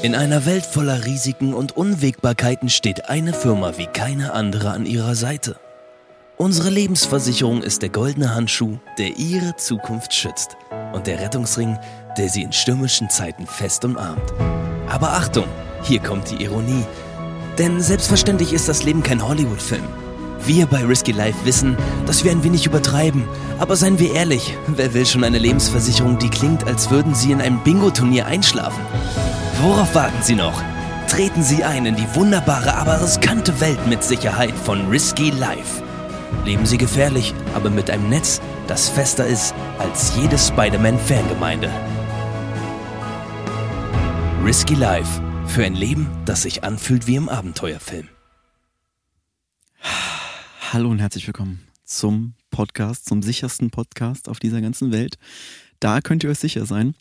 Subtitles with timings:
[0.00, 5.16] In einer Welt voller Risiken und Unwägbarkeiten steht eine Firma wie keine andere an ihrer
[5.16, 5.56] Seite.
[6.36, 10.56] Unsere Lebensversicherung ist der goldene Handschuh, der ihre Zukunft schützt
[10.92, 11.76] und der Rettungsring,
[12.16, 14.32] der sie in stürmischen Zeiten fest umarmt.
[14.88, 15.46] Aber Achtung,
[15.82, 16.84] hier kommt die Ironie.
[17.58, 19.82] Denn selbstverständlich ist das Leben kein Hollywood-Film.
[20.46, 23.24] Wir bei Risky Life wissen, dass wir ein wenig übertreiben.
[23.58, 27.40] Aber seien wir ehrlich, wer will schon eine Lebensversicherung, die klingt, als würden Sie in
[27.40, 28.80] einem Bingo-Turnier einschlafen?
[29.60, 30.62] Worauf warten Sie noch?
[31.08, 35.82] Treten Sie ein in die wunderbare, aber riskante Welt mit Sicherheit von Risky Life.
[36.44, 41.68] Leben Sie gefährlich, aber mit einem Netz, das fester ist als jede Spider-Man-Fangemeinde.
[44.44, 45.20] Risky Life.
[45.48, 48.08] Für ein Leben, das sich anfühlt wie im Abenteuerfilm.
[50.72, 55.18] Hallo und herzlich willkommen zum Podcast, zum sichersten Podcast auf dieser ganzen Welt.
[55.80, 56.94] Da könnt ihr euch sicher sein,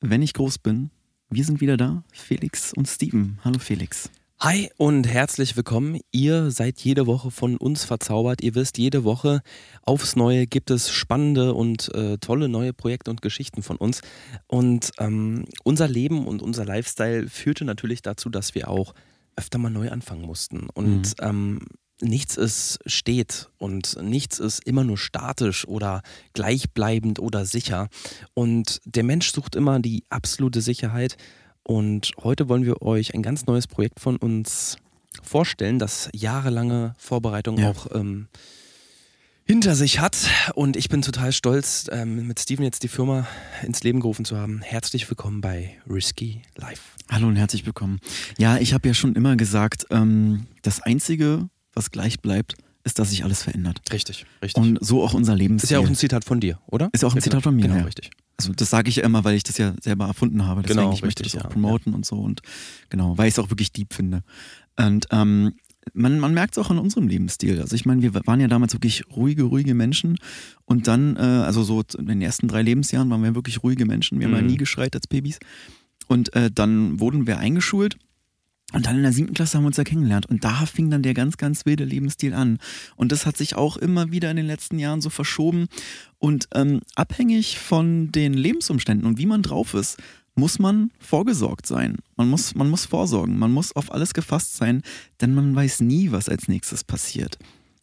[0.00, 0.92] wenn ich groß bin.
[1.30, 3.38] Wir sind wieder da, Felix und Steven.
[3.44, 4.10] Hallo Felix.
[4.40, 6.00] Hi und herzlich willkommen.
[6.10, 8.40] Ihr seid jede Woche von uns verzaubert.
[8.40, 9.42] Ihr wisst, jede Woche
[9.82, 14.00] aufs Neue gibt es spannende und äh, tolle neue Projekte und Geschichten von uns.
[14.46, 18.94] Und ähm, unser Leben und unser Lifestyle führte natürlich dazu, dass wir auch
[19.36, 20.70] öfter mal neu anfangen mussten.
[20.72, 21.28] Und mhm.
[21.28, 21.60] ähm,
[22.00, 27.88] nichts ist steht und nichts ist immer nur statisch oder gleichbleibend oder sicher.
[28.34, 31.16] Und der Mensch sucht immer die absolute Sicherheit.
[31.62, 34.76] Und heute wollen wir euch ein ganz neues Projekt von uns
[35.22, 37.70] vorstellen, das jahrelange Vorbereitung ja.
[37.70, 38.28] auch ähm,
[39.44, 40.16] hinter sich hat.
[40.54, 43.26] Und ich bin total stolz, ähm, mit Steven jetzt die Firma
[43.62, 44.60] ins Leben gerufen zu haben.
[44.62, 46.82] Herzlich willkommen bei Risky Life.
[47.10, 48.00] Hallo und herzlich willkommen.
[48.36, 53.10] Ja, ich habe ja schon immer gesagt, ähm, das Einzige, was gleich bleibt, ist, dass
[53.10, 53.80] sich alles verändert.
[53.92, 54.62] Richtig, richtig.
[54.62, 55.56] Und so auch unser Leben.
[55.56, 56.90] Ist ja auch ein Zitat von dir, oder?
[56.92, 57.62] Ist auch ein Zitat von mir.
[57.62, 57.84] Genau, ja.
[57.84, 58.10] richtig.
[58.36, 60.62] Also das sage ich ja immer, weil ich das ja selber erfunden habe.
[60.62, 61.52] Deswegen genau, ich möchte richtig, das auch ja.
[61.52, 62.40] promoten und so und
[62.88, 64.22] genau, weil ich es auch wirklich deep finde.
[64.76, 65.54] Und ähm,
[65.92, 67.60] man, man merkt es auch an unserem Lebensstil.
[67.60, 70.18] Also ich meine, wir waren ja damals wirklich ruhige, ruhige Menschen
[70.66, 74.20] und dann, äh, also so in den ersten drei Lebensjahren waren wir wirklich ruhige Menschen.
[74.20, 74.46] Wir haben ja Mhm.
[74.48, 75.38] nie geschreit als Babys.
[76.06, 77.98] Und äh, dann wurden wir eingeschult
[78.74, 80.26] und dann in der siebten Klasse haben wir uns ja kennengelernt.
[80.26, 82.58] Und da fing dann der ganz, ganz wilde Lebensstil an.
[82.96, 85.68] Und das hat sich auch immer wieder in den letzten Jahren so verschoben.
[86.18, 89.96] Und ähm, abhängig von den Lebensumständen und wie man drauf ist,
[90.34, 91.96] muss man vorgesorgt sein.
[92.16, 93.38] Man muss, man muss vorsorgen.
[93.38, 94.82] Man muss auf alles gefasst sein,
[95.20, 97.38] denn man weiß nie, was als nächstes passiert.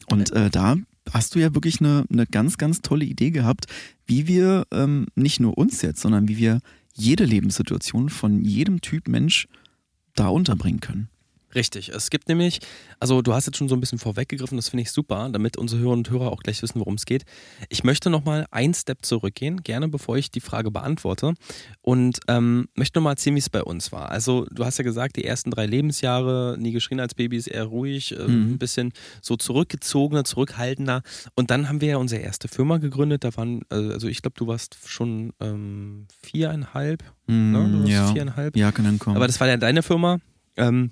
[0.08, 0.78] Und äh, da
[1.12, 3.66] hast du ja wirklich eine, eine ganz, ganz tolle Idee gehabt,
[4.06, 6.60] wie wir ähm, nicht nur uns jetzt, sondern wie wir
[6.94, 9.48] jede Lebenssituation von jedem Typ Mensch
[10.16, 11.10] da unterbringen können.
[11.56, 11.90] Richtig.
[11.90, 12.60] Es gibt nämlich,
[13.00, 15.80] also du hast jetzt schon so ein bisschen vorweggegriffen, das finde ich super, damit unsere
[15.82, 17.24] Hörerinnen und Hörer auch gleich wissen, worum es geht.
[17.70, 21.34] Ich möchte nochmal einen Step zurückgehen, gerne bevor ich die Frage beantworte
[21.82, 24.10] und ähm, möchte nochmal erzählen, wie es bei uns war.
[24.12, 28.12] Also du hast ja gesagt, die ersten drei Lebensjahre, nie geschrien als Babys, eher ruhig,
[28.12, 28.54] äh, Mhm.
[28.54, 31.02] ein bisschen so zurückgezogener, zurückhaltender
[31.36, 34.36] und dann haben wir ja unsere erste Firma gegründet, da waren, äh, also ich glaube,
[34.38, 37.70] du warst schon ähm, viereinhalb, ne?
[37.72, 38.08] Du warst ja.
[38.12, 38.58] viereinhalb.
[38.58, 39.16] ja, kann dann kommen.
[39.16, 40.20] Aber das war ja deine Firma.
[40.58, 40.92] Ähm,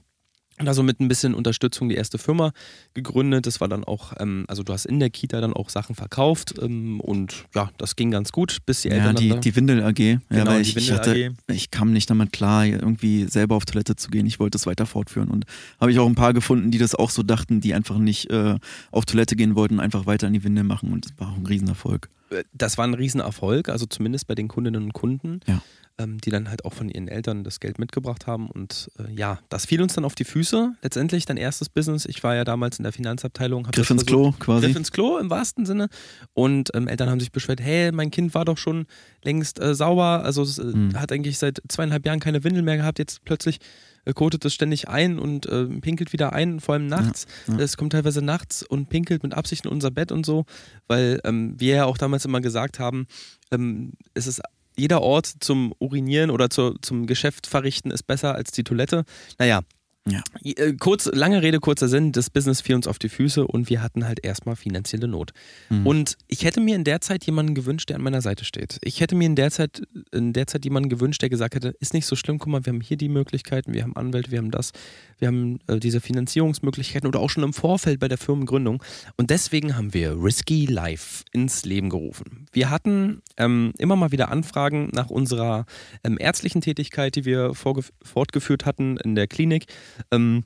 [0.60, 2.52] und also mit ein bisschen Unterstützung die erste Firma
[2.94, 3.48] gegründet.
[3.48, 6.54] Das war dann auch, ähm, also du hast in der Kita dann auch Sachen verkauft
[6.62, 9.56] ähm, und ja, das ging ganz gut, bis die ja, Eltern die, dann da- die
[9.56, 10.00] Windel AG.
[10.00, 13.56] Ja, Genau, weil die ich, ich, Windel hatte, ich kam nicht damit klar, irgendwie selber
[13.56, 14.26] auf Toilette zu gehen.
[14.26, 15.30] Ich wollte es weiter fortführen.
[15.30, 15.46] Und
[15.82, 18.56] habe ich auch ein paar gefunden, die das auch so dachten, die einfach nicht äh,
[18.92, 20.92] auf Toilette gehen wollten, einfach weiter in die Windel machen.
[20.94, 22.10] Und das war auch ein Riesenerfolg.
[22.54, 25.62] Das war ein Riesenerfolg, also zumindest bei den Kundinnen und Kunden, Ja.
[25.98, 28.50] ähm, die dann halt auch von ihren Eltern das Geld mitgebracht haben.
[28.50, 30.74] Und äh, ja, das fiel uns dann auf die Füße.
[30.82, 32.06] Letztendlich dein erstes Business.
[32.06, 33.64] Ich war ja damals in der Finanzabteilung.
[33.64, 34.66] Griff ins Klo quasi.
[34.68, 35.88] Griff ins Klo im wahrsten Sinne.
[36.34, 38.86] Und ähm, Eltern haben sich beschwert, hey, mein Kind war doch schon
[39.24, 41.00] längst äh, sauber, also es, äh, Hm.
[41.00, 43.60] hat eigentlich seit zweieinhalb Jahren keine Windel mehr gehabt, jetzt plötzlich
[44.06, 47.26] äh, kotet es ständig ein und äh, pinkelt wieder ein, vor allem nachts.
[47.48, 47.60] Ja, ja.
[47.60, 50.46] Es kommt teilweise nachts und pinkelt mit Absicht in unser Bett und so,
[50.88, 53.08] weil ähm, wir ja auch damals immer gesagt haben,
[53.52, 54.42] ähm, es ist
[54.76, 59.04] jeder Ort zum Urinieren oder zur, zum Geschäft verrichten ist besser als die Toilette.
[59.38, 59.62] Naja,
[60.10, 60.22] Ja.
[60.44, 63.82] Äh, Kurz, lange Rede, kurzer Sinn, das Business fiel uns auf die Füße und wir
[63.82, 65.32] hatten halt erstmal finanzielle Not.
[65.70, 65.88] Mhm.
[65.88, 68.80] Und ich hätte mir in der Zeit jemanden gewünscht, der an meiner Seite steht.
[68.82, 71.94] Ich hätte mir in der Zeit, in der Zeit jemanden gewünscht, der gesagt hätte, ist
[71.94, 74.52] nicht so schlimm, guck mal, wir haben hier die Möglichkeiten, wir haben Anwälte, wir haben
[74.52, 74.72] das,
[75.20, 78.84] wir haben äh, diese Finanzierungsmöglichkeiten oder auch schon im Vorfeld bei der Firmengründung.
[79.16, 82.48] Und deswegen haben wir Risky Life ins Leben gerufen.
[82.52, 85.66] Wir hatten ähm, immer mal wieder Anfragen nach unserer
[86.04, 89.68] ähm, ärztlichen Tätigkeit, die wir fortgeführt hatten in der Klinik.
[90.12, 90.44] Ähm,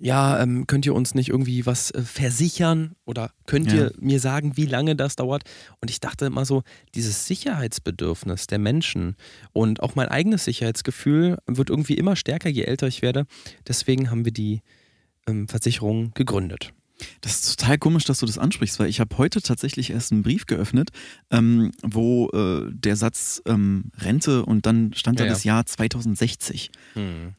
[0.00, 3.74] ja, ähm, könnt ihr uns nicht irgendwie was äh, versichern oder könnt Ja.
[3.84, 5.44] ihr mir sagen, wie lange das dauert?
[5.80, 6.62] Und ich dachte immer so,
[6.96, 9.14] dieses Sicherheitsbedürfnis der Menschen
[9.52, 13.26] und auch mein eigenes Sicherheitsgefühl wird irgendwie immer stärker, je älter ich werde.
[13.68, 14.60] Deswegen haben wir die
[15.28, 16.72] ähm, Versicherung gegründet.
[17.20, 20.22] Das ist total komisch, dass du das ansprichst, weil ich habe heute tatsächlich erst einen
[20.22, 20.90] Brief geöffnet,
[21.30, 25.34] ähm, wo äh, der Satz ähm, Rente und dann stand da Ja, ja.
[25.34, 26.70] das Jahr 2060.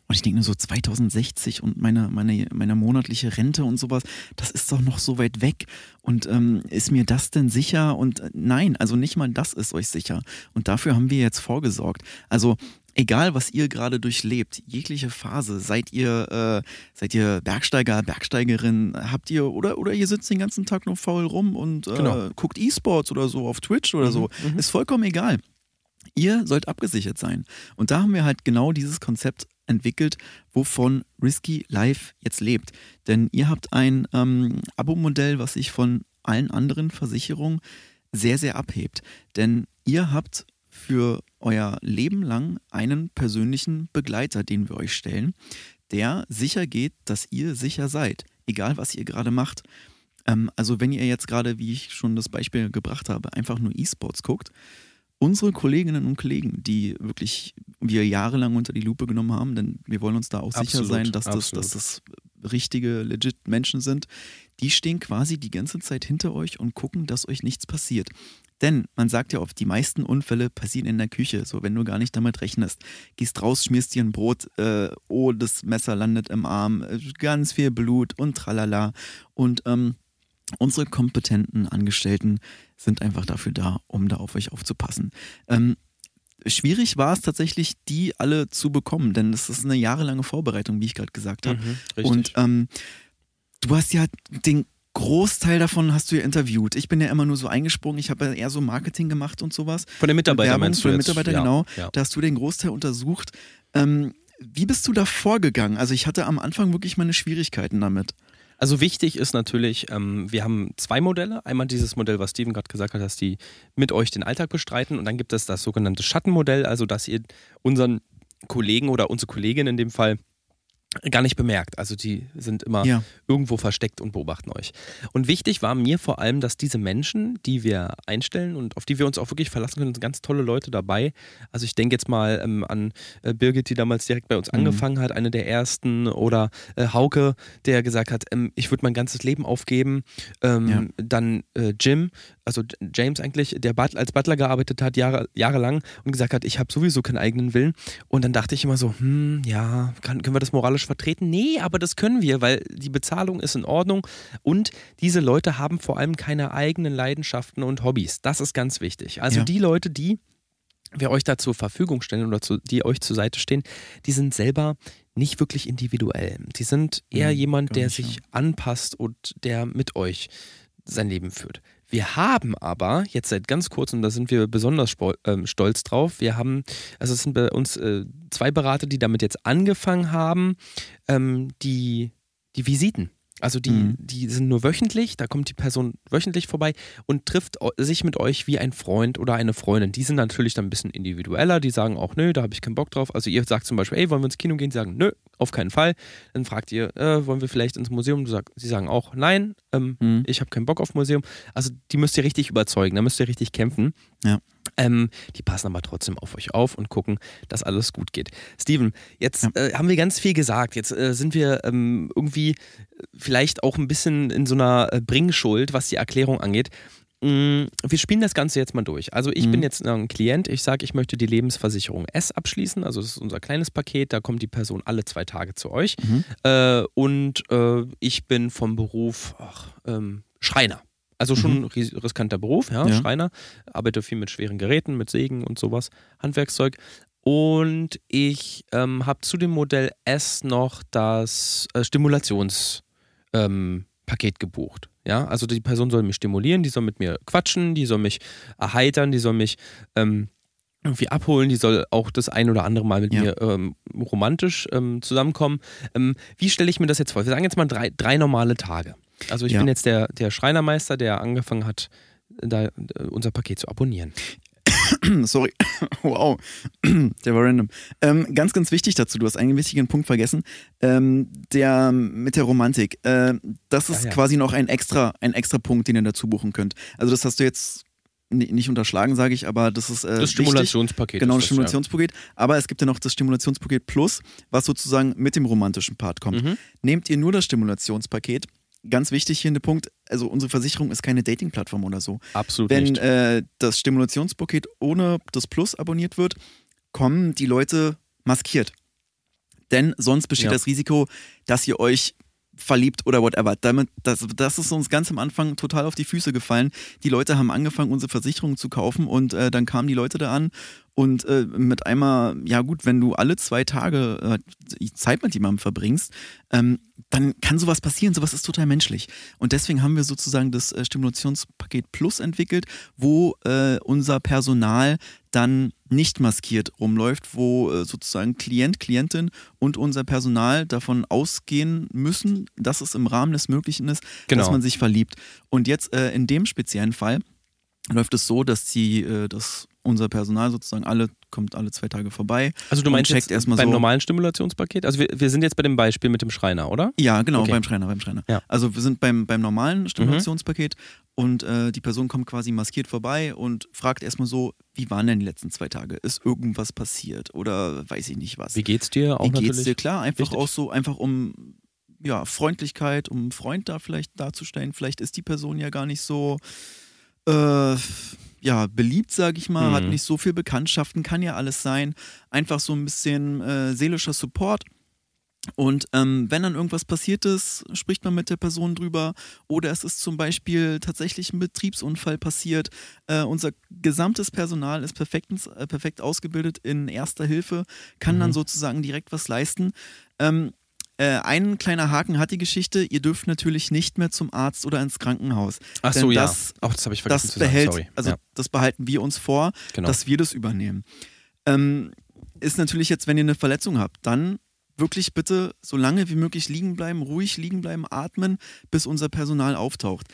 [0.07, 4.04] Und ich denke nur so 2060 und meine, meine, meine monatliche Rente und sowas,
[4.36, 5.65] das ist doch noch so weit weg.
[6.01, 7.98] Und ähm, ist mir das denn sicher?
[7.98, 10.21] Und äh, nein, also nicht mal das ist euch sicher.
[10.53, 12.03] Und dafür haben wir jetzt vorgesorgt.
[12.30, 12.57] Also
[12.98, 19.30] egal, was ihr gerade durchlebt, jegliche Phase, seid ihr, äh, seid ihr Bergsteiger, Bergsteigerin, habt
[19.32, 22.30] ihr oder, oder ihr sitzt den ganzen Tag nur faul rum und äh, Genau.
[22.36, 24.60] guckt E-Sports oder so auf Twitch oder so, mhm.
[24.60, 25.38] ist vollkommen egal.
[26.16, 27.46] Ihr sollt abgesichert sein.
[27.76, 30.18] Und da haben wir halt genau dieses Konzept entwickelt,
[30.52, 32.72] wovon Risky Life jetzt lebt.
[33.06, 37.60] Denn ihr habt ein ähm, Abo-Modell, was sich von allen anderen Versicherungen
[38.12, 39.04] sehr, sehr abhebt.
[39.36, 45.33] Denn ihr habt für euer Leben lang einen persönlichen Begleiter, den wir euch stellen,
[45.91, 49.63] der sicher geht, dass ihr sicher seid, egal was ihr gerade macht.
[50.25, 53.71] Ähm, also wenn ihr jetzt gerade, wie ich schon das Beispiel gebracht habe, einfach nur
[53.75, 54.51] E-Sports guckt,
[55.19, 60.01] unsere Kolleginnen und Kollegen, die wirklich wir jahrelang unter die Lupe genommen haben, denn wir
[60.01, 62.01] wollen uns da auch sicher Absolut, sein, dass das, dass das
[62.51, 64.06] richtige, legit Menschen sind,
[64.59, 68.09] die stehen quasi die ganze Zeit hinter euch und gucken, dass euch nichts passiert.
[68.62, 71.83] Denn man sagt ja oft, die meisten Unfälle passieren in der Küche, so wenn du
[71.83, 72.81] gar nicht damit rechnest.
[73.15, 77.54] Gehst raus, schmierst dir ein Brot, äh, oh, das Messer landet im Arm, äh, ganz
[77.54, 78.94] viel Blut und tralala.
[79.36, 79.95] Und ähm,
[80.57, 82.39] unsere kompetenten Angestellten
[82.75, 85.12] sind einfach dafür da, um da auf euch aufzupassen.
[85.48, 85.75] Ähm,
[86.45, 90.86] schwierig war es tatsächlich, die alle zu bekommen, denn das ist eine jahrelange Vorbereitung, wie
[90.86, 91.60] ich gerade gesagt habe.
[91.60, 92.06] Mhm, richtig.
[92.06, 92.68] Und ähm,
[93.62, 96.75] du hast ja den Großteil davon hast du ja interviewt.
[96.75, 98.00] Ich bin ja immer nur so eingesprungen.
[98.00, 99.86] Ich habe ja eher so Marketing gemacht und sowas.
[100.00, 101.07] von den Mitarbeitern Werbung meinst du für den jetzt?
[101.07, 101.65] Mitarbeiter, ja, genau.
[101.75, 101.89] Ja.
[101.92, 103.31] Da hast du den Großteil untersucht.
[103.75, 105.77] Ähm, wie bist du da vorgegangen?
[105.77, 108.15] Also ich hatte am Anfang wirklich meine Schwierigkeiten damit.
[108.57, 111.45] Also wichtig ist natürlich, ähm, wir haben zwei Modelle.
[111.45, 113.38] Einmal dieses Modell, was Steven gerade gesagt hat, dass die
[113.75, 114.98] mit euch den Alltag bestreiten.
[114.98, 117.21] Und dann gibt es das sogenannte Schattenmodell, also dass ihr
[117.62, 118.01] unseren
[118.48, 120.18] Kollegen oder unsere Kollegin in dem Fall
[121.12, 121.78] gar nicht bemerkt.
[121.80, 123.04] Also die sind immer Ja.
[123.28, 124.72] irgendwo versteckt und beobachten euch.
[125.14, 129.00] Und wichtig war mir vor allem, dass diese Menschen, die wir einstellen und auf die
[129.00, 131.14] wir uns auch wirklich verlassen können, sind ganz tolle Leute dabei.
[131.52, 132.92] Also ich denke jetzt mal ähm, an
[133.24, 134.60] äh, Birgit, die damals direkt bei uns Mhm.
[134.60, 137.36] angefangen hat, eine der ersten, oder äh, Hauke,
[137.66, 140.04] der gesagt hat, ähm, ich würde mein ganzes Leben aufgeben.
[140.42, 140.84] Ähm, Ja.
[140.98, 142.10] Dann äh, Jim,
[142.48, 142.64] also
[142.96, 146.72] James eigentlich, der But als Butler gearbeitet hat, Jahre, jahrelang und gesagt hat, ich habe
[146.74, 147.74] sowieso keinen eigenen Willen.
[148.08, 151.30] Und dann dachte ich immer so, hm, ja, kann, können wir das moralisch vertreten?
[151.30, 154.08] Nee, aber das können wir, weil die Bezahlung ist in Ordnung
[154.42, 154.72] und
[155.02, 158.22] diese Leute haben vor allem keine eigenen Leidenschaften und Hobbys.
[158.22, 159.22] Das ist ganz wichtig.
[159.22, 159.44] Also Ja.
[159.46, 160.20] die Leute, die
[160.96, 163.64] wir euch da zur Verfügung stellen oder zu, die euch zur Seite stehen,
[164.06, 164.78] die sind selber
[165.16, 166.38] nicht wirklich individuell.
[166.56, 168.22] Die sind eher Mhm, jemand, gar der sich ja.
[168.32, 170.30] anpasst und der mit euch
[170.86, 171.62] sein Leben führt.
[171.89, 174.94] Wir haben aber jetzt seit ganz kurzem, da sind wir besonders
[175.25, 176.63] ähm, stolz drauf, wir haben,
[177.00, 180.58] also es sind bei uns äh, zwei Berater, die damit jetzt angefangen haben,
[181.08, 182.12] ähm, die,
[182.56, 183.12] die Visiten.
[183.41, 183.96] Also die, Mhm.
[184.00, 186.74] die sind nur wöchentlich, da kommt die Person wöchentlich vorbei
[187.06, 189.91] und trifft sich mit euch wie ein Freund oder eine Freundin.
[189.91, 192.75] Die sind natürlich dann ein bisschen individueller, die sagen auch, nö, da habe ich keinen
[192.75, 193.13] Bock drauf.
[193.13, 194.72] Also ihr sagt zum Beispiel, ey, wollen wir ins Kino gehen?
[194.72, 195.94] Sie sagen, nö, auf keinen Fall.
[196.34, 198.25] Dann fragt ihr, äh, wollen wir vielleicht ins Museum?
[198.25, 200.24] Sag, sie sagen auch, nein, ähm, Mhm.
[200.25, 201.22] ich habe keinen Bock auf Museum.
[201.53, 203.94] Also die müsst ihr richtig überzeugen, da müsst ihr richtig kämpfen.
[204.24, 204.39] Ja.
[204.77, 207.17] Ähm, die passen aber trotzdem auf euch auf und gucken,
[207.50, 208.29] dass alles gut geht.
[208.62, 210.75] Steven, jetzt äh, haben wir ganz viel gesagt.
[210.75, 212.55] Jetzt äh, sind wir ähm, irgendwie äh,
[213.17, 216.69] vielleicht auch ein bisschen in so einer äh, Bringschuld, was die Erklärung angeht.
[217.24, 219.12] Mm, Wir spielen das Ganze jetzt mal durch.
[219.15, 219.51] Also ich Mhm.
[219.53, 222.84] bin jetzt ein Klient, ich sage, ich möchte die Lebensversicherung S abschließen.
[222.84, 225.96] Also das ist unser kleines Paket, da kommt die Person alle zwei Tage zu euch.
[226.07, 226.24] Mhm.
[226.43, 230.84] Äh, und äh, ich bin vom Beruf ach, ähm, Schreiner.
[231.17, 232.93] Also schon ein ris riskanter Beruf, ja, Ja.
[232.93, 233.29] Schreiner.
[233.71, 236.77] Arbeite viel mit schweren Geräten, mit Sägen und sowas, Handwerkszeug.
[237.21, 242.83] Und ich ähm, habe zu dem Modell S noch das äh, Stimulationspaket
[243.33, 243.86] ähm,
[244.39, 244.89] gebucht.
[245.05, 248.19] Ja, also die Person soll mich stimulieren, die soll mit mir quatschen, die soll mich
[248.57, 249.57] erheitern, die soll mich
[249.95, 250.29] ähm,
[250.83, 253.21] irgendwie abholen, die soll auch das ein oder andere Mal mit ja.
[253.21, 255.59] mir ähm, romantisch ähm, zusammenkommen.
[255.95, 257.25] Ähm, wie stelle ich mir das jetzt vor?
[257.25, 258.95] Wir sagen jetzt mal drei, drei normale Tage.
[259.29, 259.59] Also ich ja.
[259.59, 261.89] bin jetzt der, der Schreinermeister, der angefangen hat,
[262.29, 262.69] da
[263.09, 264.13] unser Paket zu abonnieren.
[265.24, 265.53] Sorry,
[266.03, 266.39] wow,
[266.86, 267.69] der war random.
[268.01, 270.43] Ähm, ganz, ganz wichtig dazu, du hast einen wichtigen Punkt vergessen,
[270.81, 273.00] ähm, der mit der Romantik.
[273.03, 273.36] Äh,
[273.69, 274.13] das ist ja, ja.
[274.13, 276.75] quasi noch ein extra, ein extra Punkt, den ihr dazu buchen könnt.
[276.97, 277.86] Also das hast du jetzt
[278.29, 280.03] nicht unterschlagen, sage ich, aber das ist.
[280.03, 281.19] Äh, das Stimulationspaket.
[281.19, 282.12] Genau, das Stimulationspaket.
[282.12, 282.17] Ja.
[282.36, 286.43] Aber es gibt ja noch das Stimulationspaket Plus, was sozusagen mit dem romantischen Part kommt.
[286.43, 286.57] Mhm.
[286.81, 288.45] Nehmt ihr nur das Stimulationspaket,
[288.89, 292.20] ganz wichtig hier der Punkt, also unsere Versicherung ist keine Dating-Plattform oder so.
[292.34, 292.98] Absolut Wenn nicht.
[292.98, 296.36] Äh, das Stimulationspaket ohne das Plus abonniert wird,
[296.91, 298.72] kommen die Leute maskiert.
[299.72, 300.51] Denn sonst besteht ja.
[300.51, 301.08] das Risiko,
[301.46, 302.15] dass ihr euch
[302.56, 303.56] verliebt oder whatever.
[303.60, 306.72] Damit, das, das ist uns ganz am Anfang total auf die Füße gefallen.
[307.03, 310.34] Die Leute haben angefangen, unsere Versicherung zu kaufen und äh, dann kamen die Leute da
[310.34, 310.50] an
[310.98, 314.39] und äh, mit einmal, ja gut, wenn du alle zwei Tage
[314.80, 316.12] äh, Zeit mit jemandem verbringst,
[316.50, 316.80] ähm,
[317.12, 318.16] dann kann sowas passieren.
[318.16, 319.08] Sowas ist total menschlich.
[319.38, 324.98] Und deswegen haben wir sozusagen das äh, Stimulationspaket Plus entwickelt, wo äh, unser Personal
[325.30, 332.48] dann nicht maskiert rumläuft, wo äh, sozusagen Klient, Klientin und unser Personal davon ausgehen müssen,
[332.56, 334.42] dass es im Rahmen des Möglichen ist, genau.
[334.42, 335.13] dass man sich verliebt.
[335.50, 337.20] Und jetzt äh, in dem speziellen Fall
[337.88, 342.51] läuft es so, dass die, dass unser Personal sozusagen alle kommt alle zwei Tage vorbei.
[342.70, 344.86] Also du meinst jetzt beim so, normalen Stimulationspaket?
[344.86, 346.91] Also wir, wir sind jetzt bei dem Beispiel mit dem Schreiner, oder?
[347.00, 347.51] Ja, genau, okay.
[347.51, 348.24] beim Schreiner, beim Schreiner.
[348.29, 348.41] Ja.
[348.48, 351.24] Also wir sind beim, beim normalen Stimulationspaket mhm.
[351.24, 355.20] und äh, die Person kommt quasi maskiert vorbei und fragt erstmal so, wie waren denn
[355.20, 355.96] die letzten zwei Tage?
[355.96, 358.56] Ist irgendwas passiert oder weiß ich nicht was?
[358.56, 359.20] Wie geht's dir?
[359.20, 359.75] Auch wie geht's dir?
[359.75, 360.38] Klar, einfach wichtig.
[360.38, 361.56] auch so, einfach um
[362.03, 364.74] ja, Freundlichkeit, um einen Freund da vielleicht darzustellen.
[364.74, 366.38] Vielleicht ist die Person ja gar nicht so
[367.27, 367.75] äh,
[368.39, 369.74] ja, beliebt, sage ich mal, mhm.
[369.74, 371.93] hat nicht so viel Bekanntschaften, kann ja alles sein.
[372.29, 374.63] Einfach so ein bisschen äh, seelischer Support.
[375.55, 379.13] Und ähm, wenn dann irgendwas passiert ist, spricht man mit der Person drüber.
[379.48, 382.69] Oder es ist zum Beispiel tatsächlich ein Betriebsunfall passiert.
[383.07, 387.63] Äh, unser gesamtes Personal ist perfekt, äh, perfekt ausgebildet in Erster Hilfe,
[388.00, 388.19] kann mhm.
[388.22, 389.72] dann sozusagen direkt was leisten.
[390.19, 390.51] Ähm,
[390.98, 394.82] äh, ein kleiner Haken hat die Geschichte, ihr dürft natürlich nicht mehr zum Arzt oder
[394.82, 395.60] ins Krankenhaus.
[395.84, 396.68] Ach so, das, ja.
[396.68, 397.84] Auch das habe ich vergessen das zu behält, sagen.
[397.84, 397.92] Sorry.
[397.96, 398.16] Also ja.
[398.34, 399.88] das behalten wir uns vor, genau.
[399.88, 400.84] dass wir das übernehmen.
[401.46, 401.92] Ähm,
[402.39, 404.39] ist natürlich jetzt, wenn ihr eine Verletzung habt, dann
[404.75, 408.38] wirklich bitte so lange wie möglich liegen bleiben, ruhig liegen bleiben, atmen,
[408.72, 410.08] bis unser Personal auftaucht.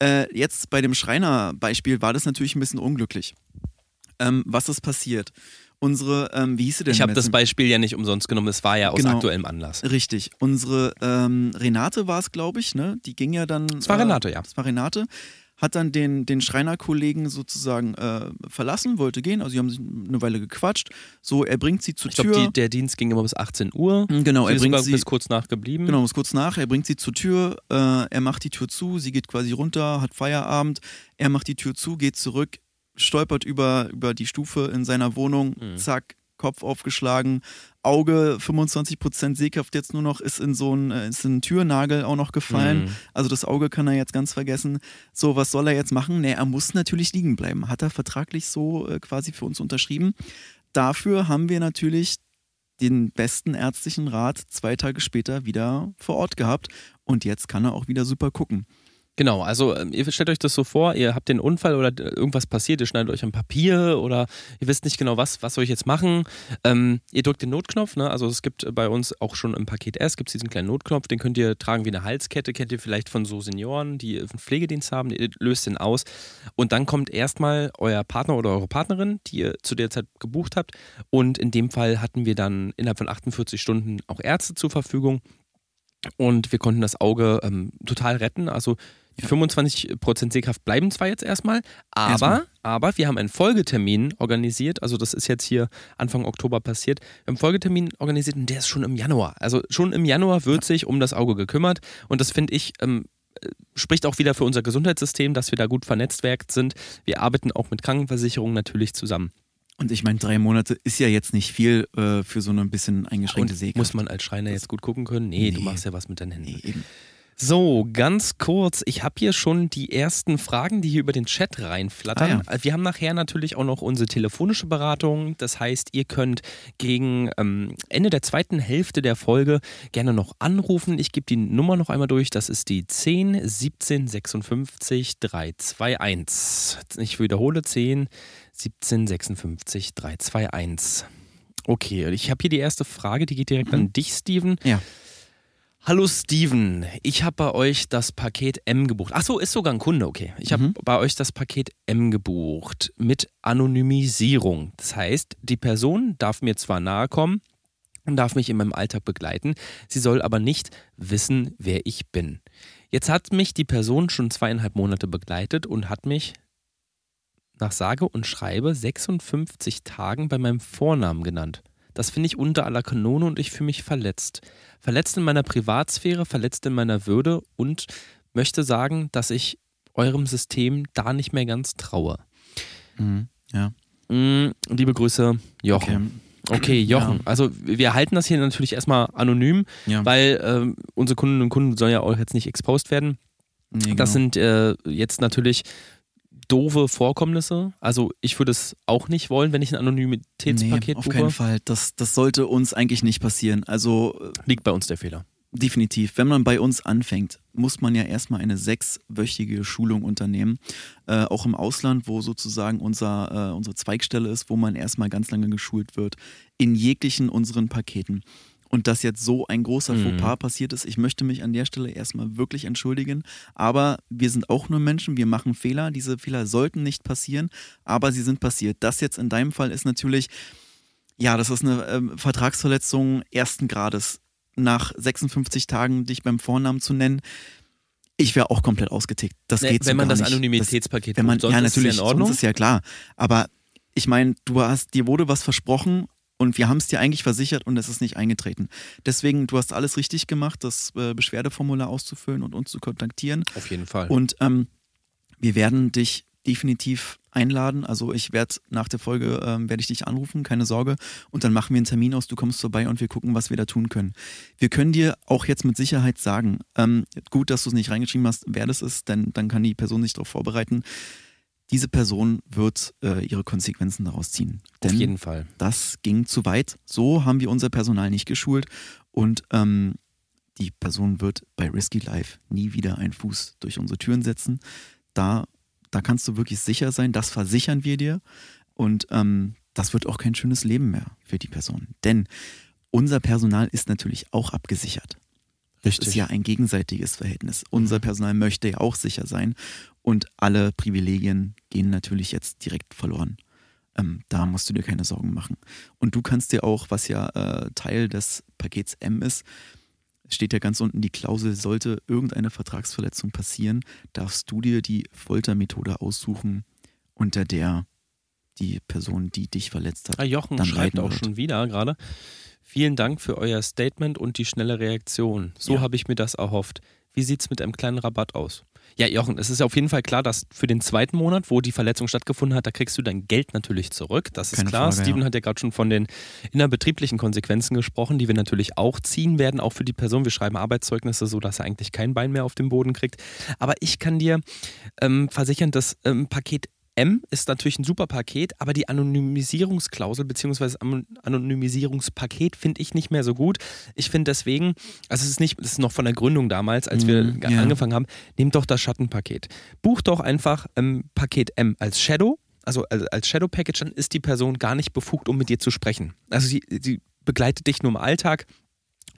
[0.00, 3.34] Äh, jetzt bei dem Schreiner-Beispiel war das natürlich ein bisschen unglücklich.
[4.18, 5.30] Ähm, was ist passiert?
[5.80, 6.94] Unsere, ähm, wie hieß sie denn?
[6.94, 9.82] Ich habe das Beispiel ja nicht umsonst genommen, es war ja aus genau, aktuellem Anlass.
[9.82, 10.30] Richtig.
[10.38, 12.98] Unsere ähm, Renate war es, glaube ich, ne?
[13.04, 13.66] Die ging ja dann.
[13.78, 14.40] Es war Renate, ja.
[14.44, 15.06] Es war Renate.
[15.56, 19.42] Hat dann den, den Schreinerkollegen sozusagen äh, verlassen, wollte gehen.
[19.42, 20.88] Also, sie haben sich eine Weile gequatscht.
[21.20, 22.32] So, er bringt sie zur ich Tür.
[22.32, 24.06] Glaub, der Dienst ging immer bis 18 Uhr.
[24.10, 24.92] Mhm, genau, sie er bringt sie.
[24.92, 25.84] bis kurz nach geblieben.
[25.84, 26.56] Genau, bis kurz nach.
[26.56, 27.56] Er bringt sie zur Tür.
[27.70, 28.98] Äh, er macht die Tür zu.
[28.98, 30.78] Sie geht quasi runter, hat Feierabend.
[31.18, 32.56] Er macht die Tür zu, geht zurück,
[33.00, 35.54] stolpert über, über die Stufe in seiner Wohnung.
[35.58, 35.76] Mhm.
[35.76, 37.42] Zack, Kopf aufgeschlagen,
[37.82, 42.02] Auge 25% Sehkraft jetzt nur noch, ist in so ein, äh, ist in einen Türnagel
[42.02, 42.84] auch noch gefallen.
[42.84, 42.96] Mhm.
[43.12, 44.78] Also das Auge kann er jetzt ganz vergessen.
[45.12, 46.22] So, was soll er jetzt machen?
[46.22, 47.68] Nee, er muss natürlich liegen bleiben.
[47.68, 50.14] Hat er vertraglich so äh, quasi für uns unterschrieben.
[50.72, 52.16] Dafür haben wir natürlich
[52.80, 56.68] den besten ärztlichen Rat zwei Tage später wieder vor Ort gehabt.
[57.04, 58.64] Und jetzt kann er auch wieder super gucken.
[59.16, 62.46] Genau, also ähm, ihr stellt euch das so vor, ihr habt den Unfall oder irgendwas
[62.46, 64.26] passiert, ihr schneidet euch ein Papier oder
[64.60, 66.24] ihr wisst nicht genau, was, was soll ich jetzt machen.
[66.64, 68.10] Ähm, ihr drückt den Notknopf, ne?
[68.10, 71.06] also es gibt bei uns auch schon im Paket S, gibt es diesen kleinen Notknopf,
[71.06, 74.28] den könnt ihr tragen wie eine Halskette, kennt ihr vielleicht von so Senioren, die einen
[74.28, 76.04] Pflegedienst haben, ihr löst den aus
[76.56, 80.56] und dann kommt erstmal euer Partner oder eure Partnerin, die ihr zu der Zeit gebucht
[80.56, 80.72] habt
[81.10, 85.20] und in dem Fall hatten wir dann innerhalb von 48 Stunden auch Ärzte zur Verfügung
[86.16, 88.48] und wir konnten das Auge ähm, total retten.
[88.48, 88.76] Also
[89.20, 91.60] die 25% Sehkraft bleiben zwar jetzt erstmal,
[91.90, 92.46] aber, erstmal.
[92.62, 94.82] aber wir haben einen Folgetermin organisiert.
[94.82, 97.00] Also, das ist jetzt hier Anfang Oktober passiert.
[97.00, 99.34] Wir haben einen Folgetermin organisiert und der ist schon im Januar.
[99.40, 100.68] Also, schon im Januar wird ja.
[100.68, 101.80] sich um das Auge gekümmert.
[102.08, 102.72] Und das finde ich.
[102.80, 103.06] Ähm,
[103.74, 106.74] spricht auch wieder für unser Gesundheitssystem, dass wir da gut vernetzt sind.
[107.04, 109.30] Wir arbeiten auch mit Krankenversicherungen natürlich zusammen.
[109.80, 112.68] Und ich meine, drei Monate ist ja jetzt nicht viel äh, für so eine ein
[112.68, 113.78] bisschen eingeschränkte Sehkraft.
[113.78, 115.30] Muss man als Schreiner jetzt gut gucken können?
[115.30, 116.50] Nee, nee, du machst ja was mit deinen Händen.
[116.50, 116.84] Nee, eben.
[117.42, 118.82] So, ganz kurz.
[118.84, 122.42] Ich habe hier schon die ersten Fragen, die hier über den Chat reinflattern.
[122.44, 122.64] Ah, ja.
[122.64, 125.38] Wir haben nachher natürlich auch noch unsere telefonische Beratung.
[125.38, 126.42] Das heißt, ihr könnt
[126.76, 129.60] gegen ähm, Ende der zweiten Hälfte der Folge
[129.92, 130.98] gerne noch anrufen.
[130.98, 132.28] Ich gebe die Nummer noch einmal durch.
[132.28, 136.98] Das ist die 10 17 56 321.
[136.98, 138.08] Ich wiederhole 10
[138.52, 141.08] 17 56 321.
[141.66, 143.78] Okay, ich habe hier die erste Frage, die geht direkt mhm.
[143.78, 144.56] an dich, Steven.
[144.62, 144.82] Ja.
[145.82, 149.14] Hallo Steven, ich habe bei euch das Paket M gebucht.
[149.14, 150.34] Achso, ist sogar ein Kunde, okay.
[150.38, 150.74] Ich habe mhm.
[150.84, 154.74] bei euch das Paket M gebucht mit Anonymisierung.
[154.76, 157.40] Das heißt, die Person darf mir zwar nahe kommen
[158.04, 159.54] und darf mich in meinem Alltag begleiten,
[159.88, 160.68] sie soll aber nicht
[160.98, 162.40] wissen, wer ich bin.
[162.90, 166.34] Jetzt hat mich die Person schon zweieinhalb Monate begleitet und hat mich
[167.58, 171.62] nach sage und schreibe 56 Tagen bei meinem Vornamen genannt.
[171.94, 174.40] Das finde ich unter aller Kanone und ich fühle mich verletzt.
[174.80, 177.86] Verletzt in meiner Privatsphäre, verletzt in meiner Würde und
[178.32, 179.58] möchte sagen, dass ich
[179.94, 182.16] eurem System da nicht mehr ganz traue.
[182.96, 183.72] Mhm, ja.
[184.08, 185.96] Mhm, liebe Grüße, Jochen.
[185.96, 186.56] Okay.
[186.56, 187.18] Okay, Jochen.
[187.18, 187.20] Ja.
[187.26, 190.04] Also wir halten das hier natürlich erstmal anonym, ja.
[190.04, 193.18] weil äh, unsere Kundinnen und Kunden sollen ja auch jetzt nicht exposed werden.
[193.70, 194.32] Nee, das genau.
[194.32, 195.62] sind äh, jetzt natürlich
[196.50, 197.72] doofe Vorkommnisse.
[197.80, 201.16] Also ich würde es auch nicht wollen, wenn ich ein Anonymitätspaket nee, auf buche.
[201.16, 201.58] keinen Fall.
[201.64, 203.64] Das, das sollte uns eigentlich nicht passieren.
[203.64, 205.24] Also äh, liegt bei uns der Fehler.
[205.52, 206.16] Definitiv.
[206.16, 210.58] Wenn man bei uns anfängt, muss man ja erstmal eine sechswöchige Schulung unternehmen.
[211.08, 215.32] Äh, auch im Ausland, wo sozusagen unser, äh, unsere Zweigstelle ist, wo man erstmal ganz
[215.32, 216.14] lange geschult wird.
[216.56, 218.22] In jeglichen unseren Paketen
[218.70, 220.04] und dass jetzt so ein großer mhm.
[220.04, 220.86] Fauxpas passiert ist.
[220.86, 223.24] Ich möchte mich an der Stelle erstmal wirklich entschuldigen.
[223.54, 225.90] Aber wir sind auch nur Menschen, wir machen Fehler.
[225.90, 227.50] Diese Fehler sollten nicht passieren,
[227.84, 228.78] aber sie sind passiert.
[228.80, 230.28] Das jetzt in deinem Fall ist natürlich,
[231.18, 234.20] ja, das ist eine äh, Vertragsverletzung ersten Grades.
[234.56, 237.20] Nach 56 Tagen dich beim Vornamen zu nennen,
[238.16, 239.34] ich wäre auch komplett ausgetickt.
[239.48, 240.28] Das nee, geht Wenn so man das nicht.
[240.28, 242.26] Anonymitätspaket das, wenn man, bucht, ja, natürlich, ist ja in Ordnung.
[242.28, 242.82] Sonst ist ja klar.
[243.16, 243.46] Aber
[243.94, 246.06] ich meine, du hast, dir wurde was versprochen
[246.40, 248.70] und wir haben es dir eigentlich versichert und es ist nicht eingetreten.
[249.04, 253.44] Deswegen, du hast alles richtig gemacht, das äh, Beschwerdeformular auszufüllen und uns zu kontaktieren.
[253.54, 254.08] Auf jeden Fall.
[254.08, 254.66] Und ähm,
[255.38, 257.84] wir werden dich definitiv einladen.
[257.84, 260.96] Also ich werde nach der Folge ähm, werde ich dich anrufen, keine Sorge.
[261.30, 262.26] Und dann machen wir einen Termin aus.
[262.26, 264.14] Du kommst vorbei und wir gucken, was wir da tun können.
[264.56, 268.26] Wir können dir auch jetzt mit Sicherheit sagen, ähm, gut, dass du es nicht reingeschrieben
[268.26, 270.84] hast, wer das ist, denn dann kann die Person sich darauf vorbereiten
[271.70, 274.60] diese Person wird äh, ihre Konsequenzen daraus ziehen.
[274.82, 275.46] Denn Auf jeden Fall.
[275.58, 276.78] Das ging zu weit.
[276.84, 278.66] So haben wir unser Personal nicht geschult
[279.12, 279.94] und ähm,
[280.58, 284.60] die Person wird bei Risky Life nie wieder einen Fuß durch unsere Türen setzen.
[285.14, 285.44] Da,
[285.90, 288.20] da kannst du wirklich sicher sein, das versichern wir dir
[288.74, 291.88] und ähm, das wird auch kein schönes Leben mehr für die Person.
[292.04, 292.26] Denn
[292.90, 295.18] unser Personal ist natürlich auch abgesichert.
[295.82, 296.08] Das Richtig.
[296.08, 297.64] ist ja ein gegenseitiges Verhältnis.
[297.70, 298.02] Unser mhm.
[298.02, 299.54] Personal möchte ja auch sicher sein
[300.02, 303.36] und alle Privilegien gehen natürlich jetzt direkt verloren.
[303.96, 305.56] Ähm, da musst du dir keine Sorgen machen.
[305.98, 309.44] Und du kannst dir auch, was ja äh, Teil des Pakets M ist,
[310.28, 313.80] steht ja ganz unten die Klausel, sollte irgendeine Vertragsverletzung passieren,
[314.12, 316.64] darfst du dir die Foltermethode aussuchen,
[317.14, 317.86] unter der
[318.58, 321.24] die Person, die dich verletzt hat, ah, Jochen dann schreibt auch wird.
[321.24, 321.96] schon wieder gerade.
[322.72, 325.52] Vielen Dank für euer Statement und die schnelle Reaktion.
[325.58, 325.80] So ja.
[325.80, 326.80] habe ich mir das erhofft.
[327.12, 328.64] Wie sieht es mit einem kleinen Rabatt aus?
[328.96, 331.72] Ja, Jochen, es ist auf jeden Fall klar, dass für den zweiten Monat, wo die
[331.72, 334.28] Verletzung stattgefunden hat, da kriegst du dein Geld natürlich zurück.
[334.34, 334.92] Das ist Keine klar.
[334.92, 335.26] Frage, Steven ja.
[335.26, 336.06] hat ja gerade schon von den
[336.52, 340.24] innerbetrieblichen Konsequenzen gesprochen, die wir natürlich auch ziehen werden, auch für die Person.
[340.24, 343.16] Wir schreiben Arbeitszeugnisse, so dass er eigentlich kein Bein mehr auf dem Boden kriegt.
[343.58, 344.38] Aber ich kann dir
[345.00, 346.66] ähm, versichern, das ähm, Paket
[347.00, 350.76] M ist natürlich ein super Paket, aber die Anonymisierungsklausel bzw.
[351.22, 353.56] Anonymisierungspaket finde ich nicht mehr so gut.
[353.94, 354.74] Ich finde deswegen,
[355.08, 357.62] also es ist nicht, das ist noch von der Gründung damals, als wir mm, ja.
[357.62, 358.06] angefangen haben,
[358.38, 359.48] nehmt doch das Schattenpaket.
[359.80, 364.20] Bucht doch einfach ähm, Paket M als Shadow, also als Shadow Package, dann ist die
[364.20, 366.12] Person gar nicht befugt, um mit dir zu sprechen.
[366.28, 368.46] Also sie, sie begleitet dich nur im Alltag,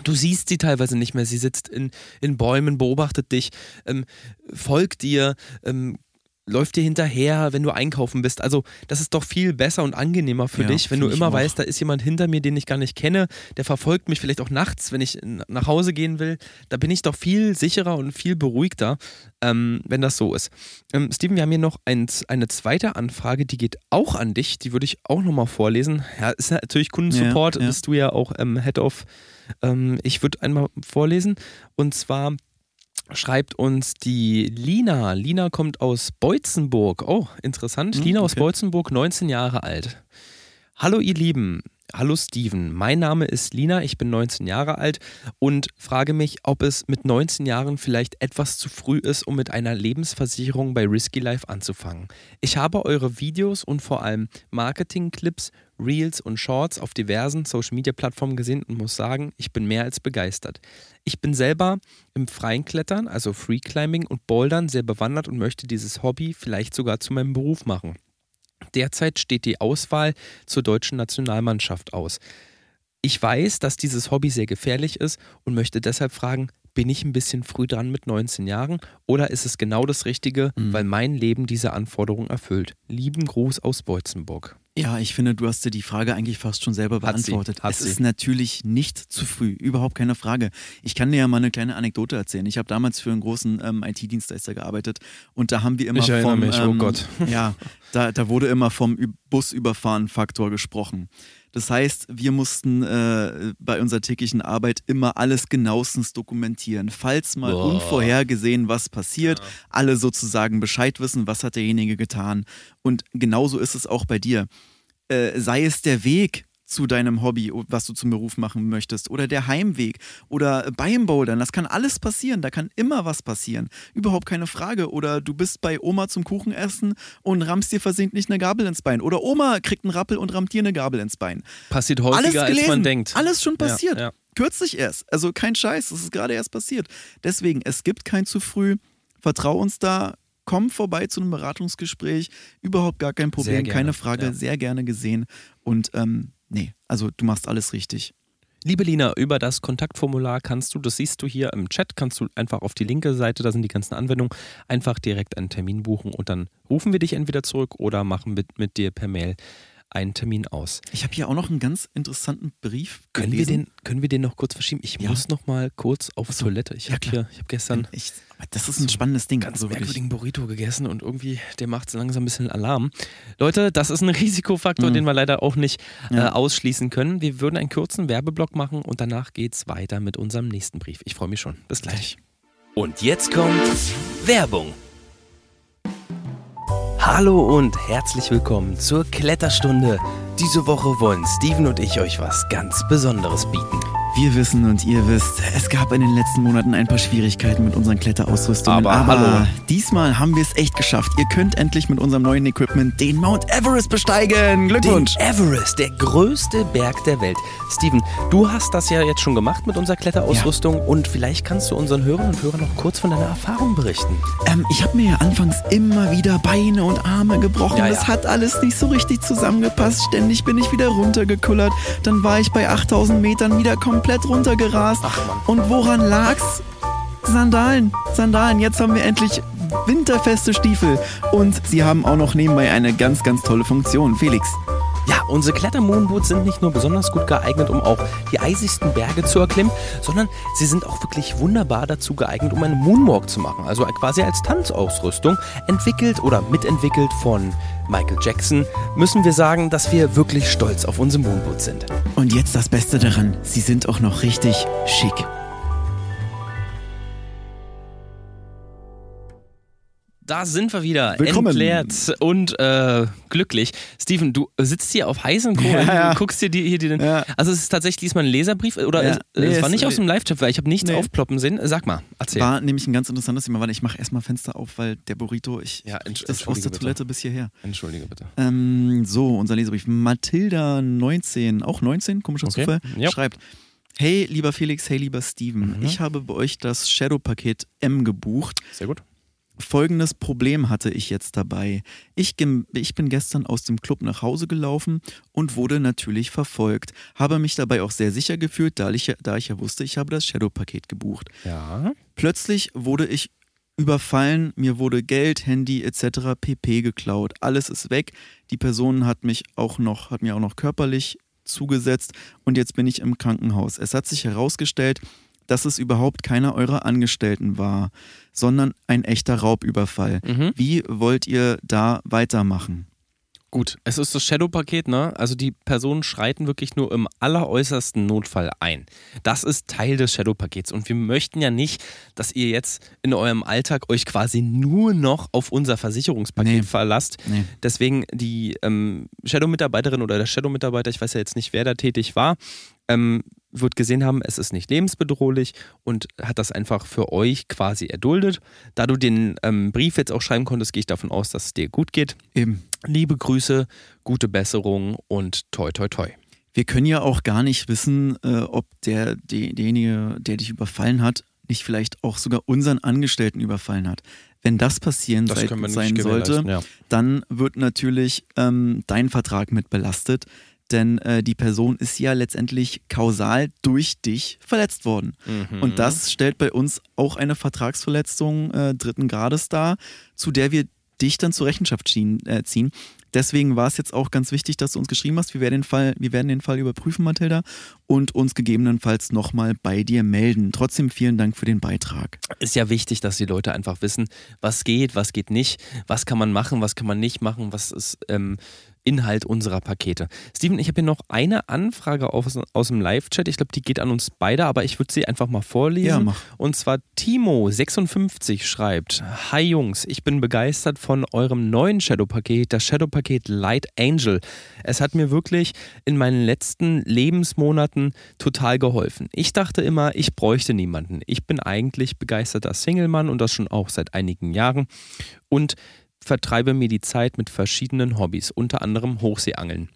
[0.05, 1.27] Du siehst sie teilweise nicht mehr.
[1.27, 1.91] Sie sitzt in,
[2.23, 3.51] in Bäumen, beobachtet dich,
[3.85, 4.07] ähm,
[4.53, 5.99] folgt dir, ähm,
[6.47, 8.41] läuft dir hinterher, wenn du einkaufen bist.
[8.41, 11.33] Also das ist doch viel besser und angenehmer für ja, dich, wenn du immer auch.
[11.33, 14.41] weißt, da ist jemand hinter mir, den ich gar nicht kenne, der verfolgt mich vielleicht
[14.41, 16.39] auch nachts, wenn ich nach Hause gehen will.
[16.69, 18.99] Da bin ich doch viel sicherer und viel beruhigter,
[19.41, 20.51] ähm, wenn das so ist.
[20.93, 24.59] Ähm, Steven, wir haben hier noch ein, eine zweite Anfrage, die geht auch an dich,
[24.59, 26.05] die würde ich auch nochmal vorlesen.
[26.21, 27.67] Ja, ist natürlich Kundensupport, ja, ja.
[27.69, 29.05] bist du ja auch ähm, Head of.
[29.63, 31.37] Ähm, ich würde einmal vorlesen
[31.77, 32.35] und zwar
[33.11, 35.13] schreibt uns die Lina.
[35.13, 37.03] Lina kommt aus Beutzenburg.
[37.07, 37.97] Oh, interessant.
[37.97, 38.25] Hm, Lina okay.
[38.25, 40.03] aus Beutzenburg, 19 Jahre alt.
[40.77, 41.63] Hallo ihr Lieben,
[41.95, 44.99] Hallo Steven, mein Name ist Lina, ich bin 19 Jahre alt
[45.39, 49.51] und frage mich, ob es mit 19 Jahren vielleicht etwas zu früh ist, um mit
[49.51, 52.09] einer Lebensversicherung bei Risky Life anzufangen.
[52.41, 58.63] Ich habe eure Videos und vor allem Marketing-Clips, Reels und Shorts auf diversen Social-Media-Plattformen gesehen
[58.63, 60.63] und muss sagen, ich bin mehr als begeistert.
[61.05, 61.77] Ich bin selber
[62.15, 66.75] im freien Klettern, also Free Climbing und Bouldern sehr bewandert und möchte dieses Hobby vielleicht
[66.75, 67.97] sogar zu meinem Beruf machen.
[68.75, 70.15] Derzeit steht die Auswahl
[70.47, 72.19] zur deutschen Nationalmannschaft aus.
[73.03, 77.13] Ich weiß, dass dieses Hobby sehr gefährlich ist und möchte deshalb fragen, bin ich ein
[77.13, 80.73] bisschen früh dran mit 19 Jahren oder ist es genau das Richtige, mhm.
[80.73, 82.75] weil mein Leben diese Anforderung erfüllt?
[82.89, 84.57] Lieben Gruß aus Beutzenburg.
[84.77, 87.63] Ja, ich finde, du hast dir die Frage eigentlich fast schon selber beantwortet.
[87.63, 87.89] Hat sie, hat es sie.
[87.91, 90.49] ist natürlich nicht zu früh, überhaupt keine Frage.
[90.83, 92.47] Ich kann dir ja mal eine kleine Anekdote erzählen.
[92.47, 95.01] Ich habe damals für einen großen ähm, IT-Dienstleister gearbeitet
[95.35, 97.07] und da haben wir immer ich vom, mich, oh ähm, Gott.
[97.27, 97.55] ja,
[97.93, 98.97] da, da wurde immer vom
[99.29, 101.11] Busüberfahren-Faktor gesprochen.
[101.53, 106.89] Das heißt, wir mussten äh, bei unserer täglichen Arbeit immer alles genauestens dokumentieren.
[106.89, 107.67] Falls mal Boah.
[107.75, 109.45] unvorhergesehen was passiert, Ja.
[109.71, 112.45] alle sozusagen Bescheid wissen, was hat derjenige getan.
[112.83, 114.47] Und genauso ist es auch bei dir.
[115.09, 119.29] Äh, sei es der Weg zu deinem Hobby, was du zum Beruf machen möchtest, oder
[119.29, 121.39] der Heimweg oder beim Bouldern.
[121.39, 122.43] Das kann alles passieren.
[122.43, 123.69] Da kann immer was passieren.
[123.95, 124.91] Überhaupt keine Frage.
[124.91, 129.01] Oder du bist bei Oma zum Kuchenessen und rammst dir versehentlich eine Gabel ins Bein.
[129.01, 131.43] Oder Oma kriegt einen Rappel und rammt dir eine Gabel ins Bein.
[131.71, 133.15] Passiert Alles häufiger, als man denkt.
[133.17, 133.97] Alles schon passiert.
[133.99, 134.13] Ja, ja.
[134.35, 135.11] Kürzlich erst.
[135.13, 135.91] Also kein Scheiß.
[135.91, 136.87] Das ist gerade erst passiert.
[137.23, 138.77] Deswegen, es gibt kein zu früh.
[139.21, 140.15] Vertrau uns da.
[140.45, 142.29] Komm vorbei zu einem Beratungsgespräch.
[142.63, 143.65] Überhaupt gar kein Problem.
[143.65, 144.27] Keine Frage.
[144.27, 144.33] ja.
[144.33, 145.27] Sehr gerne gesehen.
[145.61, 146.33] Und ähm,
[146.93, 148.13] also du machst alles richtig.
[148.65, 152.29] Liebe Lina, über das Kontaktformular kannst du, das siehst du hier im Chat, kannst du
[152.35, 154.31] einfach auf die linke Seite, da sind die ganzen Anwendungen,
[154.69, 158.59] einfach direkt einen Termin buchen und dann rufen wir dich entweder zurück oder machen mit,
[158.59, 159.37] mit dir per Mail
[159.95, 160.81] einen Termin aus.
[160.93, 164.23] Ich habe hier auch noch einen ganz interessanten Brief Können wir, den, können wir den
[164.23, 164.81] noch kurz verschieben?
[164.85, 165.09] Ich Ja.
[165.11, 166.45] muss noch mal kurz auf so.
[166.47, 166.75] Toilette.
[166.75, 168.13] Ich Ja, habe hier, ich habe gestern Ich,
[168.51, 169.41] das ist ein spannendes Ding.
[169.41, 172.91] ganz also merkwürdigen Burrito gegessen und irgendwie, der macht so langsam ein bisschen Alarm.
[173.39, 174.95] Leute, das ist ein Risikofaktor, Mhm.
[174.95, 176.33] den wir leider auch nicht äh, Ja.
[176.33, 177.21] ausschließen können.
[177.21, 181.01] Wir würden einen kurzen Werbeblock machen und danach geht's weiter mit unserem nächsten Brief.
[181.05, 181.57] Ich freue mich schon.
[181.69, 182.17] Bis gleich.
[182.75, 183.61] Und jetzt kommt
[184.25, 184.73] Werbung.
[187.05, 189.99] Hallo und herzlich willkommen zur Kletterstunde.
[190.39, 193.81] Diese Woche wollen Steven und ich euch was ganz Besonderes bieten.
[194.15, 197.75] Wir wissen und ihr wisst, es gab in den letzten Monaten ein paar Schwierigkeiten mit
[197.75, 198.87] unseren Kletterausrüstungen.
[198.87, 199.47] Aber hallo.
[199.71, 201.11] diesmal haben wir es echt geschafft.
[201.17, 204.69] Ihr könnt endlich mit unserem neuen Equipment den Mount Everest besteigen.
[204.69, 205.15] Glückwunsch!
[205.15, 207.39] Den Everest, der größte Berg der Welt.
[207.71, 211.77] Steven, du hast das ja jetzt schon gemacht mit unserer Kletterausrüstung und vielleicht kannst du
[211.77, 214.15] unseren Hörern und Hörern noch kurz von deiner Erfahrung berichten.
[214.47, 217.79] Ähm, ich habe mir ja anfangs immer wieder Beine und Arme gebrochen.
[217.79, 217.95] Ja, ja.
[217.95, 220.03] Das hat alles nicht so richtig zusammengepasst.
[220.03, 221.73] Ständig bin ich wieder runtergekullert.
[222.03, 225.03] Dann war ich bei 8000 Metern wieder komplett runtergerast.
[225.05, 225.37] Ach, Mann.
[225.47, 226.63] Und woran lag's?
[227.25, 228.59] Sandalen, Sandalen.
[228.59, 229.43] Jetzt haben wir endlich
[229.87, 230.99] winterfeste Stiefel.
[231.33, 234.17] Und sie haben auch noch nebenbei eine ganz, ganz tolle Funktion.
[234.17, 234.47] Felix,
[235.07, 237.99] Ja, unsere Klettermoonboots sind nicht nur besonders gut geeignet, um auch
[238.31, 242.79] die eisigsten Berge zu erklimmen, sondern sie sind auch wirklich wunderbar dazu geeignet, um einen
[242.79, 243.65] Moonwalk zu machen.
[243.67, 245.37] Also quasi als Tanzausrüstung,
[245.67, 247.53] entwickelt oder mitentwickelt von
[247.89, 248.65] Michael Jackson,
[248.97, 251.87] müssen wir sagen, dass wir wirklich stolz auf unsere Moonboots sind.
[252.15, 255.27] Und jetzt das Beste daran, sie sind auch noch richtig schick.
[260.25, 261.49] Da sind wir wieder, Willkommen.
[261.49, 263.73] entleert und äh, glücklich.
[264.01, 266.13] Steven, du sitzt hier auf heißem Kohlen, Ja, ja.
[266.13, 267.25] du guckst dir die, hier die, Ja.
[267.37, 270.07] also es ist tatsächlich diesmal ein Leserbrief oder es, Nee, es war nicht aus dem
[270.07, 270.95] Live-Chat, weil ich habe nichts Nee.
[270.97, 271.59] aufploppen sehen.
[271.65, 272.41] Sag mal, erzähl.
[272.41, 273.59] War nämlich ein ganz interessantes Thema.
[273.59, 276.79] Warte, ich mache erstmal Fenster auf, weil der Burrito, ich Ja, das aus der bitte.
[276.79, 277.49] Toilette bis hierher.
[277.65, 278.25] Entschuldige bitte.
[278.37, 279.87] Ähm, so, unser Leserbrief.
[279.87, 282.61] Mathilda19, auch 19, komischer Okay.
[282.65, 283.11] Zufall, Ja.
[283.11, 283.39] schreibt.
[283.99, 285.79] Hey, lieber Felix, hey, lieber Steven.
[285.81, 285.85] Mhm.
[285.85, 288.61] Ich habe bei euch das Shadow-Paket M gebucht.
[288.73, 289.03] Sehr gut.
[289.63, 291.83] Folgendes Problem hatte ich jetzt dabei.
[292.15, 292.35] Ich,
[292.75, 295.01] ich bin gestern aus dem Club nach Hause gelaufen
[295.33, 296.93] und wurde natürlich verfolgt.
[297.15, 299.99] Habe mich dabei auch sehr sicher gefühlt, da ich, ja- da ich ja wusste, ich
[299.99, 301.29] habe das Shadow-Paket gebucht.
[301.45, 301.93] Ja.
[302.15, 303.31] Plötzlich wurde ich
[303.79, 306.35] überfallen, mir wurde Geld, Handy etc.
[306.41, 307.33] pp geklaut.
[307.41, 308.13] Alles ist weg.
[308.51, 312.13] Die Person hat mich auch noch, hat mir auch noch körperlich zugesetzt
[312.45, 313.79] und jetzt bin ich im Krankenhaus.
[313.79, 315.01] Es hat sich herausgestellt,
[315.53, 317.91] dass es überhaupt keiner eurer Angestellten war,
[318.33, 320.21] sondern ein echter Raubüberfall.
[320.25, 320.53] Mhm.
[320.57, 322.87] Wie wollt ihr da weitermachen?
[323.51, 325.13] Gut, es ist das Shadow-Paket, ne?
[325.15, 328.87] Also die Personen schreiten wirklich nur im alleräußersten Notfall ein.
[329.25, 330.73] Das ist Teil des Shadow-Pakets.
[330.73, 331.85] Und wir möchten ja nicht,
[332.15, 336.63] dass ihr jetzt in eurem Alltag euch quasi nur noch auf unser Versicherungspaket nee.
[336.63, 337.19] verlasst.
[337.27, 337.45] Nee.
[337.63, 342.17] Deswegen die ähm, Shadow-Mitarbeiterin oder der Shadow-Mitarbeiter, ich weiß ja jetzt nicht, wer da tätig
[342.17, 342.37] war,
[342.89, 345.53] ähm, wird gesehen haben, es ist nicht lebensbedrohlich
[345.85, 348.41] und hat das einfach für euch quasi erduldet.
[348.75, 351.55] Da du den ähm, Brief jetzt auch schreiben konntest, gehe ich davon aus, dass es
[351.55, 352.17] dir gut geht.
[352.35, 352.63] Eben.
[352.87, 353.67] Liebe Grüße,
[354.05, 356.09] gute Besserung und toi toi toi.
[356.55, 361.01] Wir können ja auch gar nicht wissen, äh, ob der, der, derjenige, der dich überfallen
[361.03, 364.03] hat, nicht vielleicht auch sogar unseren Angestellten überfallen hat.
[364.43, 365.41] Wenn das passieren das
[365.73, 366.61] sein sollte, ja.
[366.89, 370.27] dann wird natürlich ähm, dein Vertrag mit belastet
[370.73, 375.15] denn äh, die Person ist ja letztendlich kausal durch dich verletzt worden.
[375.27, 375.63] Mhm.
[375.63, 379.77] Und das stellt bei uns auch eine Vertragsverletzung äh, dritten Grades dar,
[380.15, 380.65] zu der wir
[381.01, 382.25] dich dann zur Rechenschaft ziehen.
[382.27, 382.71] Äh, ziehen.
[383.15, 385.35] Deswegen war es jetzt auch ganz wichtig, dass du uns geschrieben hast.
[385.35, 387.43] Wir werden den Fall, wir werden den Fall überprüfen, Mathilda,
[387.87, 390.51] und uns gegebenenfalls nochmal bei dir melden.
[390.53, 392.19] Trotzdem vielen Dank für den Beitrag.
[392.39, 394.09] Ist ja wichtig, dass die Leute einfach wissen,
[394.41, 397.71] was geht, was geht nicht, was kann man machen, was kann man nicht machen, was
[397.71, 398.39] ist ähm,
[398.85, 400.09] Inhalt unserer Pakete.
[400.37, 403.29] Steven, ich habe hier noch eine Anfrage aus, aus dem Live-Chat.
[403.29, 405.87] Ich glaube, die geht an uns beide, aber ich würde sie einfach mal vorlesen.
[405.87, 406.21] Ja, mach.
[406.37, 413.29] Und zwar Timo56 schreibt: Hi Jungs, ich bin begeistert von eurem neuen Shadow-Paket, das Shadow-Paket
[413.29, 414.21] Light Angel.
[414.65, 415.53] Es hat mir wirklich
[415.85, 419.09] in meinen letzten Lebensmonaten total geholfen.
[419.13, 421.01] Ich dachte immer, ich bräuchte niemanden.
[421.07, 424.67] Ich bin eigentlich begeisterter Single-Mann und das schon auch seit einigen Jahren.
[425.29, 425.55] Und
[426.05, 429.69] vertreibe mir die Zeit mit verschiedenen Hobbys, unter anderem Hochseeangeln.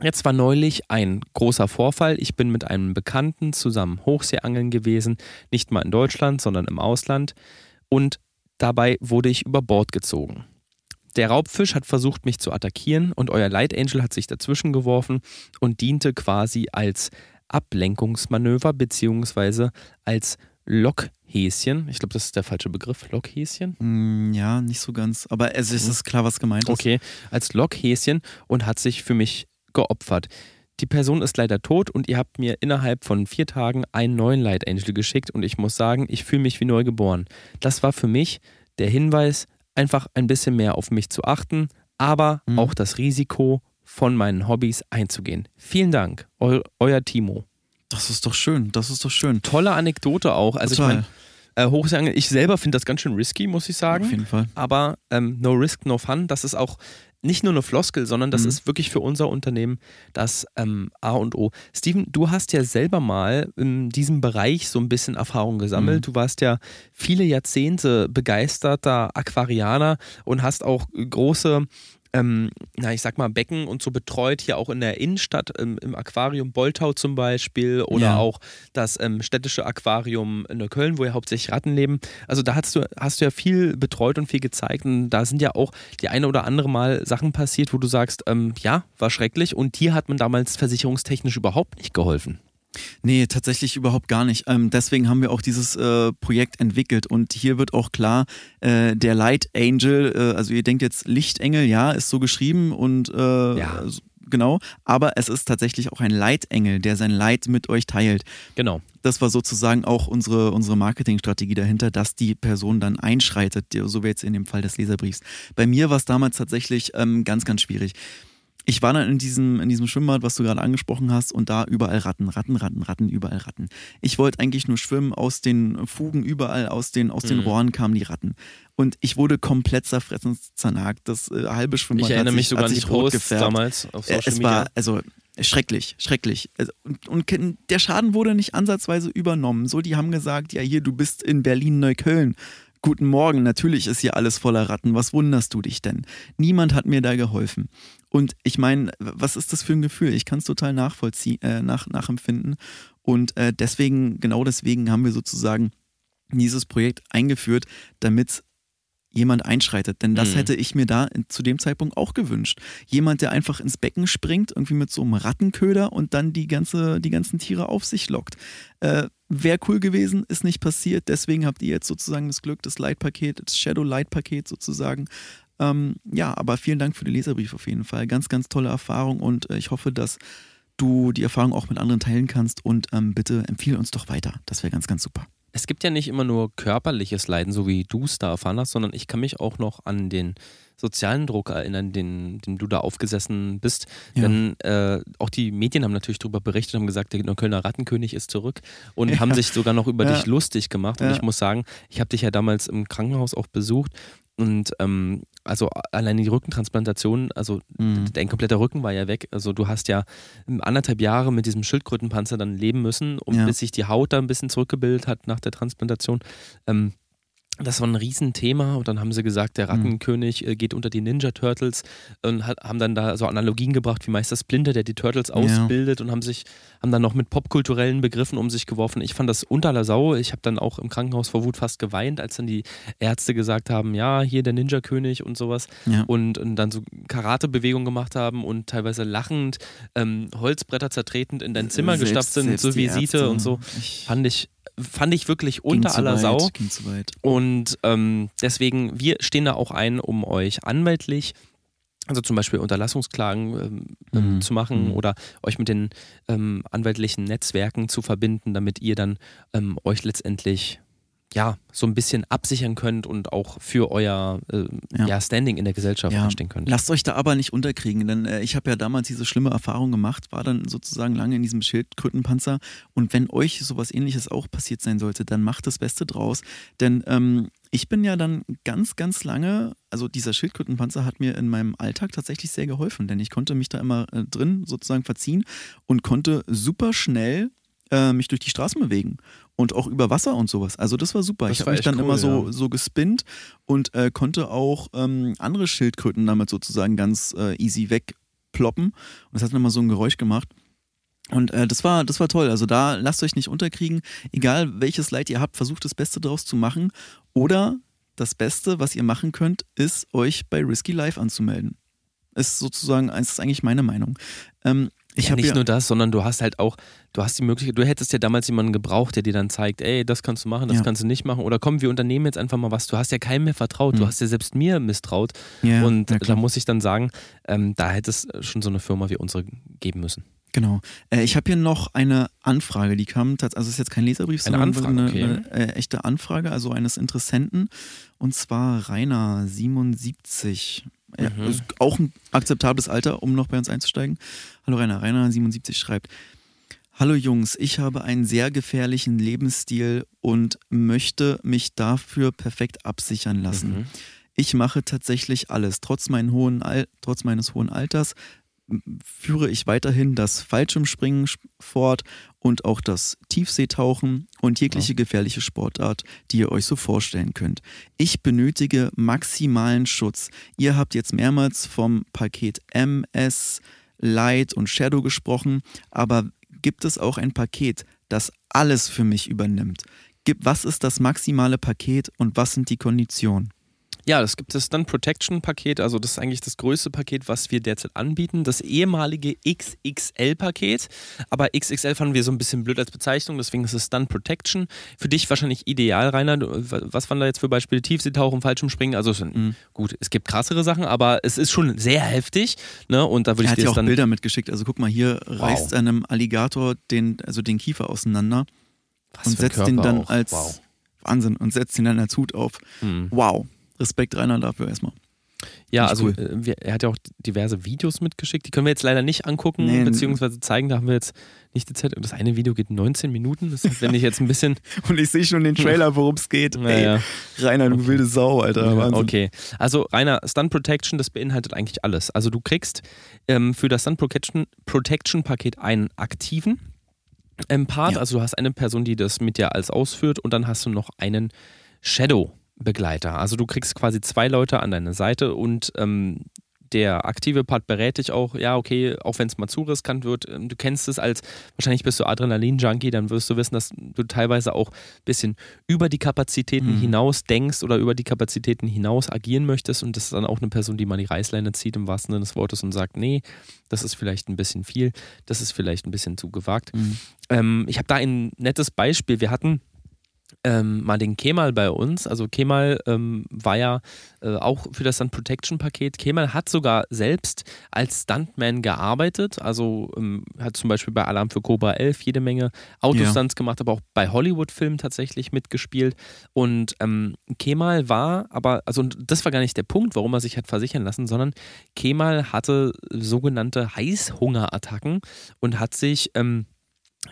[0.00, 2.16] Jetzt war neulich ein großer Vorfall.
[2.20, 5.16] Ich bin mit einem Bekannten zusammen Hochseeangeln gewesen,
[5.50, 7.34] nicht mal in Deutschland, sondern im Ausland.
[7.88, 8.20] Und
[8.58, 10.44] dabei wurde ich über Bord gezogen.
[11.16, 15.20] Der Raubfisch hat versucht, mich zu attackieren und euer Light Angel hat sich dazwischen geworfen
[15.58, 17.10] und diente quasi als
[17.48, 19.70] Ablenkungsmanöver bzw.
[20.04, 20.36] als
[20.68, 21.88] Lockhäschen.
[21.88, 23.10] Ich glaube, das ist der falsche Begriff.
[23.10, 23.76] Lockhäschen?
[23.78, 25.26] Mm, ja, nicht so ganz.
[25.30, 26.70] Aber es ist, ist klar, was gemeint ist.
[26.70, 27.00] Okay,
[27.30, 30.28] als Lockhäschen und hat sich für mich geopfert.
[30.80, 34.40] Die Person ist leider tot und ihr habt mir innerhalb von vier Tagen einen neuen
[34.40, 37.24] Light Angel geschickt und ich muss sagen, ich fühle mich wie neu geboren.
[37.60, 38.38] Das war für mich
[38.78, 42.58] der Hinweis, einfach ein bisschen mehr auf mich zu achten, aber mhm.
[42.58, 45.48] auch das Risiko von meinen Hobbys einzugehen.
[45.56, 47.47] Vielen Dank, eu euer Timo.
[47.88, 49.42] Das ist doch schön, das ist doch schön.
[49.42, 50.56] Tolle Anekdote auch.
[50.56, 50.90] Also Total.
[50.90, 51.06] ich meine,
[51.66, 54.04] äh, Hochseeangeln, ich selber finde das ganz schön risky, muss ich sagen.
[54.04, 54.46] Auf jeden Fall.
[54.54, 56.78] Aber ähm, no risk, no fun, das ist auch
[57.20, 58.48] nicht nur eine Floskel, sondern das mhm.
[58.48, 59.78] ist wirklich für unser Unternehmen
[60.12, 61.50] das ähm, A und O.
[61.74, 66.06] Steven, du hast ja selber mal in diesem Bereich so ein bisschen Erfahrung gesammelt.
[66.06, 66.12] Mhm.
[66.12, 66.58] Du warst ja
[66.92, 71.66] viele Jahrzehnte begeisterter Aquarianer und hast auch große
[72.12, 75.78] ähm, na, ich sag mal, Becken und so betreut, hier auch in der Innenstadt, im,
[75.78, 78.16] im Aquarium Boltau zum Beispiel oder ja.
[78.16, 78.40] auch
[78.72, 82.00] das ähm, städtische Aquarium in Köln, wo ja hauptsächlich Ratten leben.
[82.26, 85.42] Also da hast du, hast du ja viel betreut und viel gezeigt und da sind
[85.42, 89.10] ja auch die eine oder andere Mal Sachen passiert, wo du sagst, ähm, ja, war
[89.10, 92.40] schrecklich und dir hat man damals versicherungstechnisch überhaupt nicht geholfen.
[93.02, 94.44] Nee, tatsächlich überhaupt gar nicht.
[94.46, 98.26] Ähm, deswegen haben wir auch dieses äh, Projekt entwickelt und hier wird auch klar,
[98.60, 103.08] äh, der Light Angel, äh, also ihr denkt jetzt Lichtengel, ja, ist so geschrieben und
[103.08, 103.82] äh, ja.
[104.26, 108.22] genau, aber es ist tatsächlich auch ein Leitengel, der sein Leid mit euch teilt.
[108.54, 108.80] Genau.
[109.02, 114.08] Das war sozusagen auch unsere, unsere Marketingstrategie dahinter, dass die Person dann einschreitet, so wie
[114.08, 115.20] jetzt in dem Fall des Leserbriefs.
[115.54, 117.94] Bei mir war es damals tatsächlich ähm, ganz, ganz schwierig
[118.68, 121.64] ich war dann in diesem, in diesem Schwimmbad, was du gerade angesprochen hast, und da
[121.64, 123.70] überall Ratten, Ratten, Ratten, Ratten, überall Ratten.
[124.02, 127.44] Ich wollte eigentlich nur schwimmen, aus den Fugen überall, aus den, aus den mhm.
[127.44, 128.34] Rohren kamen die Ratten.
[128.76, 131.08] Und ich wurde komplett zerfressen, zernagt.
[131.08, 134.22] Das äh, halbe Schwimmbad ich erinnere mich sich, sogar an die Posts damals auf Social
[134.26, 135.00] Es war, also
[135.40, 136.50] schrecklich, schrecklich.
[136.58, 139.66] Also, und, und, der Schaden wurde nicht ansatzweise übernommen.
[139.66, 142.36] So, die haben gesagt, ja hier, du bist in Berlin-Neukölln.
[142.80, 144.94] Guten Morgen, natürlich ist hier alles voller Ratten.
[144.94, 146.06] Was wunderst du dich denn?
[146.36, 147.68] Niemand hat mir da geholfen.
[148.08, 150.12] Und ich meine, was ist das für ein Gefühl?
[150.14, 152.56] Ich kann es total nachvollziehen, äh, nach, nachempfinden.
[153.02, 155.72] Und äh, deswegen, genau deswegen haben wir sozusagen
[156.30, 157.64] dieses Projekt eingeführt,
[158.00, 158.44] damit
[159.10, 160.02] jemand einschreitet.
[160.02, 160.34] Denn das mhm.
[160.34, 162.60] hätte ich mir da zu dem Zeitpunkt auch gewünscht.
[162.86, 167.00] Jemand, der einfach ins Becken springt, irgendwie mit so einem Rattenköder und dann die, ganze,
[167.00, 168.36] die ganzen Tiere auf sich lockt.
[168.80, 171.08] Äh, Wäre cool gewesen, ist nicht passiert.
[171.08, 175.06] Deswegen habt ihr jetzt sozusagen das Glück, das Light-Paket, das Shadow-Light-Paket sozusagen.
[175.58, 178.06] Ähm, ja, aber vielen Dank für den Leserbrief auf jeden Fall.
[178.06, 180.18] Ganz, ganz tolle Erfahrung und äh, ich hoffe, dass
[180.76, 184.40] du die Erfahrung auch mit anderen teilen kannst und ähm, bitte empfehle uns doch weiter.
[184.46, 185.26] Das wäre ganz, ganz super.
[185.52, 188.70] es gibt ja nicht immer nur körperliches Leiden, so wie du es da erfahren hast,
[188.70, 190.34] sondern ich kann mich auch noch an den
[190.80, 193.86] sozialen Druck erinnern, den, den du da aufgesessen bist.
[194.14, 194.22] Ja.
[194.22, 198.14] Denn äh, auch die Medien haben natürlich darüber berichtet und haben gesagt, der Kölner Rattenkönig
[198.14, 198.60] ist zurück
[198.94, 199.20] und ja.
[199.20, 200.14] haben sich sogar noch über ja.
[200.14, 201.00] dich lustig gemacht.
[201.00, 203.92] Und ich muss sagen, ich habe dich ja damals im Krankenhaus auch besucht
[204.38, 208.06] und ähm, also allein die Rückentransplantation, also mhm.
[208.12, 209.26] dein kompletter Rücken war ja weg.
[209.32, 210.04] Also du hast ja
[210.60, 214.28] anderthalb Jahre mit diesem Schildkrötenpanzer dann leben müssen, um, bis sich die Haut da ein
[214.28, 216.20] bisschen zurückgebildet hat nach der Transplantation.
[216.68, 216.92] Ähm,
[217.58, 219.70] das war ein Riesenthema und dann haben sie gesagt, der mhm.
[219.70, 220.58] Rattenkönig mhm.
[220.58, 221.82] geht unter die Ninja Turtles
[222.22, 226.00] und hat, haben dann da so Analogien gebracht wie Meister Splinter, der die Turtles ausbildet
[226.00, 226.04] ja.
[226.04, 226.44] und haben sich
[226.82, 229.02] haben dann noch mit popkulturellen Begriffen um sich geworfen.
[229.02, 230.14] Ich fand das unter aller Sau.
[230.14, 232.62] Ich habe dann auch im Krankenhaus vor Wut fast geweint, als dann die
[233.00, 236.04] Ärzte gesagt haben, ja, hier der Ninja König und sowas ja.
[236.06, 239.58] und, und, dann so Karatebewegungen gemacht haben und teilweise lachend
[239.94, 243.58] ähm, Holzbretter zertretend in dein Zimmer selbst, gestapft sind, so Visite und so.
[243.78, 244.48] Ich fand ich
[244.80, 246.48] fand ich wirklich unter aller weit, Sau.
[247.22, 251.34] Und ähm, deswegen, wir stehen da auch ein, um euch anwaltlich
[252.08, 254.40] also zum Beispiel Unterlassungsklagen ähm, ähm, mhm.
[254.40, 254.92] zu machen mhm.
[254.94, 255.90] oder euch mit den
[256.26, 259.18] ähm, anwaltlichen Netzwerken zu verbinden, damit ihr dann
[259.52, 260.80] ähm, euch letztendlich
[261.34, 264.64] ja, so ein bisschen absichern könnt und auch für euer äh,
[264.96, 265.06] ja.
[265.06, 265.20] ja.
[265.20, 266.24] Standing in der Gesellschaft ja.
[266.24, 266.68] einstehen könnt.
[266.68, 269.90] Lasst euch da aber nicht unterkriegen, denn äh, ich habe ja damals diese schlimme Erfahrung
[269.90, 272.58] gemacht, war dann sozusagen lange in diesem Schildkrötenpanzer
[272.94, 276.42] und wenn euch sowas ähnliches auch passiert sein sollte, dann macht das Beste draus,
[276.80, 281.48] denn ähm, ich bin ja dann ganz, ganz lange, also dieser Schildkrötenpanzer hat mir in
[281.48, 285.44] meinem Alltag tatsächlich sehr geholfen, denn ich konnte mich da immer äh, drin sozusagen verziehen
[285.86, 287.50] und konnte super schnell
[287.90, 289.18] äh, mich durch die Straßen bewegen
[289.56, 290.76] und auch über Wasser und sowas.
[290.76, 291.48] Also das war super.
[291.48, 292.52] Das ich habe mich dann cool, immer so, ja.
[292.52, 293.24] so gespinnt
[293.66, 298.86] und äh, konnte auch ähm, andere Schildkröten damit sozusagen ganz äh, easy wegploppen.
[298.86, 298.94] Und
[299.32, 300.48] das hat dann immer so ein Geräusch gemacht.
[301.30, 302.50] Und äh, das war, das war toll.
[302.50, 304.00] Also da lasst euch nicht unterkriegen.
[304.32, 306.92] Egal welches Leid ihr habt, versucht das Beste draus zu machen.
[307.34, 307.76] Oder
[308.16, 311.76] das Beste, was ihr machen könnt, ist euch bei Risky Life anzumelden.
[312.34, 314.18] Ist sozusagen, das ist eigentlich meine Meinung.
[314.64, 316.76] Ähm, ich ja, nicht ja nur das, sondern du hast halt auch,
[317.12, 320.04] du hast die Möglichkeit, du hättest ja damals jemanden gebraucht, der dir dann zeigt, ey,
[320.04, 320.82] das kannst du machen, das ja.
[320.82, 321.42] kannst du nicht machen.
[321.42, 322.86] Oder komm, wir unternehmen jetzt einfach mal was.
[322.86, 324.00] Du hast ja keinem mehr vertraut, mhm.
[324.00, 325.32] du hast ja selbst mir misstraut.
[325.62, 327.10] Ja, und da muss ich dann sagen,
[327.46, 329.44] ähm, da hätte es schon so eine Firma wie unsere
[329.80, 330.24] geben müssen.
[330.52, 330.80] Genau.
[331.10, 334.46] Äh, ich habe hier noch eine Anfrage, die kam, also es ist jetzt kein Leserbrief,
[334.46, 335.22] eine sondern Anfrage, eine, okay.
[335.50, 337.68] eine äh, echte Anfrage, also eines Interessenten.
[338.18, 340.82] Und zwar Rainer77.
[341.18, 341.44] Ja, mhm.
[341.48, 344.18] ist auch ein akzeptables Alter, um noch bei uns einzusteigen.
[344.66, 346.08] Hallo Rainer, Rainer77 schreibt,
[346.92, 353.70] Hallo Jungs, ich habe einen sehr gefährlichen Lebensstil und möchte mich dafür perfekt absichern lassen.
[353.70, 353.86] Mhm.
[354.34, 355.80] Ich mache tatsächlich alles.
[355.80, 356.64] Trotz, hohen
[357.00, 358.14] trotz meines hohen Alters
[359.04, 361.26] führe ich weiterhin das Fallschirmspringen
[361.58, 362.02] fort
[362.38, 367.60] und auch das Tiefseetauchen und jegliche gefährliche Sportart, die ihr euch so vorstellen könnt.
[367.96, 370.30] Ich benötige maximalen Schutz.
[370.56, 373.60] Ihr habt jetzt mehrmals vom Paket MS,
[373.98, 376.30] Light und Shadow gesprochen, aber
[376.62, 379.82] gibt es auch ein Paket, das alles für mich übernimmt?
[380.40, 383.50] Was ist das maximale Paket und was sind die Konditionen?
[384.08, 387.50] Ja, es gibt das Stunt Protection Paket, also das ist eigentlich das größte Paket, was
[387.50, 388.42] wir derzeit anbieten.
[388.42, 390.88] Das ehemalige XXL Paket,
[391.28, 394.66] aber XXL fanden wir so ein bisschen blöd als Bezeichnung, deswegen ist es Stunt Protection.
[394.96, 396.38] Für dich wahrscheinlich ideal, Rainer.
[396.40, 397.82] Was waren da jetzt für Beispiele?
[397.82, 398.96] Tiefseetauchen, Fallschirmspringen?
[398.96, 399.54] Also mhm.
[399.74, 402.56] gut, es gibt krassere Sachen, aber es ist schon sehr heftig.
[402.88, 403.04] Ne?
[403.04, 404.48] Und da würde ich hat dir auch Bilder mitgeschickt.
[404.48, 405.40] Also guck mal, hier wow.
[405.42, 408.46] reißt einem Alligator den, also den Kiefer auseinander
[409.12, 410.08] was und setzt den dann auch.
[410.08, 410.58] als wow.
[411.02, 412.52] Wahnsinn und setzt ihn dann als Hut auf.
[412.80, 413.08] Mhm.
[413.10, 413.46] Wow.
[413.80, 414.92] Respekt, Rainer, dafür erstmal.
[415.70, 416.18] Ja, also cool.
[416.18, 418.46] äh, wir, er hat ja auch diverse Videos mitgeschickt.
[418.46, 420.68] Die können wir jetzt leider nicht angucken nee, beziehungsweise zeigen.
[420.68, 421.12] Da haben wir jetzt
[421.52, 421.92] nicht die Zeit.
[421.96, 423.50] Das eine Video geht 19 Minuten.
[423.50, 424.56] Das ist, wenn ich jetzt ein bisschen.
[424.88, 426.56] Und ich sehe schon den Trailer, worum es geht.
[426.68, 426.96] Naja.
[426.96, 427.86] Ey, Rainer, du okay.
[427.86, 428.74] wilde Sau, Alter.
[428.74, 429.30] Ja, okay.
[429.58, 432.10] Also, Rainer, Stunt Protection, das beinhaltet eigentlich alles.
[432.10, 432.82] Also, du kriegst
[433.28, 436.58] ähm, für das Stunt Protection, Protection Paket einen aktiven
[437.48, 437.94] ähm, Part.
[437.94, 438.00] Ja.
[438.00, 440.70] Also, du hast eine Person, die das mit dir als ausführt und dann hast du
[440.70, 441.30] noch einen
[441.80, 442.32] Shadow.
[442.58, 443.18] Begleiter.
[443.18, 446.24] Also du kriegst quasi zwei Leute an deine Seite und ähm,
[446.72, 450.28] der aktive Part berät dich auch, ja, okay, auch wenn es mal zu riskant wird,
[450.28, 451.22] ähm, du kennst es als,
[451.56, 455.88] wahrscheinlich bist du Adrenalin-Junkie, dann wirst du wissen, dass du teilweise auch ein bisschen über
[455.88, 456.80] die Kapazitäten mhm.
[456.80, 460.48] hinaus denkst oder über die Kapazitäten hinaus agieren möchtest und das ist dann auch eine
[460.48, 463.22] Person, die mal die Reißleine zieht im wahrsten Sinne des Wortes und sagt, nee,
[463.68, 464.92] das ist vielleicht ein bisschen viel,
[465.26, 466.74] das ist vielleicht ein bisschen zu gewagt.
[466.74, 466.96] Mhm.
[467.30, 469.20] Ähm, ich habe da ein nettes Beispiel.
[469.20, 469.60] Wir hatten
[470.44, 472.06] ähm, mal den Kemal bei uns.
[472.06, 473.80] Also Kemal ähm, war ja
[474.20, 475.98] äh, auch für das Stunt Protection Paket.
[475.98, 479.40] Kemal hat sogar selbst als Stuntman gearbeitet.
[479.40, 483.36] Also ähm, hat zum Beispiel bei Alarm für Cobra 11 jede Menge Autostunts ja.
[483.36, 485.96] gemacht, aber auch bei Hollywood-Filmen tatsächlich mitgespielt.
[486.32, 490.36] Und ähm, Kemal war, aber, also das war gar nicht der Punkt, warum er sich
[490.36, 491.32] hat versichern lassen, sondern
[491.74, 495.00] Kemal hatte sogenannte Heißhungerattacken
[495.40, 496.46] und hat sich ähm,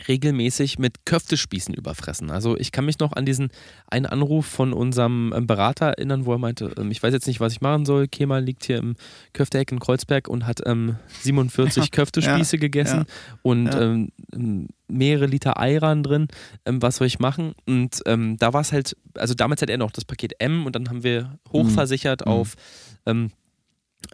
[0.08, 2.30] regelmäßig mit Köftespießen überfressen.
[2.30, 3.50] Also ich kann mich noch an diesen
[3.88, 7.40] einen Anruf von unserem ähm, Berater erinnern, wo er meinte, ähm, ich weiß jetzt nicht,
[7.40, 8.08] was ich machen soll.
[8.08, 8.96] Kemal liegt hier im
[9.32, 15.26] Köfteheck in Kreuzberg und hat ähm, 47 ja, Köftespieße ja, gegessen ja, und ähm, mehrere
[15.26, 16.28] Liter Eiran drin.
[16.64, 17.54] Ähm, was soll ich machen?
[17.66, 20.76] Und ähm, da war es halt, also damals hat er noch das Paket M und
[20.76, 22.32] dann haben wir hochversichert mhm.
[22.32, 22.54] auf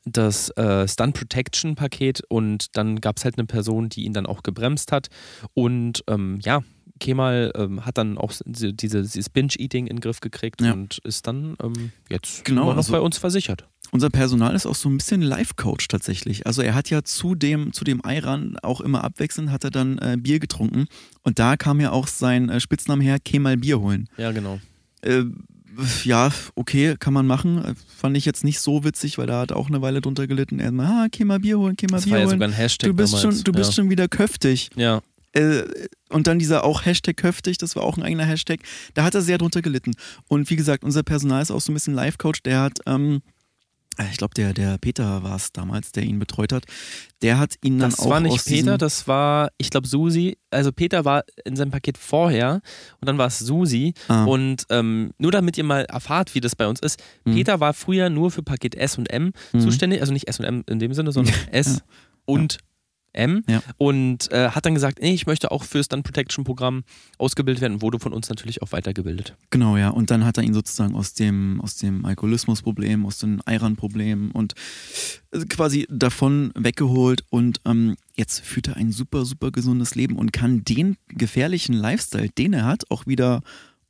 [0.04, 4.26] das äh, Stunt Protection Paket und dann gab es halt eine Person, die ihn dann
[4.26, 5.08] auch gebremst hat
[5.54, 6.62] und ähm, ja,
[7.02, 10.72] Kemal ähm, hat dann auch diese, dieses Binge-Eating in den Griff gekriegt ja.
[10.72, 13.66] und ist dann ähm, jetzt genau, noch also bei uns versichert.
[13.90, 16.46] Unser Personal ist auch so ein bisschen Life-Coach tatsächlich.
[16.46, 19.98] Also er hat ja zu dem, zu dem Eiran auch immer abwechselnd, hat er dann
[19.98, 20.86] äh, Bier getrunken
[21.24, 24.08] und da kam ja auch sein äh, Spitzname her, Kemal Bier holen.
[24.16, 24.60] Ja, genau.
[25.02, 25.24] Äh,
[26.04, 27.76] ja, okay, kann man machen.
[27.96, 30.58] Fand ich jetzt nicht so witzig, weil da hat auch eine Weile drunter gelitten.
[30.58, 32.36] Er mal, ah, geh mal Bier holen, geh mal das Bier war ja holen.
[32.36, 33.36] Sogar ein Hashtag du bist damals.
[33.36, 33.74] schon, du bist ja.
[33.74, 34.70] schon wieder köftig.
[34.76, 35.02] Ja.
[35.32, 35.62] Äh,
[36.10, 38.60] und dann dieser auch Hashtag köftig, das war auch ein eigener Hashtag.
[38.94, 39.94] Da hat er sehr drunter gelitten.
[40.28, 42.42] Und wie gesagt, unser Personal ist auch so ein bisschen Life-Coach.
[42.42, 43.31] Der hat ähm, äh,
[44.10, 46.64] ich glaube, der, der Peter war es damals, der ihn betreut hat.
[47.20, 48.04] Der hat ihn dann das auch.
[48.04, 50.38] Das war nicht Peter, das war, ich glaube, Susi.
[50.50, 52.60] Also Peter war in seinem Paket vorher
[53.00, 53.94] und dann war es Susi.
[54.08, 54.24] Ah.
[54.24, 57.02] Und ähm, nur damit ihr mal erfahrt, wie das bei uns ist.
[57.24, 57.34] Mhm.
[57.34, 59.60] Peter war früher nur für Paket S und M mhm.
[59.60, 61.82] zuständig, also nicht S und M in dem Sinne, sondern S ja.
[62.24, 62.58] und
[63.12, 63.62] M ja.
[63.78, 66.84] und äh, hat dann gesagt, nee, ich möchte auch fürs Stun Protection Programm
[67.18, 69.36] ausgebildet werden und wurde von uns natürlich auch weitergebildet.
[69.50, 69.90] Genau, ja.
[69.90, 74.54] Und dann hat er ihn sozusagen aus dem, aus dem Alkoholismusproblem, aus den Eiran-Problemen und
[75.32, 80.32] äh, quasi davon weggeholt und ähm, jetzt führt er ein super, super gesundes Leben und
[80.32, 83.42] kann den gefährlichen Lifestyle, den er hat, auch wieder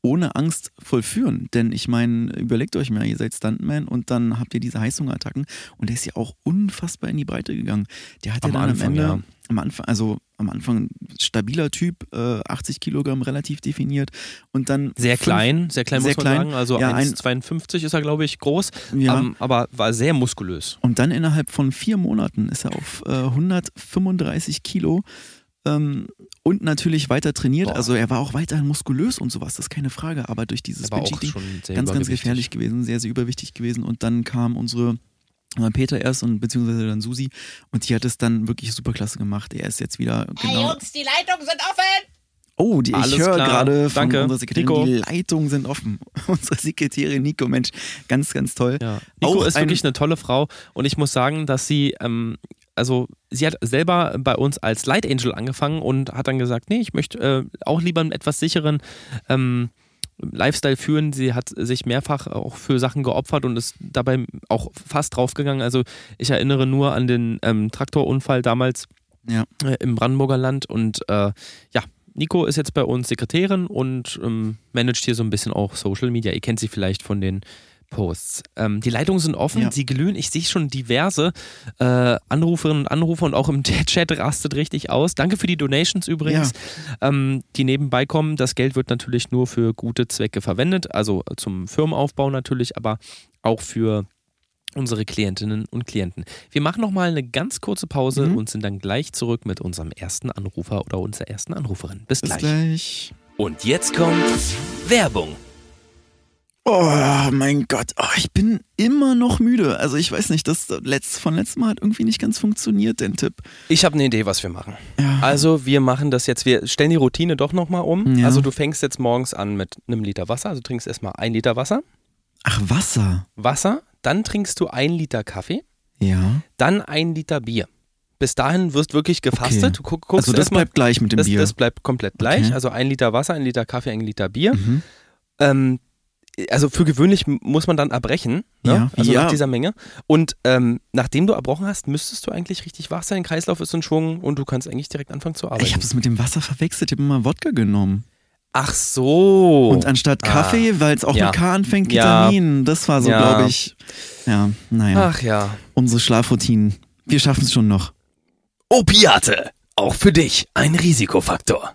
[0.03, 1.49] ohne Angst vollführen.
[1.55, 5.47] Denn ich meine, überlegt euch mal, ihr seid Stuntman und dann habt ihr diese Heißhungerattacken
[5.79, 7.87] und der ist ja auch unfassbar in die Breite gegangen.
[8.25, 9.21] Der hat am ja dann Anfang, am Ende, ja.
[9.49, 10.89] am Anfang, also am Anfang
[11.21, 14.11] stabiler Typ, äh, 80 Kilogramm relativ definiert
[14.51, 14.93] und dann.
[14.97, 16.37] Sehr fünf, klein, sehr klein sehr muss man klein.
[16.39, 16.55] sagen.
[16.55, 19.21] Also ja, 1,52 ist er, glaube ich, groß, ja.
[19.21, 20.79] ähm, aber war sehr muskulös.
[20.81, 25.03] Und dann innerhalb von vier Monaten ist er auf äh, 135 Kilo
[25.65, 26.09] ähm,
[26.43, 27.69] und natürlich weiter trainiert.
[27.69, 27.77] Boah.
[27.77, 30.29] Also er war auch weiterhin muskulös und sowas, das ist keine Frage.
[30.29, 31.33] Aber durch dieses Bench-Ding
[31.75, 33.85] ganz, ganz gefährlich gewesen, sehr, sehr überwichtig gewesen.
[33.85, 34.99] Und dann kam unsere
[35.59, 37.29] äh, Peter erst und beziehungsweise dann Susi
[37.71, 39.55] und die hat es dann wirklich super klasse gemacht.
[39.55, 40.41] Er ist jetzt wieder genau.
[40.41, 42.13] Hey Jungs, die Leitungen sind offen!
[42.57, 44.23] Oh, die, ich höre gerade von Danke.
[44.23, 44.85] unserer Sekretärin, Nico.
[44.85, 45.99] die Leitungen sind offen.
[46.27, 47.71] Unsere Sekretärin Nico, Mensch,
[48.09, 48.79] ganz, ganz toll.
[48.81, 49.01] Ja.
[49.21, 52.37] Nico Auch ist wirklich eine tolle Frau und ich muss sagen, dass sie ähm,
[52.75, 56.81] also sie hat selber bei uns als Light Angel angefangen und hat dann gesagt, nee,
[56.81, 58.79] ich möchte äh, auch lieber einen etwas sicheren
[59.29, 59.71] ähm,
[60.19, 61.13] Lifestyle führen.
[61.13, 65.63] Sie hat sich mehrfach auch für Sachen geopfert und ist dabei auch fast draufgegangen.
[65.63, 65.83] Also
[66.19, 68.87] ich erinnere nur an den ähm, Traktorunfall damals
[69.29, 69.45] ja.
[69.65, 71.33] äh, im Brandenburger Land und äh,
[71.73, 71.83] ja,
[72.15, 76.11] Nico ist jetzt bei uns Sekretärin und ähm, managt hier so ein bisschen auch Social
[76.11, 76.33] Media.
[76.33, 77.41] Ihr kennt sie vielleicht von den
[77.93, 78.43] Posts.
[78.57, 79.71] Ähm, die Leitungen sind offen, ja.
[79.71, 80.17] sie glühen.
[80.17, 81.33] Ich sehe schon diverse
[81.79, 85.15] äh, Anruferinnen und Anrufer und auch im Chat rastet richtig aus.
[85.15, 86.53] Danke für die Donations übrigens,
[87.01, 87.09] ja.
[87.09, 88.37] ähm, die nebenbei kommen.
[88.37, 92.99] Das Geld wird natürlich nur für gute Zwecke verwendet, also zum Firmenaufbau natürlich, aber
[93.43, 94.07] auch für
[94.75, 96.25] unsere Klientinnen und Klienten.
[96.51, 98.37] Wir machen nochmal eine ganz kurze Pause mhm.
[98.39, 102.05] und sind dann gleich zurück mit unserem ersten Anrufer oder unserer ersten Anruferin.
[102.09, 102.41] Bis, Bis gleich.
[102.41, 103.15] gleich.
[103.37, 104.25] Und jetzt kommt
[104.89, 105.37] Werbung.
[106.65, 106.81] Oh
[107.31, 109.79] mein Gott, oh, ich bin immer noch müde.
[109.79, 113.17] Also ich weiß nicht, das letzt, von letztem Mal hat irgendwie nicht ganz funktioniert, den
[113.17, 113.35] Tipp.
[113.69, 114.77] Ich habe eine Idee, was wir machen.
[114.99, 115.21] Ja.
[115.21, 118.17] Also wir machen das jetzt, wir stellen die Routine doch nochmal um.
[118.17, 118.27] Ja.
[118.27, 121.57] Also du fängst jetzt morgens an mit einem Liter Wasser, also trinkst erstmal ein Liter
[121.57, 121.83] Wasser.
[122.45, 123.27] Ach, Wasser?
[123.37, 125.63] Wasser, dann trinkst du ein Liter Kaffee.
[126.01, 126.43] Ja.
[126.57, 127.69] Dann ein Liter Bier.
[128.19, 129.65] Bis dahin wirst wirklich gefastet.
[129.65, 129.73] Okay.
[129.73, 131.41] Du guck, guckst also das bleibt gleich mit dem das, Bier.
[131.41, 132.47] Das bleibt komplett gleich.
[132.47, 132.55] Okay.
[132.55, 134.55] Also ein Liter Wasser, ein Liter Kaffee, ein Liter Bier.
[134.55, 134.83] Mhm.
[135.41, 135.81] Ähm,
[136.51, 138.73] also für gewöhnlich muss man dann erbrechen, ne?
[138.73, 139.25] ja, also ja.
[139.25, 139.75] nach dieser Menge.
[140.07, 143.23] Und ähm, nachdem du erbrochen hast, müsstest du eigentlich richtig wach sein.
[143.23, 145.65] Kreislauf ist in Schwung und du kannst eigentlich direkt anfangen zu arbeiten.
[145.65, 146.91] Ich habe es mit dem Wasser verwechselt.
[146.91, 148.05] Ich habe immer Wodka genommen.
[148.55, 149.71] Ach so.
[149.71, 150.81] Und anstatt Kaffee, ah.
[150.81, 151.27] weil es auch ja.
[151.27, 152.59] mit K anfängt, Ketamin.
[152.59, 152.65] Ja.
[152.65, 153.77] Das war so, glaube ich.
[154.27, 155.11] Ja, naja.
[155.11, 155.57] Ach ja.
[155.75, 156.75] Unsere Schlafroutinen.
[157.07, 157.93] Wir schaffen es schon noch.
[158.69, 159.51] Opiate.
[159.75, 161.75] Auch für dich ein Risikofaktor.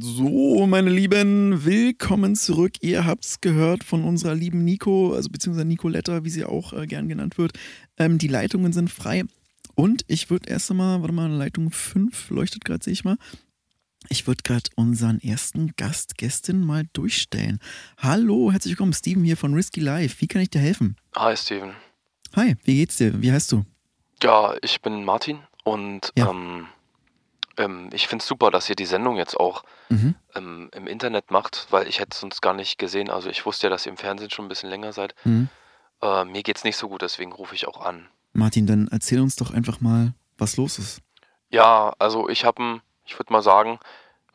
[0.00, 2.72] So, meine Lieben, willkommen zurück.
[2.80, 7.10] Ihr habt's gehört von unserer lieben Nico, also beziehungsweise Nicoletta, wie sie auch äh, gern
[7.10, 7.52] genannt wird.
[7.98, 9.24] Ähm, die Leitungen sind frei.
[9.74, 13.18] Und ich würde erst einmal, warte mal, Leitung 5 leuchtet gerade, sehe ich mal.
[14.08, 17.58] Ich würde gerade unseren ersten Gast, Gästin mal durchstellen.
[17.98, 20.22] Hallo, herzlich willkommen, Steven hier von Risky Life.
[20.22, 20.96] Wie kann ich dir helfen?
[21.16, 21.74] Hi Steven.
[22.34, 23.20] Hi, wie geht's dir?
[23.20, 23.66] Wie heißt du?
[24.22, 26.30] Ja, ich bin Martin und Ja.
[26.30, 26.66] ähm,
[27.58, 30.14] ähm, ich finde es super, dass ihr die Sendung jetzt auch Mhm.
[30.34, 33.10] ähm, im Internet macht, weil ich hätte es sonst gar nicht gesehen.
[33.10, 35.14] Also ich wusste ja, dass ihr im Fernsehen schon ein bisschen länger seid.
[35.24, 35.48] Mhm.
[36.00, 38.08] Äh, mir geht's nicht so gut, deswegen rufe ich auch an.
[38.32, 41.00] Martin, dann erzähl uns doch einfach mal, was los ist.
[41.50, 43.78] Ja, also ich habe einen, ich würde mal sagen,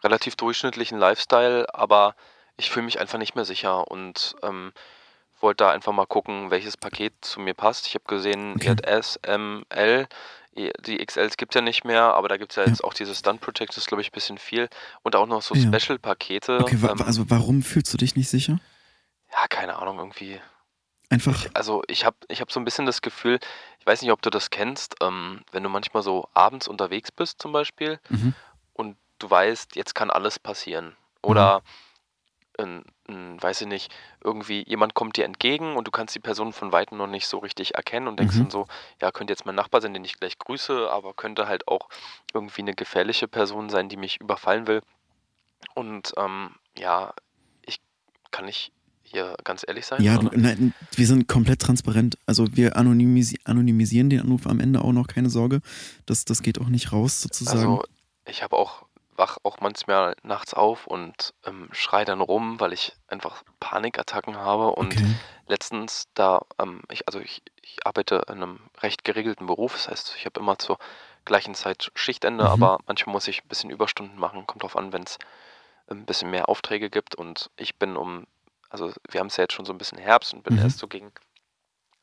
[0.04, 2.16] relativ durchschnittlichen Lifestyle, aber
[2.58, 4.72] ich fühle mich einfach nicht mehr sicher und ähm,
[5.42, 7.88] wollte da einfach mal gucken, welches Paket zu mir passt.
[7.88, 8.66] Ich habe gesehen, Okay.
[8.66, 10.08] ihr habt S, M, L.
[10.58, 12.70] Ihr- Die XLs gibt es ja nicht mehr, aber da gibt es ja Ja.
[12.70, 14.70] jetzt auch diese Stunt Protect, das ist glaube ich ein bisschen viel.
[15.04, 15.62] Und auch noch so Ja.
[15.80, 16.60] Special-Pakete.
[16.62, 18.60] Okay, wa ähm, also warum fühlst du dich nicht sicher?
[19.32, 20.40] ja, keine Ahnung, irgendwie.
[21.10, 23.40] Einfach, Also ich habe ich hab so ein bisschen das Gefühl,
[23.80, 27.42] ich weiß nicht, ob du das kennst, ähm, wenn du manchmal so abends unterwegs bist
[27.42, 28.34] zum Beispiel mhm.
[28.74, 30.96] und du weißt, jetzt kann alles passieren.
[31.22, 31.62] Oder,
[32.58, 33.94] ein, ein, weiß ich nicht,
[34.24, 37.38] irgendwie jemand kommt dir entgegen und du kannst die Person von Weitem noch nicht so
[37.40, 38.42] richtig erkennen und denkst Mhm.
[38.42, 38.68] dann so,
[39.02, 41.90] ja, könnte jetzt mein Nachbar sein, den ich gleich grüße, aber könnte halt auch
[42.34, 44.82] irgendwie eine gefährliche Person sein, die mich überfallen will.
[45.76, 47.14] Und ähm, ja,
[47.66, 47.80] ich
[48.32, 48.72] kann nicht
[49.04, 50.04] hier ganz ehrlich sein.
[50.04, 52.18] Ja, du, nein, wir sind komplett transparent.
[52.26, 55.62] Also wir anonymisi anonymisieren den Anruf am Ende auch noch, keine Sorge.
[56.06, 57.60] Das, das geht auch nicht raus sozusagen.
[57.60, 57.84] Also
[58.28, 58.87] ich habe auch,
[59.18, 64.72] wach auch manchmal nachts auf und ähm, schrei dann rum, weil ich einfach Panikattacken habe.
[64.72, 65.18] Und okay.
[65.48, 70.16] letztens da, ähm, ich, also ich, ich arbeite in einem recht geregelten Beruf, das heißt,
[70.18, 70.78] ich habe immer zur
[71.26, 72.50] gleichen Zeit Schichtende, Mhm.
[72.50, 75.18] aber manchmal muss ich ein bisschen Überstunden machen, kommt drauf an, wenn es
[75.90, 77.16] ein bisschen mehr Aufträge gibt.
[77.16, 78.28] Und ich bin um,
[78.70, 80.60] also wir haben es ja jetzt schon so ein bisschen Herbst und bin Mhm.
[80.60, 81.12] erst so gegen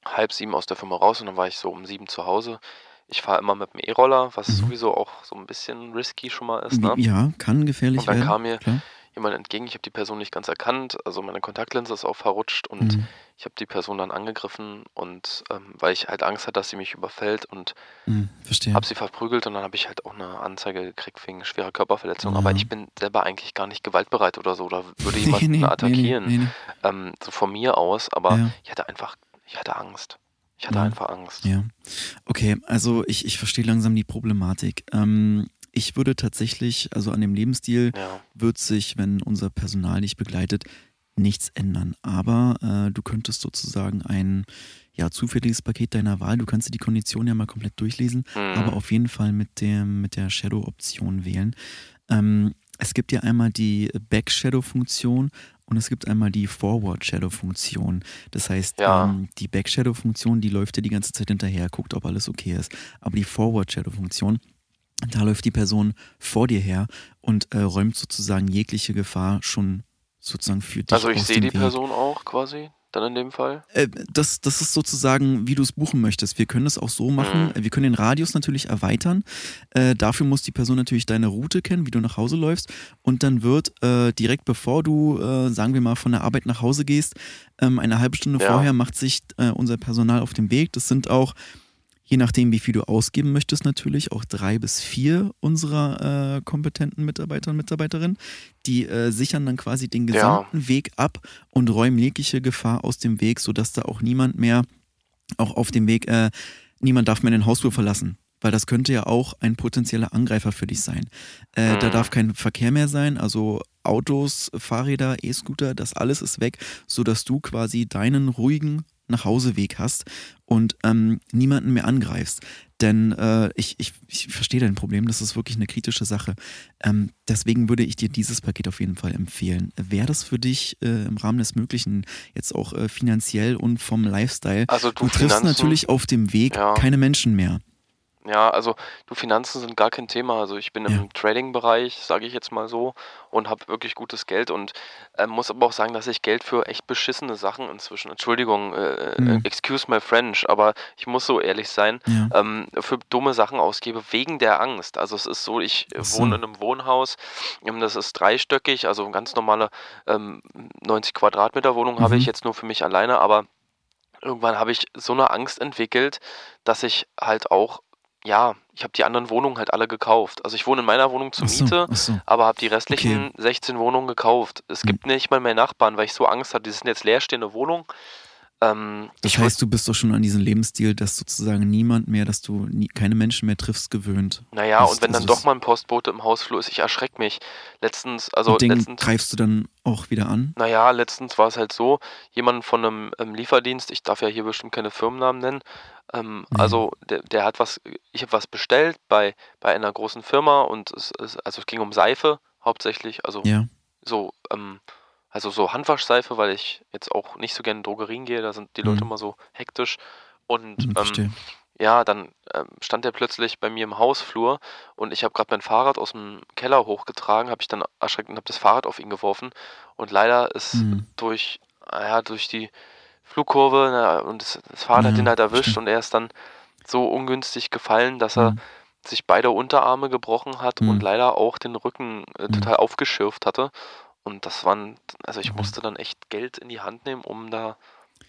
[0.05, 2.61] halb sieben aus der Firma raus und dann war ich so um sieben zu Hause.
[3.09, 4.55] Ich fahre immer mit dem E-Roller, was Mhm.
[4.55, 6.81] sowieso auch so ein bisschen risky schon mal ist.
[6.81, 6.95] Ne?
[6.97, 8.27] Ja, kann gefährlich Und dann werden.
[8.29, 8.81] kam mir klar.
[9.15, 12.67] jemand entgegen, ich habe die Person nicht ganz erkannt, also meine Kontaktlinse ist auch verrutscht
[12.67, 13.05] und Mhm.
[13.37, 16.77] ich habe die Person dann angegriffen und ähm, weil ich halt Angst hatte, dass sie
[16.77, 17.75] mich überfällt und
[18.07, 18.29] Mhm.
[18.75, 22.37] Habe sie verprügelt und dann habe ich halt auch eine Anzeige gekriegt wegen schwerer Körperverletzung.
[22.37, 22.57] Aber Ja.
[22.57, 25.65] ich bin selber eigentlich gar nicht gewaltbereit oder so oder würde Nee, jemanden nee, nee,
[25.65, 26.47] attackieren, nee,
[26.83, 28.13] Ähm, so von mir aus.
[28.13, 28.51] Aber Ja.
[28.63, 30.19] ich hatte einfach, ich hatte Angst.
[30.65, 30.85] Ich hatte Ja.
[30.85, 31.45] einfach Angst.
[31.45, 31.63] Ja.
[32.25, 34.85] Okay, also ich, ich verstehe langsam die Problematik.
[34.93, 38.21] Ähm, ich würde tatsächlich, also an dem Lebensstil Ja.
[38.35, 40.65] wird sich, wenn unser Personal dich begleitet,
[41.17, 41.95] nichts ändern.
[42.01, 42.57] Aber
[42.89, 44.47] äh, du könntest sozusagen ein
[44.95, 48.57] ja, zufälliges Paket deiner Wahl, du kannst dir die Konditionen ja mal komplett durchlesen, Mhm.
[48.57, 51.55] aber auf jeden Fall mit, dem, mit der Shadow-Option wählen.
[52.09, 55.31] Ähm, es gibt ja einmal die Back-Shadow-Funktion
[55.67, 58.03] und es gibt einmal die Forward-Shadow-Funktion.
[58.31, 59.05] Das heißt, Ja.
[59.05, 62.73] ähm, die Back-Shadow-Funktion, die läuft dir die ganze Zeit hinterher, guckt, ob alles okay ist.
[63.01, 64.39] Aber die Forward-Shadow-Funktion,
[65.11, 66.87] da läuft die Person vor dir her
[67.21, 69.83] und äh, räumt sozusagen jegliche Gefahr schon
[70.21, 71.53] sozusagen für dich Also ich sehe die Weg.
[71.61, 73.65] Person auch quasi, dann in dem Fall.
[73.73, 76.39] Äh, das, das ist sozusagen, wie du es buchen möchtest.
[76.39, 77.53] Wir können es auch so machen.
[77.55, 77.63] Mhm.
[77.63, 79.25] Wir können den Radius natürlich erweitern.
[79.71, 82.73] Äh, dafür muss die Person natürlich deine Route kennen, wie du nach Hause läufst.
[83.03, 86.63] Und dann wird äh, direkt bevor du, äh, sagen wir mal, von der Arbeit nach
[86.63, 87.15] Hause gehst,
[87.61, 88.53] ähm, eine halbe Stunde Ja.
[88.53, 90.73] vorher macht sich äh, unser Personal auf den Weg.
[90.73, 91.35] Das sind auch,
[92.05, 97.05] je nachdem, wie viel du ausgeben möchtest, natürlich auch drei bis vier unserer äh, kompetenten
[97.05, 98.19] Mitarbeiter und Mitarbeiterinnen.
[98.67, 100.13] Die äh, sichern dann quasi den Ja.
[100.15, 101.19] gesamten Weg ab
[101.51, 104.63] und räumen jegliche Gefahr aus dem Weg, sodass da auch niemand mehr,
[105.39, 106.31] auch auf dem Weg, äh,
[106.81, 108.19] niemand darf mehr den Hausflur verlassen.
[108.41, 111.07] Weil das könnte ja auch ein potenzieller Angreifer für dich sein.
[111.53, 111.93] Äh, Da Mhm.
[111.93, 117.41] darf kein Verkehr mehr sein, also Autos, Fahrräder, E-Scooter, das alles ist weg, sodass du
[117.41, 120.05] quasi deinen ruhigen Nachhauseweg hast
[120.47, 122.41] und ähm, niemanden mehr angreifst.
[122.81, 126.35] Denn äh, ich, ich, ich verstehe dein Problem, das ist wirklich eine kritische Sache.
[126.83, 129.73] Ähm, deswegen würde ich dir dieses Paket auf jeden Fall empfehlen.
[129.77, 134.05] Wäre das für dich äh, im Rahmen des Möglichen, jetzt auch äh, finanziell und vom
[134.05, 134.65] Lifestyle?
[134.69, 136.75] Also Du du, triffst Finanzen, natürlich auf dem Weg Ja.
[136.75, 137.61] keine Menschen mehr.
[138.27, 138.75] Ja, also
[139.07, 140.41] du Finanzen sind gar kein Thema.
[140.41, 140.91] Also ich bin Ja.
[140.97, 142.95] im Trading-Bereich, sage ich jetzt mal so,
[143.31, 144.73] und habe wirklich gutes Geld und
[145.19, 149.21] äh, muss aber auch sagen, dass ich Geld für echt beschissene Sachen inzwischen, Entschuldigung, äh,
[149.21, 149.29] Mhm.
[149.29, 152.29] äh, excuse my French, aber ich muss so ehrlich sein, Ja.
[152.33, 154.97] ähm, für dumme Sachen ausgebe wegen der Angst.
[154.97, 156.21] Also es ist so, ich äh, Ach so.
[156.21, 157.17] wohne in einem Wohnhaus,
[157.67, 159.69] ähm, das ist dreistöckig, also eine ganz normale
[160.07, 160.41] ähm,
[160.81, 162.21] 90 Quadratmeter Wohnung habe Mhm.
[162.21, 163.45] ich jetzt nur für mich alleine, aber
[164.23, 166.21] irgendwann habe ich so eine Angst entwickelt,
[166.65, 167.83] dass ich halt auch
[168.27, 170.45] ja, ich habe die anderen Wohnungen halt alle gekauft.
[170.45, 172.19] Also ich wohne in meiner Wohnung zur so, Miete, so.
[172.27, 174.65] aber habe die restlichen 16 Wohnungen gekauft.
[174.69, 177.53] Es gibt nicht mal mehr Nachbarn, weil ich so Angst hatte, die sind jetzt leerstehende
[177.53, 177.85] Wohnungen.
[178.73, 182.41] Ähm, Das heißt, du bist doch schon an diesen Lebensstil, dass sozusagen niemand mehr, dass
[182.43, 184.43] du nie, keine Menschen mehr triffst, gewöhnt.
[184.53, 186.79] naja, das- und wenn dann also doch das- mal ein Postbote im Hausflur ist, ich
[186.79, 187.39] erschreck mich.
[187.81, 190.55] Letztens, also und den letztens, greifst du dann auch wieder an.
[190.57, 191.99] naja, letztens war es halt so,
[192.33, 195.61] jemand von einem ähm, Lieferdienst, ich darf ja hier bestimmt keine Firmennamen nennen,
[196.13, 196.61] ähm, Nee.
[196.61, 197.81] also der, der hat was,
[198.13, 201.81] ich habe was bestellt bei, bei einer großen Firma und es, es, also es ging
[201.81, 203.67] um Seife hauptsächlich, also Ja.
[204.05, 204.81] so, ähm,
[205.35, 208.71] also so Handwaschseife, weil ich jetzt auch nicht so gerne in Drogerien gehe, da sind
[208.77, 209.09] die Leute Mhm.
[209.09, 209.99] immer so hektisch.
[210.47, 211.31] Und Hm, ähm,
[211.81, 214.61] ja, dann ähm, stand er plötzlich bei mir im Hausflur
[214.97, 218.37] und ich habe gerade mein Fahrrad aus dem Keller hochgetragen, habe ich dann erschreckt und
[218.37, 219.51] habe das Fahrrad auf ihn geworfen.
[219.97, 221.07] Und leider ist Mhm.
[221.17, 222.71] durch, ah ja, durch die
[223.25, 225.79] Flugkurve na, und das, das Fahrrad hat Ja, ihn halt erwischt verstehe.
[225.79, 226.31] und er ist dann
[226.87, 228.61] so ungünstig gefallen, dass er Mhm.
[229.07, 231.03] sich beide Unterarme gebrochen hat und Mhm.
[231.03, 232.51] leider auch den Rücken äh, Mhm.
[232.51, 233.71] total aufgeschürft hatte.
[234.25, 235.57] Und das waren, also ich Mhm.
[235.57, 237.77] musste dann echt Geld in die Hand nehmen, um da,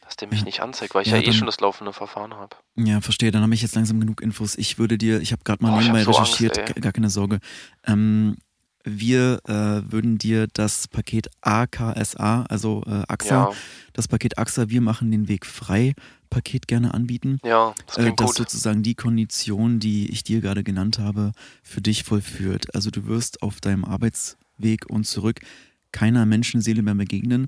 [0.02, 0.46] dass der mich Ja.
[0.46, 2.56] nicht anzeigt, weil ich Ja, ja, eh schon das laufende Verfahren habe.
[2.76, 3.32] Ja, verstehe.
[3.32, 4.56] Dann habe ich jetzt langsam genug Infos.
[4.58, 7.10] Ich würde dir, ich habe gerade mal Oh, nebenbei so Angst, recherchiert, g- gar keine
[7.10, 7.40] Sorge.
[7.86, 8.36] Ähm,
[8.84, 13.52] wir äh, würden dir das Paket AKSA, also äh, AXA, Ja,
[13.94, 15.94] das Paket AXA, wir machen den Weg frei,
[16.30, 17.40] Paket gerne anbieten.
[17.44, 18.36] ja, das Äh, klingt das gut.
[18.36, 21.32] sozusagen die Kondition, die ich dir gerade genannt habe,
[21.64, 22.76] für dich vollführt.
[22.76, 25.40] Also du wirst auf deinem Arbeitsweg und zurück
[25.96, 27.48] keiner Menschenseele mehr begegnen.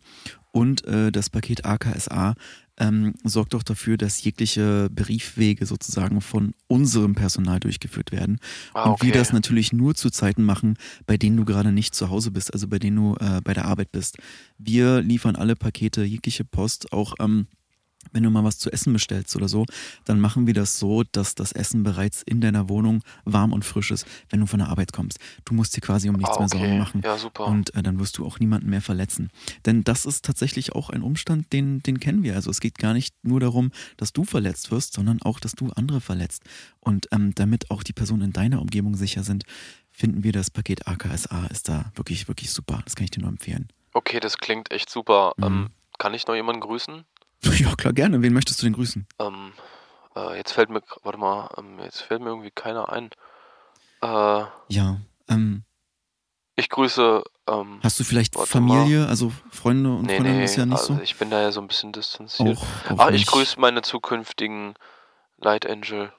[0.54, 2.34] Und äh, das Paket AKSA
[2.78, 8.40] ähm, sorgt auch dafür, dass jegliche Briefwege sozusagen von unserem Personal durchgeführt werden.
[8.74, 9.08] Ah, Und okay.
[9.08, 12.54] wir das natürlich nur zu Zeiten machen, bei denen du gerade nicht zu Hause bist,
[12.54, 14.18] also bei denen du äh, bei der Arbeit bist.
[14.58, 17.48] Wir liefern alle Pakete, jegliche Post, auch ähm,
[18.12, 19.66] wenn du mal was zu essen bestellst oder so,
[20.06, 23.92] dann machen wir das so, dass das Essen bereits in deiner Wohnung warm und frisch
[23.92, 25.20] ist, wenn du von der Arbeit kommst.
[25.46, 26.80] Du musst dir quasi um nichts ah, mehr Sorgen okay.
[26.80, 27.02] machen.
[27.04, 27.46] Ja, super.
[27.46, 29.30] Und äh, dann wirst du auch niemanden mehr verletzen.
[29.66, 32.36] Denn das ist tatsächlich auch ein Umstand, den, den kennen wir.
[32.36, 35.70] Also es geht gar nicht nur darum, dass du verletzt wirst, sondern auch, dass du
[35.72, 36.44] andere verletzt.
[36.80, 39.44] Und ähm, damit auch die Personen in deiner Umgebung sicher sind,
[39.92, 42.82] finden wir das Paket AKSA ist da wirklich, wirklich super.
[42.86, 43.68] Das kann ich dir nur empfehlen.
[43.94, 45.34] okay, das klingt echt super.
[45.38, 45.44] Mhm.
[45.44, 47.04] Ähm, kann ich noch jemanden grüßen?
[47.60, 48.22] Ja, klar, gerne.
[48.22, 49.08] Wen möchtest du denn grüßen?
[49.20, 49.54] Ähm,
[50.16, 53.10] äh, jetzt fällt mir, warte mal, ähm, jetzt fällt mir irgendwie keiner ein.
[54.02, 54.98] Äh, Ja,
[55.30, 55.64] ähm,
[56.56, 60.66] ich grüße, ähm, hast du vielleicht Familie, also Freunde und nee, Freundinnen nee, ist ja
[60.66, 61.02] nicht also so?
[61.02, 62.58] ich bin da ja so ein bisschen distanziert.
[62.58, 64.74] Auch, auch Ah, ich grüße meine zukünftigen
[65.38, 66.12] Light Angel.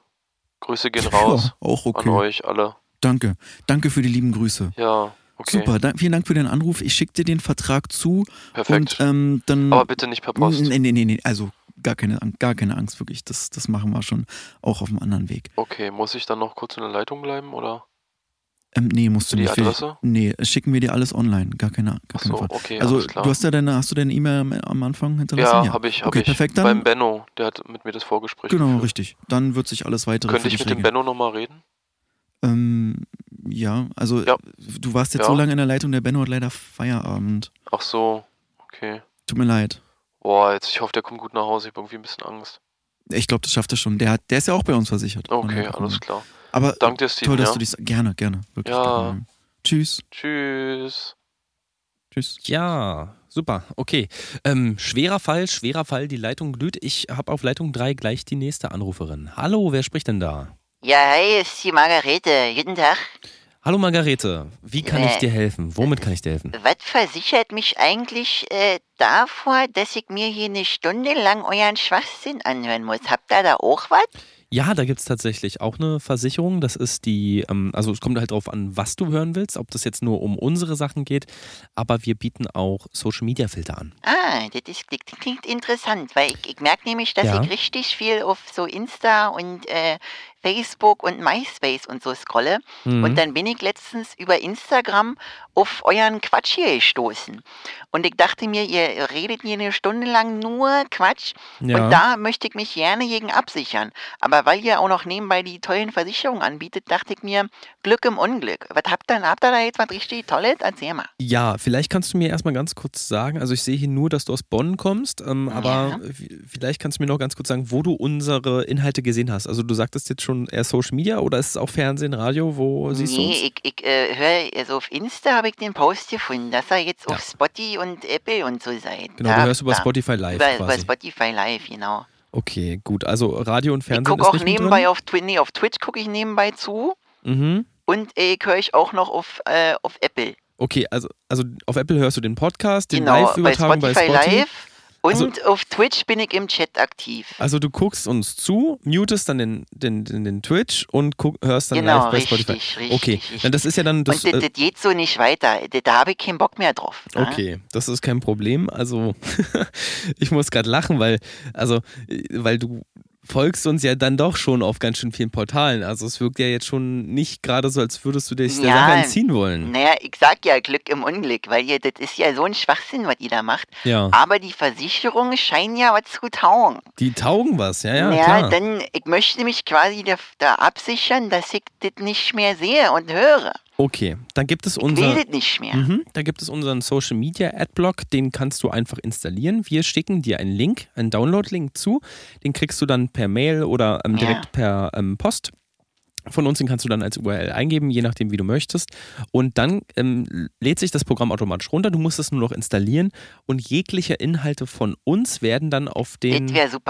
[0.61, 2.09] Grüße gehen raus Ja, auch an okay.
[2.11, 2.77] euch alle.
[3.01, 3.35] Danke.
[3.67, 4.73] Danke für die lieben Grüße.
[4.77, 5.59] Ja, okay.
[5.59, 6.83] Super, da, vielen Dank für den Anruf.
[6.83, 9.01] Ich schicke dir den Vertrag zu Perfekt.
[9.01, 9.73] und ähm, dann.
[9.73, 10.61] Aber bitte nicht per Post.
[10.63, 11.19] Nee, nee, nee, nee.
[11.25, 11.51] Also
[11.83, 13.25] gar keine, gar keine Angst, wirklich.
[13.25, 14.27] Das, das machen wir schon
[14.63, 15.51] auch auf einem anderen Weg.
[15.57, 17.85] Okay, muss ich dann noch kurz in der Leitung bleiben oder
[18.77, 19.57] Ähm, nee, musst du die nicht.
[19.57, 19.97] Wir- Adresse?
[20.03, 21.51] Nee, schicken wir dir alles online.
[21.57, 22.55] Gar keine, gar keine so, Frage.
[22.55, 25.65] okay, Also du hast ja deine, hast du deine E-Mail am, Anfang hinterlassen?
[25.67, 26.25] ja, habe ich, habe Okay, ich.
[26.27, 28.83] perfekt, dann- Beim Benno, der hat mit mir das Vorgespräch Genau, geführt.
[28.85, 29.17] richtig.
[29.29, 30.83] Dann wird sich alles weitere Könnte ich mit dem.
[30.83, 31.63] Benno nochmal reden?
[32.43, 33.07] Ähm,
[33.49, 34.37] ja, also Ja.
[34.59, 35.29] du warst jetzt Ja.
[35.29, 37.51] so lange in der Leitung, der Benno hat leider Feierabend.
[37.73, 38.25] Ach so,
[38.59, 39.03] okay.
[39.27, 39.83] Tut mir leid.
[40.21, 41.69] Boah, jetzt, ich hoffe, der kommt gut nach Hause.
[41.69, 42.61] Ich habe irgendwie ein bisschen Angst.
[43.11, 43.99] Ich glaube, das schafft er schon.
[43.99, 45.31] Der, hat, der ist ja auch bei uns versichert.
[45.31, 46.23] Okay, alles klar.
[46.53, 47.53] Aber Danke dir, Steven, toll, dass ja?
[47.55, 48.75] du dich gerne, gerne, wirklich.
[48.75, 48.83] Ja.
[49.05, 49.27] Problem.
[49.65, 50.01] Tschüss.
[50.11, 51.15] Tschüss.
[52.11, 52.39] Tschüss.
[52.45, 53.65] Ja, super.
[53.77, 54.09] Okay.
[54.45, 56.09] Ähm, schwerer Fall, schwerer Fall.
[56.09, 56.77] Die Leitung glüht.
[56.83, 59.37] Ich habe auf Leitung 3 gleich die nächste Anruferin.
[59.37, 60.58] Hallo, wer spricht denn da?
[60.83, 62.53] Ja, hi, ist die Margarete.
[62.55, 62.97] Guten Tag.
[63.65, 65.77] Hallo Margarete, wie kann ich dir helfen?
[65.77, 66.53] Womit kann ich dir helfen?
[66.63, 72.41] Was versichert mich eigentlich äh, davor, dass ich mir hier eine Stunde lang euren Schwachsinn
[72.43, 73.01] anhören muss?
[73.09, 74.07] Habt ihr da auch was?
[74.51, 76.63] Ja, da gibt es tatsächlich auch eine Versicherung.
[76.63, 79.71] Das ist die, ähm, also es kommt halt darauf an, was du hören willst, ob
[79.71, 81.27] das jetzt nur um unsere Sachen geht,
[81.75, 83.95] aber wir bieten auch Social Media Filter an.
[84.05, 87.43] Ah, das, ist, das klingt interessant, weil ich, ich merke nämlich, dass Ja.
[87.43, 89.99] ich richtig viel auf so Insta und äh,
[90.43, 92.59] Facebook und MySpace und so scrolle.
[92.85, 93.05] Mhm.
[93.05, 95.17] Und dann bin ich letztens über Instagram
[95.55, 97.41] auf euren Quatsch hier gestoßen.
[97.91, 101.33] Und ich dachte mir, ihr redet hier eine Stunde lang nur Quatsch.
[101.61, 101.77] ja.
[101.85, 103.91] Und da möchte ich mich gerne gegen absichern.
[104.21, 107.49] Aber weil ihr auch noch nebenbei die tollen Versicherungen anbietet, dachte ich mir,
[107.83, 108.67] Glück im Unglück.
[108.71, 110.57] Was habt ihr, habt ihr da jetzt was richtig Tolles?
[110.61, 111.07] Erzähl mal.
[111.21, 114.25] Ja, vielleicht kannst du mir erstmal ganz kurz sagen, also ich sehe hier nur, dass
[114.25, 117.71] du aus Bonn kommst, ähm, aber v- vielleicht kannst du mir noch ganz kurz sagen,
[117.71, 119.47] wo du unsere Inhalte gesehen hast.
[119.47, 122.93] Also du sagtest jetzt schon eher Social Media oder ist es auch Fernsehen, Radio, wo
[122.93, 123.29] siehst du uns?
[123.29, 126.79] nee, ich, ich äh, höre, also auf Insta habe ich den Post gefunden, dass ihr
[126.85, 127.17] jetzt Ja.
[127.17, 129.17] auf Spotify und Apple und so seid.
[129.17, 130.81] Genau, Da- du hörst über da- Spotify Live über, über quasi.
[130.83, 132.05] Spotify Live, genau.
[132.31, 133.05] Okay, gut.
[133.05, 135.99] Also Radio und Ich Fernsehen gucke ist auch nebenbei auf Twitch, nee, auf Twitch gucke
[135.99, 136.93] ich nebenbei zu
[137.25, 137.65] Mhm.
[137.87, 140.35] und äh, ich höre ich auch noch auf, äh, auf Apple.
[140.61, 144.15] Okay, also, also auf Apple hörst du den Podcast, den genau, bei Live-Übertragung Spotify, bei
[144.15, 144.37] Spotify.
[144.41, 144.68] Live
[145.09, 147.27] und Also- auf Twitch bin ich im Chat aktiv.
[147.39, 151.71] Also du guckst uns zu, mutest dann den, den, den, den Twitch und guck, hörst
[151.71, 152.79] dann genau, live bei richtig, Spotify.
[152.81, 152.93] richtig.
[152.93, 153.51] Okay, richtig.
[153.51, 154.25] das ist ja dann das.
[154.25, 155.59] und das, äh, das geht so nicht weiter.
[155.71, 157.05] Da, da habe ich keinen Bock mehr drauf.
[157.15, 157.27] ne?
[157.31, 158.69] Okay, das ist kein Problem.
[158.71, 159.15] Also
[160.19, 161.19] ich muss gerade lachen, weil
[161.55, 161.77] also
[162.09, 162.83] äh, weil du
[163.29, 165.83] folgst uns ja dann doch schon auf ganz schön vielen Portalen.
[165.83, 168.75] Also es wirkt ja jetzt schon nicht gerade so, als würdest du dich der Ja,
[168.75, 169.71] Sache entziehen wollen.
[169.73, 173.07] Naja, ich sag ja Glück im Unglück, weil ihr, das ist ja so ein Schwachsinn,
[173.07, 173.69] was ihr da macht.
[173.85, 176.79] Ja, Aber die Versicherungen scheinen ja was zu taugen.
[176.99, 178.51] die taugen was, ja, ja, naja, klar.
[178.51, 183.13] dann, ich möchte mich quasi da, da absichern, dass ich das nicht mehr sehe und
[183.13, 183.53] höre.
[183.81, 185.77] Okay, dann gibt es Ich will unser das nicht mehr.
[185.77, 189.63] Mhm, da gibt es unseren Social Media Adblock, den kannst du einfach installieren.
[189.69, 192.01] Wir schicken dir einen Link, einen Download-Link zu.
[192.43, 194.19] Den kriegst du dann per Mail oder ähm, Ja.
[194.19, 195.53] direkt per ähm, Post.
[196.31, 198.91] Von uns, den kannst du dann als URL eingeben, je nachdem, wie du möchtest.
[199.33, 201.91] Und dann ähm, lädt sich das Programm automatisch runter.
[201.91, 203.11] Du musst es nur noch installieren
[203.47, 206.49] und jegliche Inhalte von uns werden dann auf den.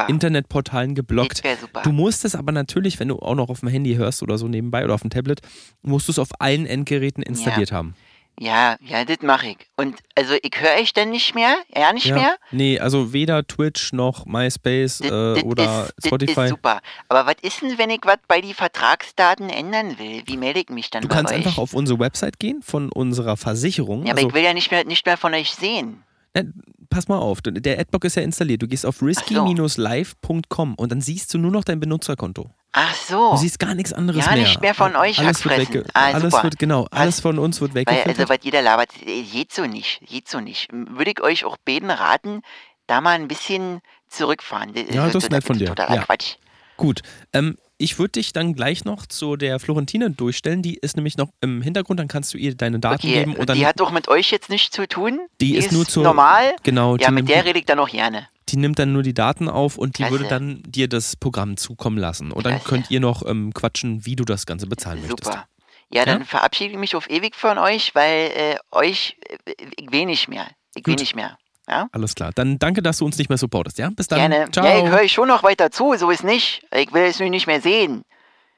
[0.08, 1.42] Internetportalen geblockt.
[1.60, 1.82] Super.
[1.82, 4.48] Du musst es aber natürlich, wenn du auch noch auf dem Handy hörst oder so
[4.48, 5.40] nebenbei oder auf dem Tablet,
[5.82, 7.94] musst du es auf allen Endgeräten installiert haben.
[8.40, 9.56] Ja, ja, das mache ich.
[9.76, 12.36] Und also ich höre euch dann nicht mehr, ja nicht mehr.
[12.52, 16.40] Nee, also weder Twitch noch MySpace Das, äh, das oder ist, Das Spotify.
[16.44, 16.80] ist super.
[17.08, 20.22] Aber was ist denn, wenn ich was bei die Vertragsdaten ändern will?
[20.26, 21.38] Wie melde ich mich dann Du kannst euch?
[21.38, 24.04] einfach auf unsere Website gehen von unserer Versicherung.
[24.06, 26.04] ja, aber also, ich will ja nicht mehr, nicht mehr von euch sehen.
[26.34, 26.52] Ne,
[26.90, 28.62] pass mal auf, der Adblock ist ja installiert.
[28.62, 32.50] Du gehst auf risky-live.com und dann siehst du nur noch dein Benutzerkonto.
[32.72, 33.30] Ach so.
[33.32, 34.42] Du siehst gar nichts anderes Ja, mehr.
[34.42, 35.74] nicht mehr von euch alles wird, abfressen.
[35.74, 36.44] wegge Ah, alles super.
[36.44, 38.18] wird genau, alles Was- von uns wird weggefiltert.
[38.18, 40.00] also, was jeder labert, äh, geht so nicht.
[40.06, 40.68] Geht so nicht.
[40.72, 42.42] Würde ich euch auch beten raten,
[42.86, 44.72] da mal ein bisschen zurückfahren.
[44.92, 45.68] Ja, das ist nett von dir.
[45.68, 46.02] Totaler Ja.
[46.04, 46.36] Quatsch.
[46.76, 47.00] Gut,
[47.32, 50.62] ähm, ich würde dich dann gleich noch zu der Florentine durchstellen.
[50.62, 53.48] Die ist nämlich noch im Hintergrund, dann kannst du ihr deine Daten Okay, geben und
[53.48, 55.20] dann die hat doch mit euch jetzt nichts zu tun.
[55.40, 56.54] Die ist nur zur- normal.
[56.64, 58.28] genau, Ja, die mit der rede ich dann auch gerne.
[58.48, 60.12] die nimmt dann nur die Daten auf und die Klasse.
[60.12, 62.32] würde dann dir das Programm zukommen lassen.
[62.32, 62.68] Und dann Klasse.
[62.68, 65.24] könnt ihr noch ähm, quatschen, wie du das Ganze bezahlen möchtest.
[65.32, 65.46] Super.
[65.90, 66.24] Ja, dann Ja?
[66.26, 69.16] verabschiede ich mich auf ewig von euch, weil äh, euch,
[69.46, 70.46] äh, ich will nicht mehr.
[70.74, 71.00] Ich will Gut.
[71.00, 71.38] nicht mehr.
[71.68, 71.88] Ja?
[71.92, 72.30] Alles klar.
[72.34, 73.90] Dann danke, dass du uns nicht mehr supportest, ja?
[73.90, 74.18] Bis dann.
[74.18, 74.50] Gerne.
[74.50, 74.64] Ciao.
[74.66, 76.62] Ja, ich höre schon noch weiter zu, so ist nicht.
[76.74, 78.02] Ich will es nicht mehr sehen.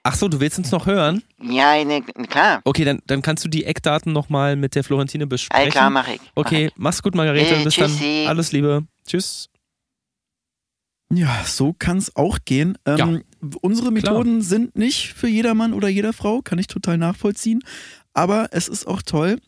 [0.02, 1.22] Ach so, du willst uns noch hören?
[1.42, 2.61] Ja, ne, klar.
[2.64, 5.66] Okay, dann, dann kannst du die Eckdaten nochmal mit der Florentine besprechen.
[5.66, 6.20] All klar, mache ich.
[6.34, 6.72] Mach Okay, ich.
[6.76, 7.54] mach's gut, Margarete.
[7.56, 8.22] Äh, Bis tschüssi.
[8.24, 8.28] dann.
[8.28, 8.84] Alles Liebe.
[9.06, 9.48] Tschüss.
[11.12, 12.78] Ja, so kann es auch gehen.
[12.86, 13.24] Ähm,
[13.62, 17.62] Unsere Methoden sind nicht für jedermann oder jeder Frau, kann ich total nachvollziehen.
[18.14, 19.38] Aber es ist auch toll,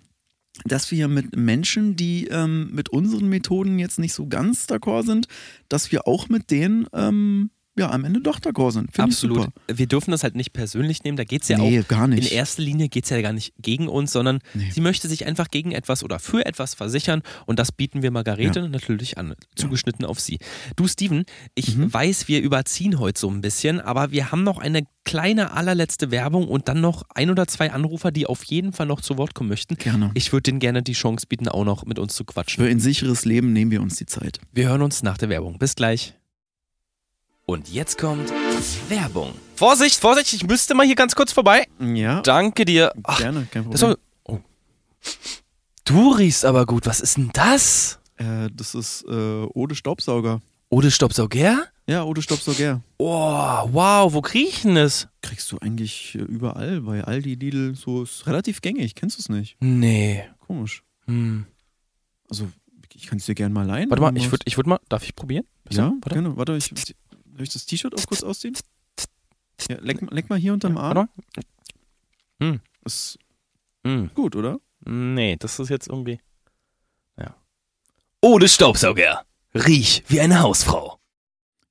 [0.65, 5.27] dass wir mit Menschen, die ähm, mit unseren Methoden jetzt nicht so ganz d'accord sind,
[5.69, 8.93] dass wir auch mit denen ähm, ja am Ende doch d'accord sind.
[8.93, 9.49] Find Absolut.
[9.73, 11.17] Wir dürfen das halt nicht persönlich nehmen.
[11.17, 12.31] Da geht's ja nee, auch gar nicht.
[12.31, 14.71] In erster Linie geht es ja gar nicht gegen uns, sondern Nee.
[14.71, 18.69] sie möchte sich einfach gegen etwas oder für etwas versichern und das bieten wir Margarete
[18.69, 20.39] natürlich an, zugeschnitten auf sie.
[20.77, 21.93] Du, Steven, ich Mhm.
[21.93, 26.47] weiß, wir überziehen heute so ein bisschen, aber wir haben noch eine kleine allerletzte Werbung
[26.49, 29.49] und dann noch ein oder zwei Anrufer, die auf jeden Fall noch zu Wort kommen
[29.49, 29.77] möchten.
[29.77, 30.11] Gerne.
[30.15, 32.63] Ich würde denen gerne die Chance bieten, auch noch mit uns zu quatschen.
[32.65, 34.39] Für ein sicheres Leben nehmen wir uns die Zeit.
[34.53, 35.59] Wir hören uns nach der Werbung.
[35.59, 36.15] Bis gleich.
[37.47, 38.33] Und jetzt kommt
[38.89, 39.33] Werbung.
[39.57, 41.67] Vorsicht, Vorsicht, ich müsste mal hier ganz kurz vorbei.
[41.81, 42.93] Ja, Danke dir.
[43.03, 43.97] Ach, gerne, kein das Problem.
[44.27, 44.39] soll, oh.
[45.85, 46.87] Du riechst aber gut.
[46.87, 47.99] Was ist denn das?
[48.17, 50.41] Äh, das ist äh, Ode Staubsauger.
[50.71, 51.67] Ode Staubsauger?
[51.87, 52.81] Ja, Ode Staubsauger.
[52.99, 53.09] Oh,
[53.73, 55.09] wow, wo kriechen es?
[55.21, 58.95] Kriegst du eigentlich äh, überall, bei Aldi, Lidl, so ist relativ gängig.
[58.95, 59.57] Kennst du es nicht?
[59.61, 60.25] Nee.
[60.47, 60.85] Komisch.
[61.07, 61.47] Hm.
[62.31, 62.49] Also,
[62.95, 63.91] ich kann es dir gerne mal leihen.
[63.91, 65.45] Warte mal, ich würde ich würd mal, darf ich probieren?
[65.69, 66.15] Ja, warte.
[66.15, 66.37] gerne.
[66.37, 66.95] Warte, ich,
[67.33, 68.57] soll ich das T-Shirt auch kurz ausziehen?
[69.69, 71.09] Ja, leck, leck mal hier unterm Arm.
[72.41, 73.19] Warte Ist
[73.87, 74.11] Hm.
[74.15, 74.61] gut, oder?
[74.85, 76.21] Nee, das ist jetzt irgendwie.
[78.25, 79.25] Ode Staubsauger.
[79.53, 81.01] Riech wie eine Hausfrau.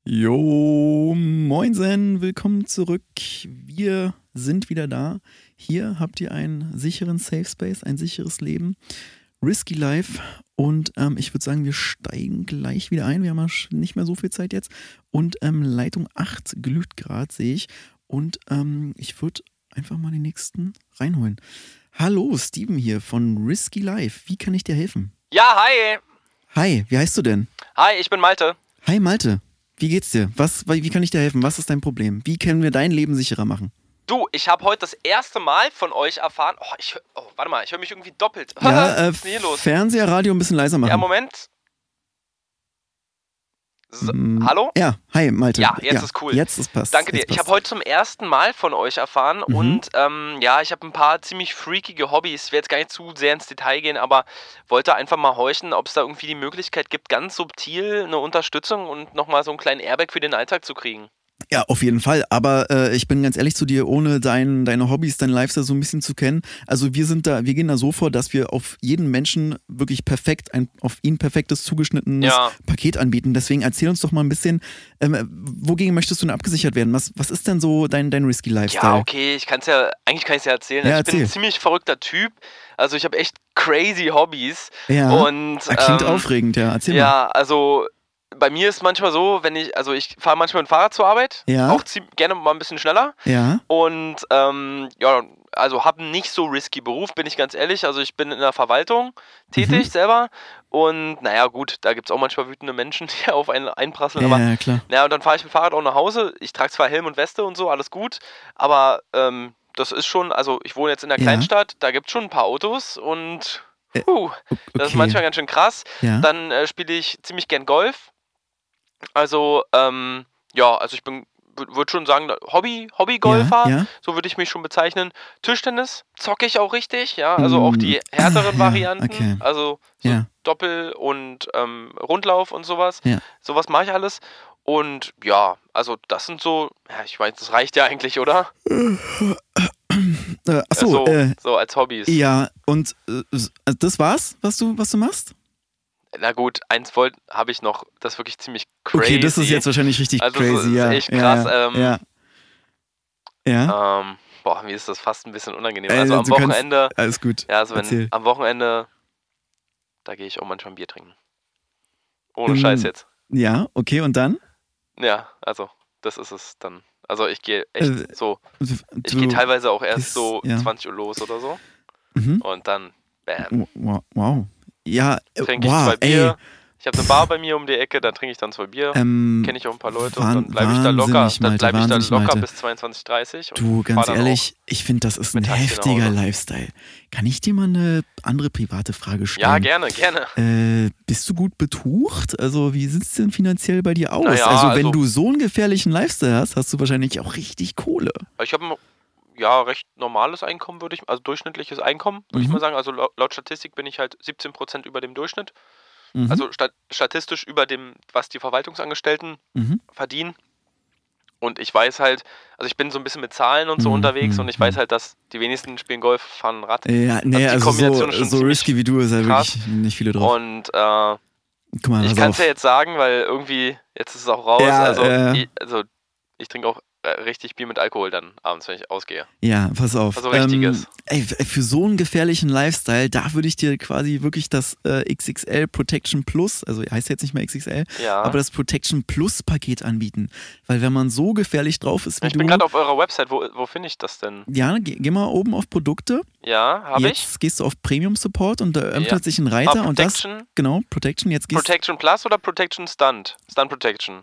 [0.04, 3.04] Jo, moinsen, willkommen zurück.
[3.46, 5.20] Wir sind wieder da.
[5.56, 8.76] Hier habt ihr einen sicheren Safe Space, ein sicheres Leben.
[9.44, 10.22] Risky Life.
[10.56, 13.24] Und ähm, ich würde sagen, wir steigen gleich wieder ein.
[13.24, 14.72] Wir haben ja nicht mehr so viel Zeit jetzt.
[15.10, 17.68] Und ähm, Leitung 8 glüht gerade, sehe ich.
[18.08, 21.38] Und ähm, ich würde einfach mal den nächsten reinholen.
[21.94, 24.22] Hallo, Steven hier von Risky Life.
[24.28, 25.12] Wie kann ich dir helfen?
[25.34, 25.98] Ja, hi.
[26.56, 27.48] Hi, wie heißt du denn?
[27.76, 28.56] Hi, ich bin Malte.
[28.86, 29.42] Hi Malte,
[29.78, 30.30] wie geht's dir?
[30.36, 31.44] Was, wie kann ich dir helfen?
[31.44, 32.22] Was ist dein Problem?
[32.26, 33.72] Wie können wir dein Leben sicherer machen?
[34.08, 36.56] Du, ich habe heute das erste Mal von euch erfahren.
[36.60, 38.54] Oh, ich, oh warte mal, ich höre mich irgendwie doppelt.
[38.62, 39.62] Ja, äh, Was ist denn hier los?
[39.62, 40.90] Fernseher, Radio ein bisschen leiser machen.
[40.90, 41.46] Ja, Moment.
[43.94, 44.72] So, Mm, hallo?
[44.78, 45.62] Ja, hi Malte.
[45.62, 46.34] Ja, jetzt ist cool.
[46.34, 46.94] Jetzt ist passt.
[46.94, 47.18] Danke dir.
[47.20, 47.48] Jetzt Ich passt.
[47.50, 49.56] habe heute zum ersten Mal von euch erfahren Mhm.
[49.56, 52.46] und ähm, ja, ich habe ein paar ziemlich freakige Hobbys.
[52.46, 54.24] Ich werde jetzt gar nicht zu sehr ins Detail gehen, aber
[54.70, 58.88] wollte einfach mal horchen, ob es da irgendwie die Möglichkeit gibt, ganz subtil eine Unterstützung
[58.88, 61.10] und nochmal so einen kleinen Airbag für den Alltag zu kriegen.
[61.50, 62.24] Ja, auf jeden Fall.
[62.30, 65.74] Aber äh, ich bin ganz ehrlich zu dir, ohne dein, deine Hobbys, dein Lifestyle so
[65.74, 66.42] ein bisschen zu kennen.
[66.68, 70.06] Also wir sind da, wir gehen da so vor, dass wir auf jeden Menschen wirklich
[70.06, 72.52] perfekt, ein auf ihn perfektes zugeschnittenes Ja.
[72.66, 73.34] Paket anbieten.
[73.34, 74.62] Deswegen erzähl uns doch mal ein bisschen,
[75.00, 76.94] ähm, wogegen möchtest du denn abgesichert werden?
[76.94, 78.94] Was, was ist denn so dein, dein risky Lifestyle?
[78.94, 80.86] Ja, okay, ich kann es ja, eigentlich kann ich es ja erzählen.
[80.88, 81.34] Ja, Also ich bin ein erzähl.
[81.34, 82.32] ziemlich verrückter Typ.
[82.78, 84.70] Also ich habe echt crazy Hobbys.
[84.88, 86.74] Ja, Und klingt ähm, aufregend, ja.
[86.74, 87.00] Erzähl mal.
[87.00, 87.86] Ja, also
[88.42, 91.06] bei mir ist manchmal so, wenn ich, also ich fahre manchmal mit dem Fahrrad zur
[91.08, 91.70] Arbeit, Ja.
[91.70, 91.84] auch
[92.18, 93.14] gerne mal ein bisschen schneller.
[93.24, 95.22] Ja, Und ähm, ja,
[95.54, 97.86] also habe einen nicht so risky Beruf, bin ich ganz ehrlich.
[97.86, 99.14] Also ich bin in der Verwaltung
[99.52, 99.92] tätig Mhm.
[99.92, 100.30] selber.
[100.70, 104.28] Und naja, gut, da gibt es auch manchmal wütende Menschen, die auf einen einprasseln.
[104.28, 104.80] ja, aber ja, klar.
[104.90, 106.34] naja, und dann fahre ich mit dem Fahrrad auch nach Hause.
[106.40, 108.18] Ich trage zwar Helm und Weste und so, alles gut.
[108.56, 111.24] Aber ähm, das ist schon, also ich wohne jetzt in der Ja.
[111.26, 113.64] Kleinstadt, da gibt es schon ein paar Autos und
[113.94, 114.88] Äh, puh, das Okay.
[114.88, 115.84] ist manchmal ganz schön krass.
[116.02, 116.20] ja.
[116.22, 118.11] Dann äh, spiele ich ziemlich gern Golf.
[119.14, 121.26] Also, ähm, ja, also ich bin,
[121.56, 123.86] würde schon sagen, Hobby, Hobbygolfer, Ja, ja.
[124.02, 125.12] so würde ich mich schon bezeichnen.
[125.42, 129.36] Tischtennis zocke ich auch richtig, ja, also auch die Mm, härteren ja, Varianten, okay.
[129.40, 130.26] also so Ja.
[130.44, 133.02] Doppel und ähm, Rundlauf und sowas.
[133.04, 133.20] Ja.
[133.42, 134.20] Sowas mache ich alles.
[134.64, 138.50] Und ja, also das sind so, ja, ich weiß, das reicht ja eigentlich, oder?
[140.48, 142.08] Äh, achso, so, äh, so als Hobbys.
[142.08, 143.50] ja, und äh, also
[143.80, 145.34] das war's, was du, was du machst?
[146.20, 149.04] Na gut, eins wollte habe ich noch, das ist wirklich ziemlich crazy.
[149.04, 150.92] Okay, das ist jetzt wahrscheinlich richtig Also, das crazy, ist ja.
[150.92, 151.68] echt krass, Ja.
[151.68, 152.00] ähm, ja.
[153.48, 154.02] ja.
[154.02, 155.90] Ähm, boah, mir ist das fast ein bisschen unangenehm.
[155.92, 157.46] Äh, Also am du kannst- Wochenende, Alles gut.
[157.50, 158.08] ja, also wenn erzähl.
[158.12, 158.88] am Wochenende,
[160.04, 161.14] da gehe ich auch manchmal ein Bier trinken.
[162.36, 163.08] Ohne Ähm, Scheiß jetzt.
[163.30, 164.38] Ja, okay, und dann?
[165.00, 165.70] Ja, also,
[166.02, 166.84] das ist es dann.
[167.08, 170.58] Also ich gehe echt Äh, so, ich gehe teilweise auch erst gehst- so ja.
[170.58, 171.60] 20 Uhr los oder so.
[172.16, 172.42] Mhm.
[172.42, 172.94] Und dann,
[173.26, 174.46] bam, Wow.
[174.88, 176.38] Ja, trinke ich wow, zwei Bier.
[176.38, 176.46] ey.
[176.80, 178.92] Ich habe eine Bar bei mir um die Ecke, dann trinke ich dann zwei Bier.
[178.96, 181.32] Ähm, Kenne ich auch ein paar Leute und dann bleibe ich da locker.
[181.40, 182.40] Dann bleibe ich da locker Malte.
[182.40, 183.56] bis 22.30 Uhr.
[183.56, 186.10] Du, ganz ehrlich, ich finde, das ist ein heftiger.
[186.10, 186.70] Lifestyle.
[187.12, 189.38] Kann ich dir mal eine andere private Frage Auch.
[189.38, 189.62] Ja, stellen?
[189.62, 190.86] gerne, gerne.
[190.88, 192.40] Äh, bist du gut betucht?
[192.40, 194.26] Also, wie sieht es denn finanziell bei dir aus?
[194.26, 197.76] Naja, also, wenn also- du so einen gefährlichen Lifestyle hast, hast du wahrscheinlich auch richtig
[197.76, 198.10] Kohle.
[198.42, 198.74] Ich habe ein
[199.42, 202.54] ja, recht normales Einkommen, würde ich, also durchschnittliches Einkommen, würde ich Mhm.
[202.54, 202.76] mal sagen.
[202.76, 205.54] Also laut, Statistik bin ich halt 17% über dem Durchschnitt.
[206.14, 206.30] Mhm.
[206.32, 209.82] Also stat statistisch über dem, was die Verwaltungsangestellten mhm.
[209.92, 210.36] verdienen.
[211.40, 212.24] Und ich weiß halt,
[212.58, 214.60] also ich bin so ein bisschen mit Zahlen und so Mhm, unterwegs mhm, und ich
[214.60, 214.80] weiß mhm.
[214.80, 216.86] halt, dass die wenigsten spielen Golf, fahren Rad.
[216.86, 219.56] Ja, nee, die also Kombination so, so risky wie du ist krass.
[219.56, 220.36] wirklich nicht viele drauf.
[220.36, 224.46] Und äh, mal, ich kann es ja jetzt sagen, weil irgendwie, jetzt ist es auch
[224.46, 224.62] raus.
[224.62, 225.36] Ja, also, äh.
[225.40, 225.82] ich, also
[226.38, 226.80] ich trinke auch
[227.10, 229.26] richtig Bier mit Alkohol dann abends, wenn ich ausgehe.
[229.42, 230.18] Ja, pass auf.
[230.18, 230.86] Also richtiges.
[231.06, 235.04] ey, f- für so einen gefährlichen Lifestyle, da würde ich dir quasi wirklich das äh,
[235.14, 238.22] XXL Protection Plus, also heißt jetzt nicht mehr XXL, Ja.
[238.22, 240.30] aber das Protection Plus Paket anbieten.
[240.68, 242.40] Weil wenn man so gefährlich drauf ist wie ich du.
[242.40, 244.44] bin gerade auf eurer Website, wo, wo finde ich das denn?
[244.48, 246.22] ja, geh, geh mal oben auf Produkte.
[246.44, 247.20] Ja, habe ich.
[247.22, 249.20] Jetzt gehst du auf Premium Support und da öffnet Ja.
[249.20, 250.22] sich ein Reiter Ah, und das.
[250.22, 251.32] Protection, Genau, Protection.
[251.32, 253.38] Jetzt gehst Protection Plus oder Protection Stunt?
[253.52, 254.22] Stunt Protection.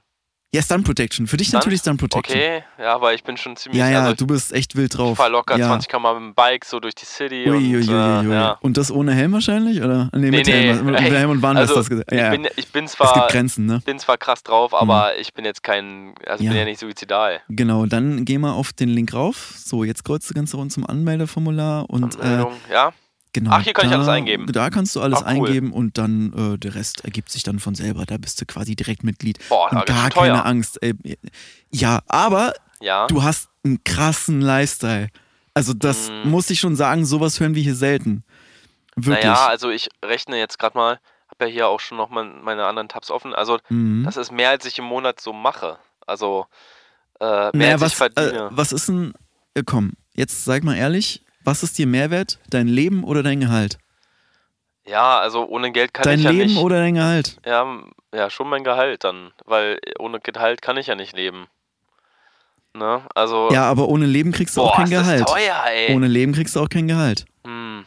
[0.54, 1.26] Ja, Stun Protection.
[1.26, 1.62] Für dich Stunt?
[1.64, 2.34] natürlich Stun Protection.
[2.38, 3.78] Okay, ja, aber ich bin schon ziemlich.
[3.78, 5.18] Ja, ja, also du bist echt wild ich drauf.
[5.18, 5.66] fahr locker ja.
[5.66, 7.44] 20 km mit dem Bike so durch die City.
[7.50, 8.32] Ui, und, ui, ui, äh, ui.
[8.34, 8.56] ja.
[8.62, 9.82] Und das ohne Helm wahrscheinlich?
[9.82, 10.08] Oder?
[10.14, 10.86] Nee, mit Nee, nee, Helm.
[10.86, 12.12] Mit ey, Helm und Warn also, hast du das gesagt.
[12.12, 13.82] Ja, ich, bin, ich bin es gibt zwar, Grenzen, ne?
[13.84, 16.14] bin zwar krass drauf, aber ich bin jetzt kein.
[16.26, 16.52] Also ich Ja.
[16.52, 17.42] bin ja nicht suizidal.
[17.50, 19.52] Genau, dann geh mal auf den Link rauf.
[19.54, 22.92] So, jetzt kreuzt du ganz runter zum Anmeldeformular und äh, Anmeldung, ja.
[23.38, 23.50] Genau.
[23.52, 24.46] Ach, hier kann ich da, alles eingeben.
[24.52, 25.46] Da kannst du alles Ach, cool.
[25.48, 28.04] eingeben und dann äh, der Rest ergibt sich dann von selber.
[28.06, 29.38] Da bist du quasi direkt Mitglied.
[29.48, 30.32] Boah, und da gar teuer.
[30.34, 30.82] keine Angst.
[30.82, 30.94] Ey.
[31.70, 33.06] Ja, aber Ja.
[33.06, 35.08] du hast einen krassen Lifestyle.
[35.54, 36.28] Also das Mm.
[36.30, 38.22] muss ich schon sagen, sowas hören wir hier selten.
[38.94, 39.24] Wirklich.
[39.24, 42.88] Naja, also ich rechne jetzt gerade mal, habe ja hier auch schon noch meine anderen
[42.88, 43.34] Tabs offen.
[43.34, 44.02] Also mhm.
[44.04, 45.78] das ist mehr, als ich im Monat so mache.
[46.06, 46.46] Also
[47.20, 48.38] äh, mehr naja, als ich was, verdiene.
[48.46, 49.12] äh, was ist denn,
[49.54, 52.38] äh, komm, jetzt sag mal ehrlich, was ist dir Mehrwert?
[52.50, 53.78] Dein Leben oder dein Gehalt?
[54.86, 56.58] ja, also ohne Geld kann dein ich ja Leben nicht.
[56.62, 57.36] oder dein Gehalt?
[57.44, 57.66] Ja,
[58.14, 61.46] ja, schon mein Gehalt dann, weil ohne Gehalt kann ich ja nicht leben.
[62.74, 63.02] Ne?
[63.14, 65.28] Also Ja, aber ohne Leben kriegst du boah, auch kein ist das Gehalt.
[65.28, 65.94] teuer, ey.
[65.94, 67.24] Ohne Leben kriegst du auch kein Gehalt.
[67.44, 67.84] Hm.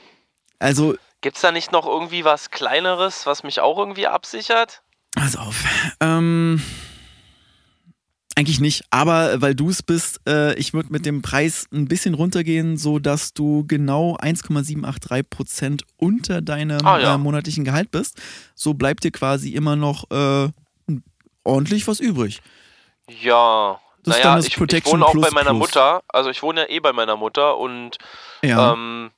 [0.60, 4.82] Also, Gibt's da nicht noch irgendwie was kleineres, was mich auch irgendwie absichert?
[5.16, 5.64] pass auf.
[6.02, 6.62] Ähm,
[8.42, 12.14] eigentlich nicht, aber weil du es bist, äh, ich würde mit dem Preis ein bisschen
[12.14, 17.16] runtergehen, so dass du genau 1,783% unter deinem Ah, ja.
[17.16, 18.20] äh, monatlichen Gehalt bist.
[18.56, 20.50] So bleibt dir quasi immer noch äh,
[21.44, 22.42] ordentlich was übrig.
[23.22, 25.60] Ja, Das ist naja, dann das ich, ich Protection wohne auch Plus bei meiner Plus.
[25.70, 26.02] Mutter.
[26.08, 27.98] Also ich wohne ja eh bei meiner Mutter und
[28.44, 28.74] Ja.
[28.74, 29.12] ähm,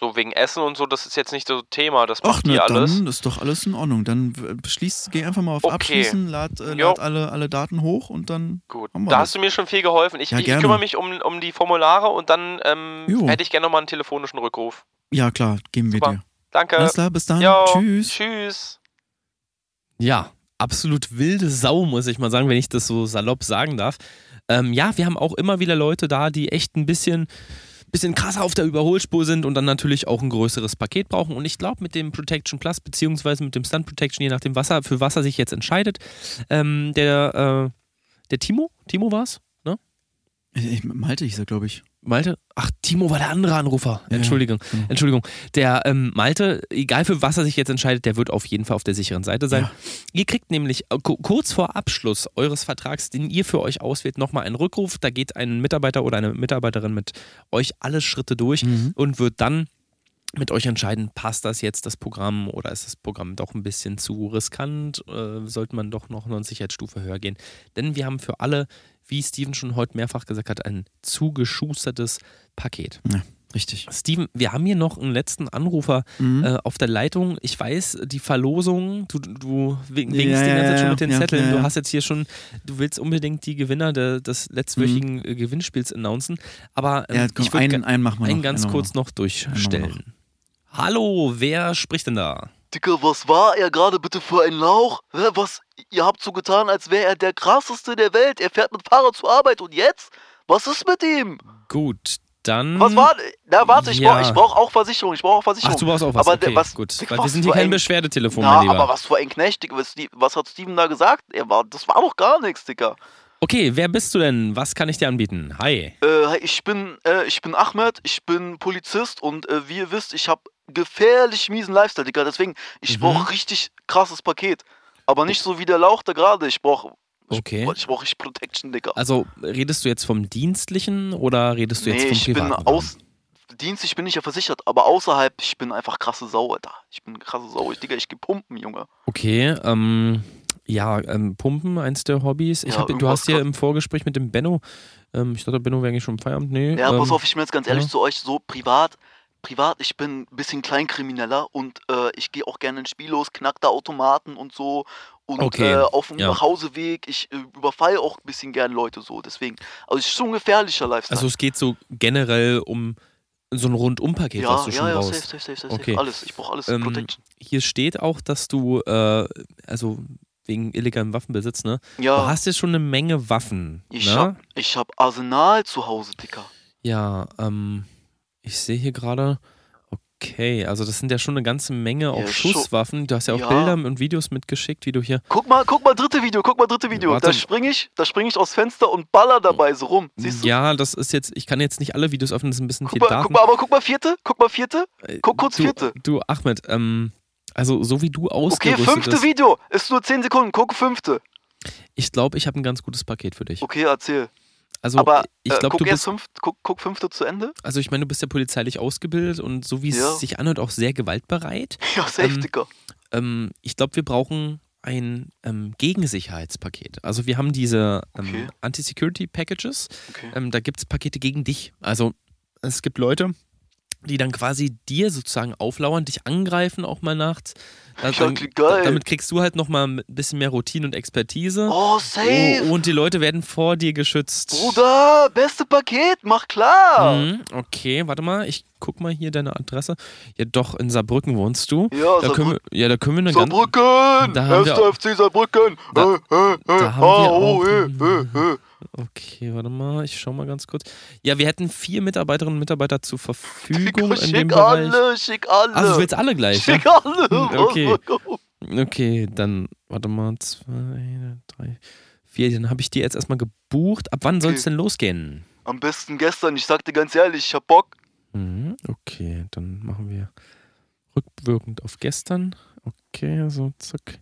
[0.00, 2.06] so wegen Essen und so, das ist jetzt nicht so Thema.
[2.06, 2.96] Das Ach, macht die ne, alles.
[2.96, 4.04] dann ist doch alles in Ordnung.
[4.04, 4.32] Dann
[4.62, 5.74] beschließ, geh einfach mal auf Okay.
[5.74, 8.62] Abschließen, lad, äh, lad alle, alle Daten hoch und dann.
[8.68, 9.28] Gut, Haben wir da das.
[9.28, 10.18] hast du mir schon viel geholfen.
[10.20, 13.66] Ich, Ja, ich kümmere mich um, um die Formulare und dann ähm, hätte ich gerne
[13.66, 14.84] nochmal einen telefonischen Rückruf.
[15.12, 16.12] Ja, klar, geben wir Super.
[16.12, 16.22] dir.
[16.50, 16.78] Danke.
[16.78, 17.40] Alles klar, bis dann.
[17.40, 18.08] Jo, Tschüss.
[18.08, 18.80] Tschüss.
[19.98, 23.96] Ja, absolut wilde Sau, muss ich mal sagen, wenn ich das so salopp sagen darf.
[24.48, 27.26] Ähm, ja, wir haben auch immer wieder Leute da, die echt ein bisschen,
[27.90, 31.36] bisschen krasser auf der Überholspur sind und dann natürlich auch ein größeres Paket brauchen.
[31.36, 34.70] Und ich glaube, mit dem Protection Plus, beziehungsweise mit dem Stunt Protection, je nachdem, was
[34.70, 35.98] er, für was er sich jetzt entscheidet,
[36.48, 37.80] ähm, der, äh,
[38.30, 39.78] der Timo, Timo war's, ne?
[40.54, 41.82] Ich, Malte hieß er, glaube ich.
[42.02, 42.38] Malte?
[42.54, 44.00] Ach, Timo war der andere Anrufer.
[44.10, 44.58] Ja, Entschuldigung.
[44.70, 44.84] genau.
[44.88, 45.26] Entschuldigung.
[45.54, 48.74] Der ähm, Malte, egal für was er sich jetzt entscheidet, der wird auf jeden Fall
[48.76, 49.64] auf der sicheren Seite sein.
[49.64, 49.70] Ja.
[50.12, 54.16] Ihr kriegt nämlich äh, ku- kurz vor Abschluss eures Vertrags, den ihr für euch auswählt,
[54.16, 54.96] nochmal einen Rückruf.
[54.98, 57.12] Da geht ein Mitarbeiter oder eine Mitarbeiterin mit
[57.52, 58.92] euch alle Schritte durch Mhm.
[58.94, 59.66] und wird dann
[60.36, 63.98] mit euch entscheiden, passt das jetzt das Programm oder ist das Programm doch ein bisschen
[63.98, 65.02] zu riskant?
[65.08, 67.36] Äh, sollte man doch noch eine Sicherheitsstufe höher gehen?
[67.76, 68.68] Denn wir haben für alle,
[69.10, 72.18] wie Steven schon heute mehrfach gesagt hat, ein zugeschustertes
[72.56, 73.00] Paket.
[73.52, 73.86] Richtig.
[73.90, 76.44] Steven, wir haben hier noch einen letzten Anrufer Mhm.
[76.44, 77.36] äh, auf der Leitung.
[77.40, 80.90] Ich weiß, die Verlosung, du, du wink- winkst Ja, die ganze Zeit ja, schon ja,
[80.90, 81.44] mit den ja, Zetteln.
[81.46, 81.62] ja, Du ja.
[81.64, 82.26] hast jetzt hier schon,
[82.64, 86.38] du willst unbedingt die Gewinner de, des letztwöchigen äh, Gewinnspiels announcen.
[86.74, 88.34] Aber ähm, Ja, komm, ich würde einen, einen machen wir noch.
[88.34, 90.12] einen ganz einen kurz machen noch durchstellen.
[90.72, 92.50] Hallo, wer spricht denn da?
[92.72, 95.00] Dicker, was war er gerade bitte für ein Lauch?
[95.12, 95.60] Was?
[95.90, 98.40] Ihr habt so getan, als wäre er der krasseste der Welt.
[98.40, 100.10] Er fährt mit Fahrrad zur Arbeit und jetzt?
[100.46, 101.38] Was ist mit ihm?
[101.68, 102.78] Gut, dann.
[102.78, 103.12] Was war.
[103.46, 104.20] Na, warte, ich Ja.
[104.20, 105.14] brauche brauch auch Versicherung.
[105.14, 105.74] Ich brauche auch Versicherung.
[105.74, 106.26] Ach, du brauchst auch was.
[106.28, 107.00] Aber okay, was- gut.
[107.00, 108.74] Dick, Weil wir sind hier kein ein- Beschwerdetelefon, Na, mein Lieber.
[108.80, 109.76] aber was für ein Knecht, Dicker.
[109.76, 111.24] Was, was hat Steven da gesagt?
[111.32, 112.94] Er war, das war doch gar nichts, Dicker.
[113.40, 114.54] Okay, wer bist du denn?
[114.54, 115.56] Was kann ich dir anbieten?
[115.58, 115.96] Hi.
[116.04, 120.12] Äh, ich bin, äh, ich bin Ahmed, ich bin Polizist und äh, wie ihr wisst,
[120.12, 122.24] ich habe gefährlich miesen Lifestyle, Digga.
[122.24, 123.02] Deswegen, ich Mhm.
[123.02, 124.62] brauche richtig krasses Paket.
[125.06, 126.46] Aber nicht so wie der Lauch da gerade.
[126.46, 126.92] Ich brauche
[127.28, 127.64] Okay.
[127.72, 128.90] ich, ich brauch richtig Protection, Digga.
[128.96, 132.66] Also, redest du jetzt vom Dienstlichen oder redest du jetzt nee, vom ich bin Privaten?
[132.66, 132.98] aus.
[133.60, 136.72] Dienstlich bin ich ja versichert, aber außerhalb, ich bin einfach krasse Sau, Alter.
[136.90, 137.72] Ich bin krasse Sau.
[137.72, 138.86] Ich, Digga, ich geh pumpen, Junge.
[139.06, 140.22] Okay, ähm,
[140.66, 142.62] ja, ähm, Pumpen, eins der Hobbys.
[142.62, 144.60] Ich Ja, hab, du hast hier krass- im Vorgespräch mit dem Benno,
[145.12, 146.52] ähm, ich dachte, Benno wäre eigentlich schon im Feierabend.
[146.52, 146.76] Nee.
[146.76, 147.90] Ja, ähm, pass auf, ich bin jetzt ganz ehrlich ja.
[147.90, 148.96] zu euch, so privat.
[149.40, 153.60] Privat, ich bin ein bisschen kleinkrimineller und äh, ich gehe auch gerne in Spielos, knack
[153.60, 154.84] da Automaten und so.
[155.26, 156.28] Und Okay, äh, auf dem ja.
[156.28, 159.22] Nachhauseweg, ich äh, überfalle auch ein bisschen gern Leute so.
[159.22, 161.16] Deswegen, also es ist schon ein gefährlicher Lifestyle.
[161.16, 162.96] Also, es geht so generell um
[163.52, 165.14] so ein Rundumpaket, was ja, du schon ja, ja, brauchst.
[165.14, 165.74] safe, safe, safe, safe.
[165.74, 165.96] Okay.
[165.96, 167.22] Alles, ich brauche alles Ähm, Protection.
[167.40, 169.28] Hier steht auch, dass du, äh,
[169.66, 169.98] also
[170.46, 171.80] wegen illegalem Waffenbesitz, ne?
[171.96, 173.84] Du Ja, hast jetzt schon eine Menge Waffen.
[173.90, 174.14] ich ne?
[174.14, 176.44] hab, ich hab Arsenal zu Hause, Dicker.
[176.82, 177.84] Ja, ähm,
[178.42, 179.38] ich sehe hier gerade.
[180.22, 183.06] Okay, also das sind ja schon eine ganze Menge auch Ja, Schusswaffen.
[183.06, 183.48] Du hast ja auch Ja.
[183.48, 185.22] Bilder und Videos mitgeschickt, wie du hier.
[185.30, 187.12] Guck mal, guck mal, dritte Video, guck mal, dritte Video.
[187.12, 187.28] Warte.
[187.28, 190.10] Da spring ich, da spring ich aus Fenster und baller dabei so rum.
[190.16, 190.48] Siehst du?
[190.48, 192.86] Ja, das ist jetzt, ich kann jetzt nicht alle Videos öffnen, das ist ein bisschen
[192.86, 193.22] Guck viel mal, Daten.
[193.24, 194.84] guck mal, aber guck mal vierte, guck mal vierte.
[195.06, 195.92] Äh, guck kurz du, vierte.
[196.02, 197.12] Du, Ahmed, ähm,
[197.54, 199.58] also so wie du Okay, ausgerüstet fünfte bist, Video.
[199.70, 200.52] Ist nur 10 Sekunden.
[200.52, 201.22] Guck fünfte.
[201.94, 203.62] ich glaube, ich habe ein ganz gutes Paket für dich.
[203.62, 204.28] Okay, erzähl.
[204.82, 207.52] Also Aber ich äh, glaube, guck du bist, fünf, guck, guck fünfte zu Ende.
[207.62, 210.12] also ich meine, du bist ja polizeilich ausgebildet und so wie Ja.
[210.14, 211.76] es sich anhört, auch sehr gewaltbereit.
[211.96, 212.66] Ja, safe, Ähm, Dicker.
[213.12, 217.04] Ähm, ich glaube, wir brauchen ein ähm, Gegensicherheitspaket.
[217.04, 218.46] Also wir haben diese ähm, Okay.
[218.62, 219.88] Anti-Security-Packages.
[220.10, 220.30] Okay.
[220.34, 221.72] Ähm, da gibt es Pakete gegen dich.
[221.80, 222.12] Also
[222.62, 223.34] es gibt Leute,
[224.06, 227.54] die dann quasi dir sozusagen auflauern, dich angreifen auch mal nachts.
[228.18, 228.48] Dann, geil.
[228.54, 231.68] da- damit kriegst du halt nochmal ein bisschen mehr Routine und Expertise.
[231.70, 232.62] Oh, safe.
[232.66, 234.50] Oh, und die Leute werden vor dir geschützt.
[234.58, 237.14] Bruder, beste Paket, mach klar.
[237.14, 239.96] Mhm, okay, warte mal, ich guck mal hier deine Adresse.
[240.38, 241.90] Ja, doch, in Saarbrücken wohnst du.
[241.92, 243.32] Ja, Da können wir, ja, da können wir eine.
[243.34, 244.32] Saarbrücken.
[244.32, 245.76] Da haben wir FC Saarbrücken.
[245.94, 248.58] Da- äh, äh, äh, da haben wir ah, oh, auch
[248.92, 250.84] Okay, warte mal, ich schau mal ganz kurz.
[251.22, 254.92] Ja, wir hätten vier Mitarbeiterinnen und Mitarbeiter zur Verfügung Dicker, in dem schick Bereich.
[254.92, 255.74] alle, schick alle.
[255.74, 256.74] Also, du willst alle gleich, ja?
[256.74, 257.28] Schick alle.
[257.60, 257.96] Okay.
[258.62, 261.78] Okay, dann, warte mal, zwei, drei,
[262.26, 262.52] vier.
[262.52, 264.12] Dann habe ich die jetzt erstmal gebucht.
[264.12, 264.64] Ab wann soll es Okay.
[264.70, 265.44] denn losgehen?
[265.64, 267.96] Am besten gestern, ich sag dir ganz ehrlich, ich hab Bock.
[268.34, 270.30] Mhm, okay, dann machen wir
[271.16, 272.54] rückwirkend auf gestern.
[272.84, 274.20] Okay, so zack.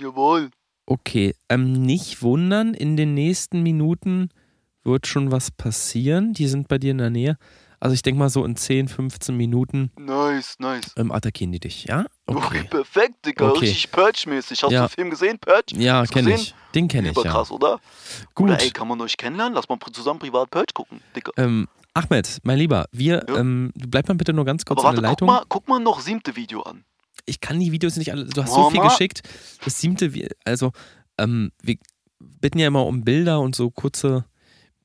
[0.00, 0.50] Jawohl.
[0.92, 4.28] Okay, ähm, nicht wundern, in den nächsten Minuten
[4.84, 6.34] wird schon was passieren.
[6.34, 7.38] Die sind bei dir in der Nähe.
[7.80, 10.92] Also ich denke mal so in 10, 15 Minuten Nice, nice.
[10.98, 12.04] ähm, attackieren die dich, ja?
[12.26, 12.64] Okay.
[12.68, 13.48] perfekt, Digga.
[13.48, 13.60] Okay.
[13.60, 14.62] Richtig Purge-mäßig.
[14.62, 14.82] Hast Ja.
[14.82, 15.74] du den Film gesehen, Purge?
[15.82, 16.54] Ja, kenne ich.
[16.74, 17.22] Den kenne ich, ja.
[17.22, 17.80] Überkrass, oder?
[18.34, 18.50] Gut.
[18.50, 19.54] Oder ey, kann man euch kennenlernen?
[19.54, 21.32] Lass mal zusammen privat Purge gucken, Digga.
[21.38, 23.36] Ähm, Ahmed, mein Lieber, wir, Ja.
[23.38, 25.26] ähm, bleib mal bitte nur ganz kurz Aber in warte, der guck Leitung.
[25.28, 26.84] mal, guck mal noch siebte Video an.
[27.26, 28.26] Ich kann die Videos nicht alle.
[28.26, 28.90] Du hast so viel Mama.
[28.90, 29.22] geschickt.
[29.64, 30.10] Das siebte,
[30.44, 30.72] also,
[31.18, 31.76] ähm, wir
[32.18, 34.24] bitten ja immer um Bilder und so kurze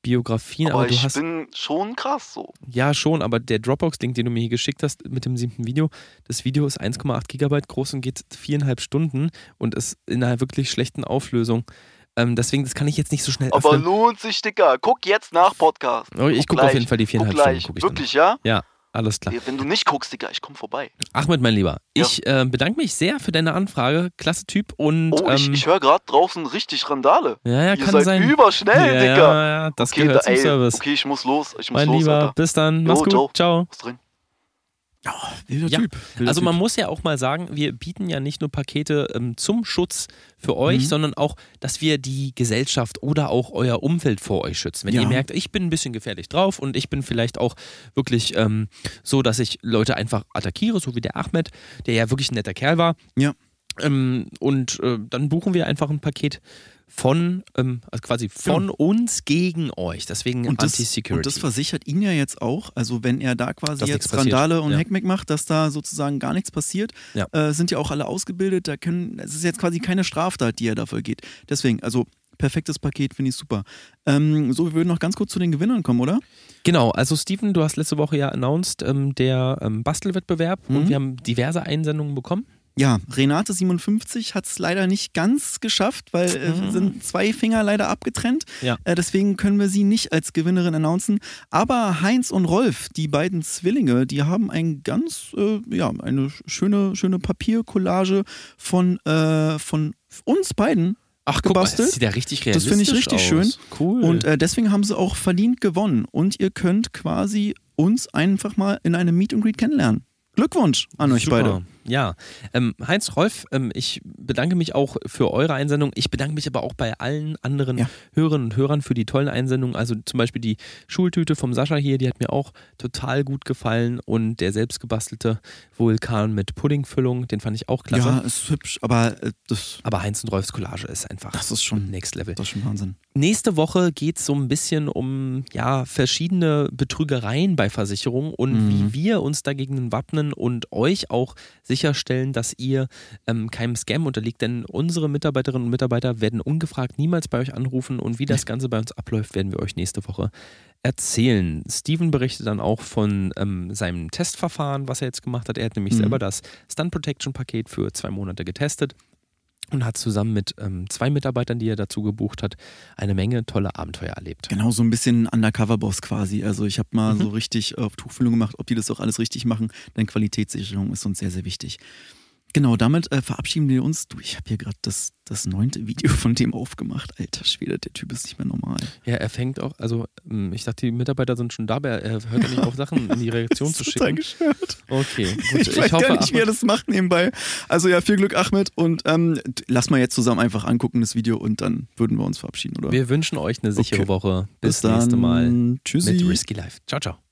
[0.02, 1.16] Biografien, aber, Aber du ich hast.
[1.16, 2.54] bin schon krass so.
[2.68, 5.90] Ja, schon, aber der Dropbox-Link, den du mir hier geschickt hast mit dem siebten Video,
[6.28, 10.70] das Video ist 1,8 Gigabyte groß und geht viereinhalb Stunden und ist in einer wirklich
[10.70, 11.64] schlechten Auflösung.
[12.16, 13.84] Ähm, deswegen, das kann ich jetzt nicht so schnell Aber öffnen.
[13.84, 14.78] lohnt sich, Digga.
[14.80, 16.10] Guck jetzt nach Podcast.
[16.18, 16.68] Oh, ich gucke gleich.
[16.70, 17.52] auf jeden Fall die Guck viereinhalb Stunden.
[17.52, 17.64] gleich.
[17.68, 17.90] Guck ich dann.
[17.92, 18.38] Wirklich, ja?
[18.44, 19.36] Ja, alles klar.
[19.46, 20.92] Wenn du nicht guckst, Digga, ich komm vorbei.
[21.14, 22.04] Ahmed, mein Lieber, Ja.
[22.06, 24.10] ich äh, bedanke mich sehr für deine Anfrage.
[24.18, 25.14] Klasse Typ und.
[25.14, 27.38] Oh, ich, ähm, ich höre gerade draußen richtig Randale.
[27.46, 28.24] ja, ja, Ihr kann seid sein.
[28.30, 29.18] überschnell, ja, Digga.
[29.18, 30.76] Ja, ja, das okay, gehört da, zum ey, Service.
[30.76, 31.56] okay, ich muss los.
[31.60, 32.34] Ich muss mein los, Lieber, Alter.
[32.36, 32.82] bis dann.
[32.82, 33.12] Jo, Mach's gut.
[33.12, 33.30] ciao.
[33.34, 33.68] Ciao.
[35.04, 35.14] Drin?
[35.48, 35.96] Wilder Ja, Typ.
[36.18, 36.46] Wilder Also typ.
[36.46, 40.08] man muss ja auch mal sagen, wir bieten ja nicht nur Pakete ähm, zum Schutz
[40.38, 40.86] für euch, Mhm.
[40.88, 44.88] sondern auch, dass wir die Gesellschaft oder auch euer Umfeld vor euch schützen.
[44.88, 45.02] Wenn Ja.
[45.02, 47.56] ihr merkt, ich bin ein bisschen gefährlich drauf und ich bin vielleicht auch
[47.96, 48.68] wirklich ähm,
[49.04, 51.50] so, dass ich Leute einfach attackiere, so wie der Ahmed,
[51.86, 52.96] der ja wirklich ein netter Kerl war.
[53.18, 53.34] Ja.
[53.80, 56.42] Ähm, und äh, dann buchen wir einfach ein Paket
[56.90, 60.06] von, ähm, also quasi von uns gegen euch.
[60.06, 61.14] Deswegen Und das, Anti-Security.
[61.20, 64.14] und das versichert ihn ja jetzt auch, also wenn er da quasi Dass jetzt.
[64.14, 64.78] Randale und Ja.
[64.78, 67.28] Heckmeck macht, dass da sozusagen gar nichts passiert, Ja.
[67.34, 70.68] äh, sind ja auch alle ausgebildet, da können, es ist jetzt quasi keine Straftat, die
[70.68, 71.22] er dafür geht.
[71.50, 72.06] Deswegen, also
[72.38, 73.64] perfektes Paket, finde ich super.
[74.06, 76.20] Ähm, so, wir würden noch ganz kurz zu den Gewinnern kommen, oder?
[76.64, 80.88] Genau, also Steven, du hast letzte Woche ja announced, ähm, der ähm, Bastelwettbewerb und Mhm.
[80.90, 82.46] wir haben diverse Einsendungen bekommen.
[82.78, 86.72] Ja, Renate57 hat es leider nicht ganz geschafft, weil äh, Mhm.
[86.72, 88.44] sind zwei Finger leider abgetrennt.
[88.62, 88.78] Ja.
[88.84, 91.20] Äh, deswegen können wir sie nicht als Gewinnerin announcen.
[91.50, 96.96] Aber Heinz und Rolf, die beiden Zwillinge, die haben ein ganz, äh, ja, eine schöne,
[96.96, 98.24] schöne Papiercollage
[98.58, 99.94] von, äh, von
[100.26, 100.98] uns beiden.
[101.26, 101.92] Ach, guck mal, das gebastelt.
[101.94, 103.22] sieht ja richtig Das realistisch finde ich richtig aus.
[103.26, 103.54] schön.
[103.80, 104.04] Cool.
[104.04, 106.06] Und äh, deswegen haben sie auch verdient gewonnen.
[106.12, 110.04] Und ihr könnt quasi uns einfach mal in einem Meet and Greet kennenlernen.
[110.36, 111.44] Glückwunsch an euch Super.
[111.44, 111.66] beide.
[111.90, 112.16] Ja,
[112.54, 115.92] ähm, Heinz Rolf, ähm, ich bedanke mich auch für eure Einsendung.
[115.96, 117.90] Ich bedanke mich aber auch bei allen anderen Ja.
[118.14, 119.76] Hörerinnen und Hörern für die tollen Einsendungen.
[119.76, 120.58] Also zum Beispiel die
[120.88, 124.00] Schultüte vom Sascha hier, die hat mir auch total gut gefallen.
[124.06, 125.40] Und der selbstgebastelte
[125.78, 128.08] Vulkan mit Puddingfüllung, den fand ich auch klasse.
[128.10, 131.64] Ja, ist hübsch, aber äh, das, Aber Heinz und Rolfs Collage ist einfach das ist
[131.64, 132.36] schon Next Level.
[132.36, 132.96] Das ist schon Wahnsinn.
[133.14, 138.70] Nächste Woche geht es so ein bisschen um ja, verschiedene Betrügereien bei Versicherungen und Mhm.
[138.70, 141.36] wie wir uns dagegen wappnen und euch auch
[141.78, 142.88] sicherstellen, dass ihr
[143.28, 144.42] ähm, keinem Scam unterliegt.
[144.42, 148.68] Denn unsere Mitarbeiterinnen und Mitarbeiter werden ungefragt niemals bei euch anrufen und wie das Ganze
[148.70, 150.32] bei uns abläuft, werden wir euch nächste Woche
[150.84, 151.64] erzählen.
[151.70, 155.58] Steven berichtet dann auch von ähm, seinem Testverfahren, was er jetzt gemacht hat.
[155.58, 155.98] Er hat nämlich Mhm.
[156.00, 158.96] selber das Stun Protection Paket für zwei Monate getestet
[159.72, 162.56] und hat zusammen mit ähm, zwei Mitarbeitern, die er dazu gebucht hat,
[162.96, 164.50] eine Menge tolle Abenteuer erlebt.
[164.50, 166.44] Genau, so ein bisschen Undercover-Boss quasi.
[166.44, 167.22] Also ich habe mal Mhm.
[167.22, 171.06] so richtig auf Tuchfühlung gemacht, ob die das auch alles richtig machen, denn Qualitätssicherung ist
[171.06, 171.78] uns sehr, sehr wichtig.
[172.54, 174.08] Genau, damit äh, verabschieden wir uns.
[174.08, 177.20] Du, ich habe hier gerade das, das neunte Video von dem aufgemacht.
[177.20, 178.78] Alter Schwede, der Typ ist nicht mehr normal.
[179.06, 182.14] Ja, er fängt auch, also ähm, ich dachte, die Mitarbeiter sind schon da, aber er
[182.14, 184.16] hört ja nicht auf, Sachen in die Reaktion zu schicken.
[184.16, 184.78] gestört.
[184.90, 185.62] Okay, gut.
[185.68, 187.32] Ich, weiß hoffe, gar nicht, wie er das macht nebenbei.
[187.68, 188.72] Also ja, viel Glück, Ahmed.
[188.76, 192.38] Und ähm, lass mal jetzt zusammen einfach angucken, das Video, und dann würden wir uns
[192.40, 192.92] verabschieden, oder?
[192.92, 194.08] wir wünschen euch eine sichere Okay.
[194.08, 194.48] Woche.
[194.62, 194.94] Bis, Bis dann.
[194.96, 196.14] nächste Mal Tschüssi.
[196.14, 196.80] mit Risky Life.
[196.88, 197.27] Ciao, ciao.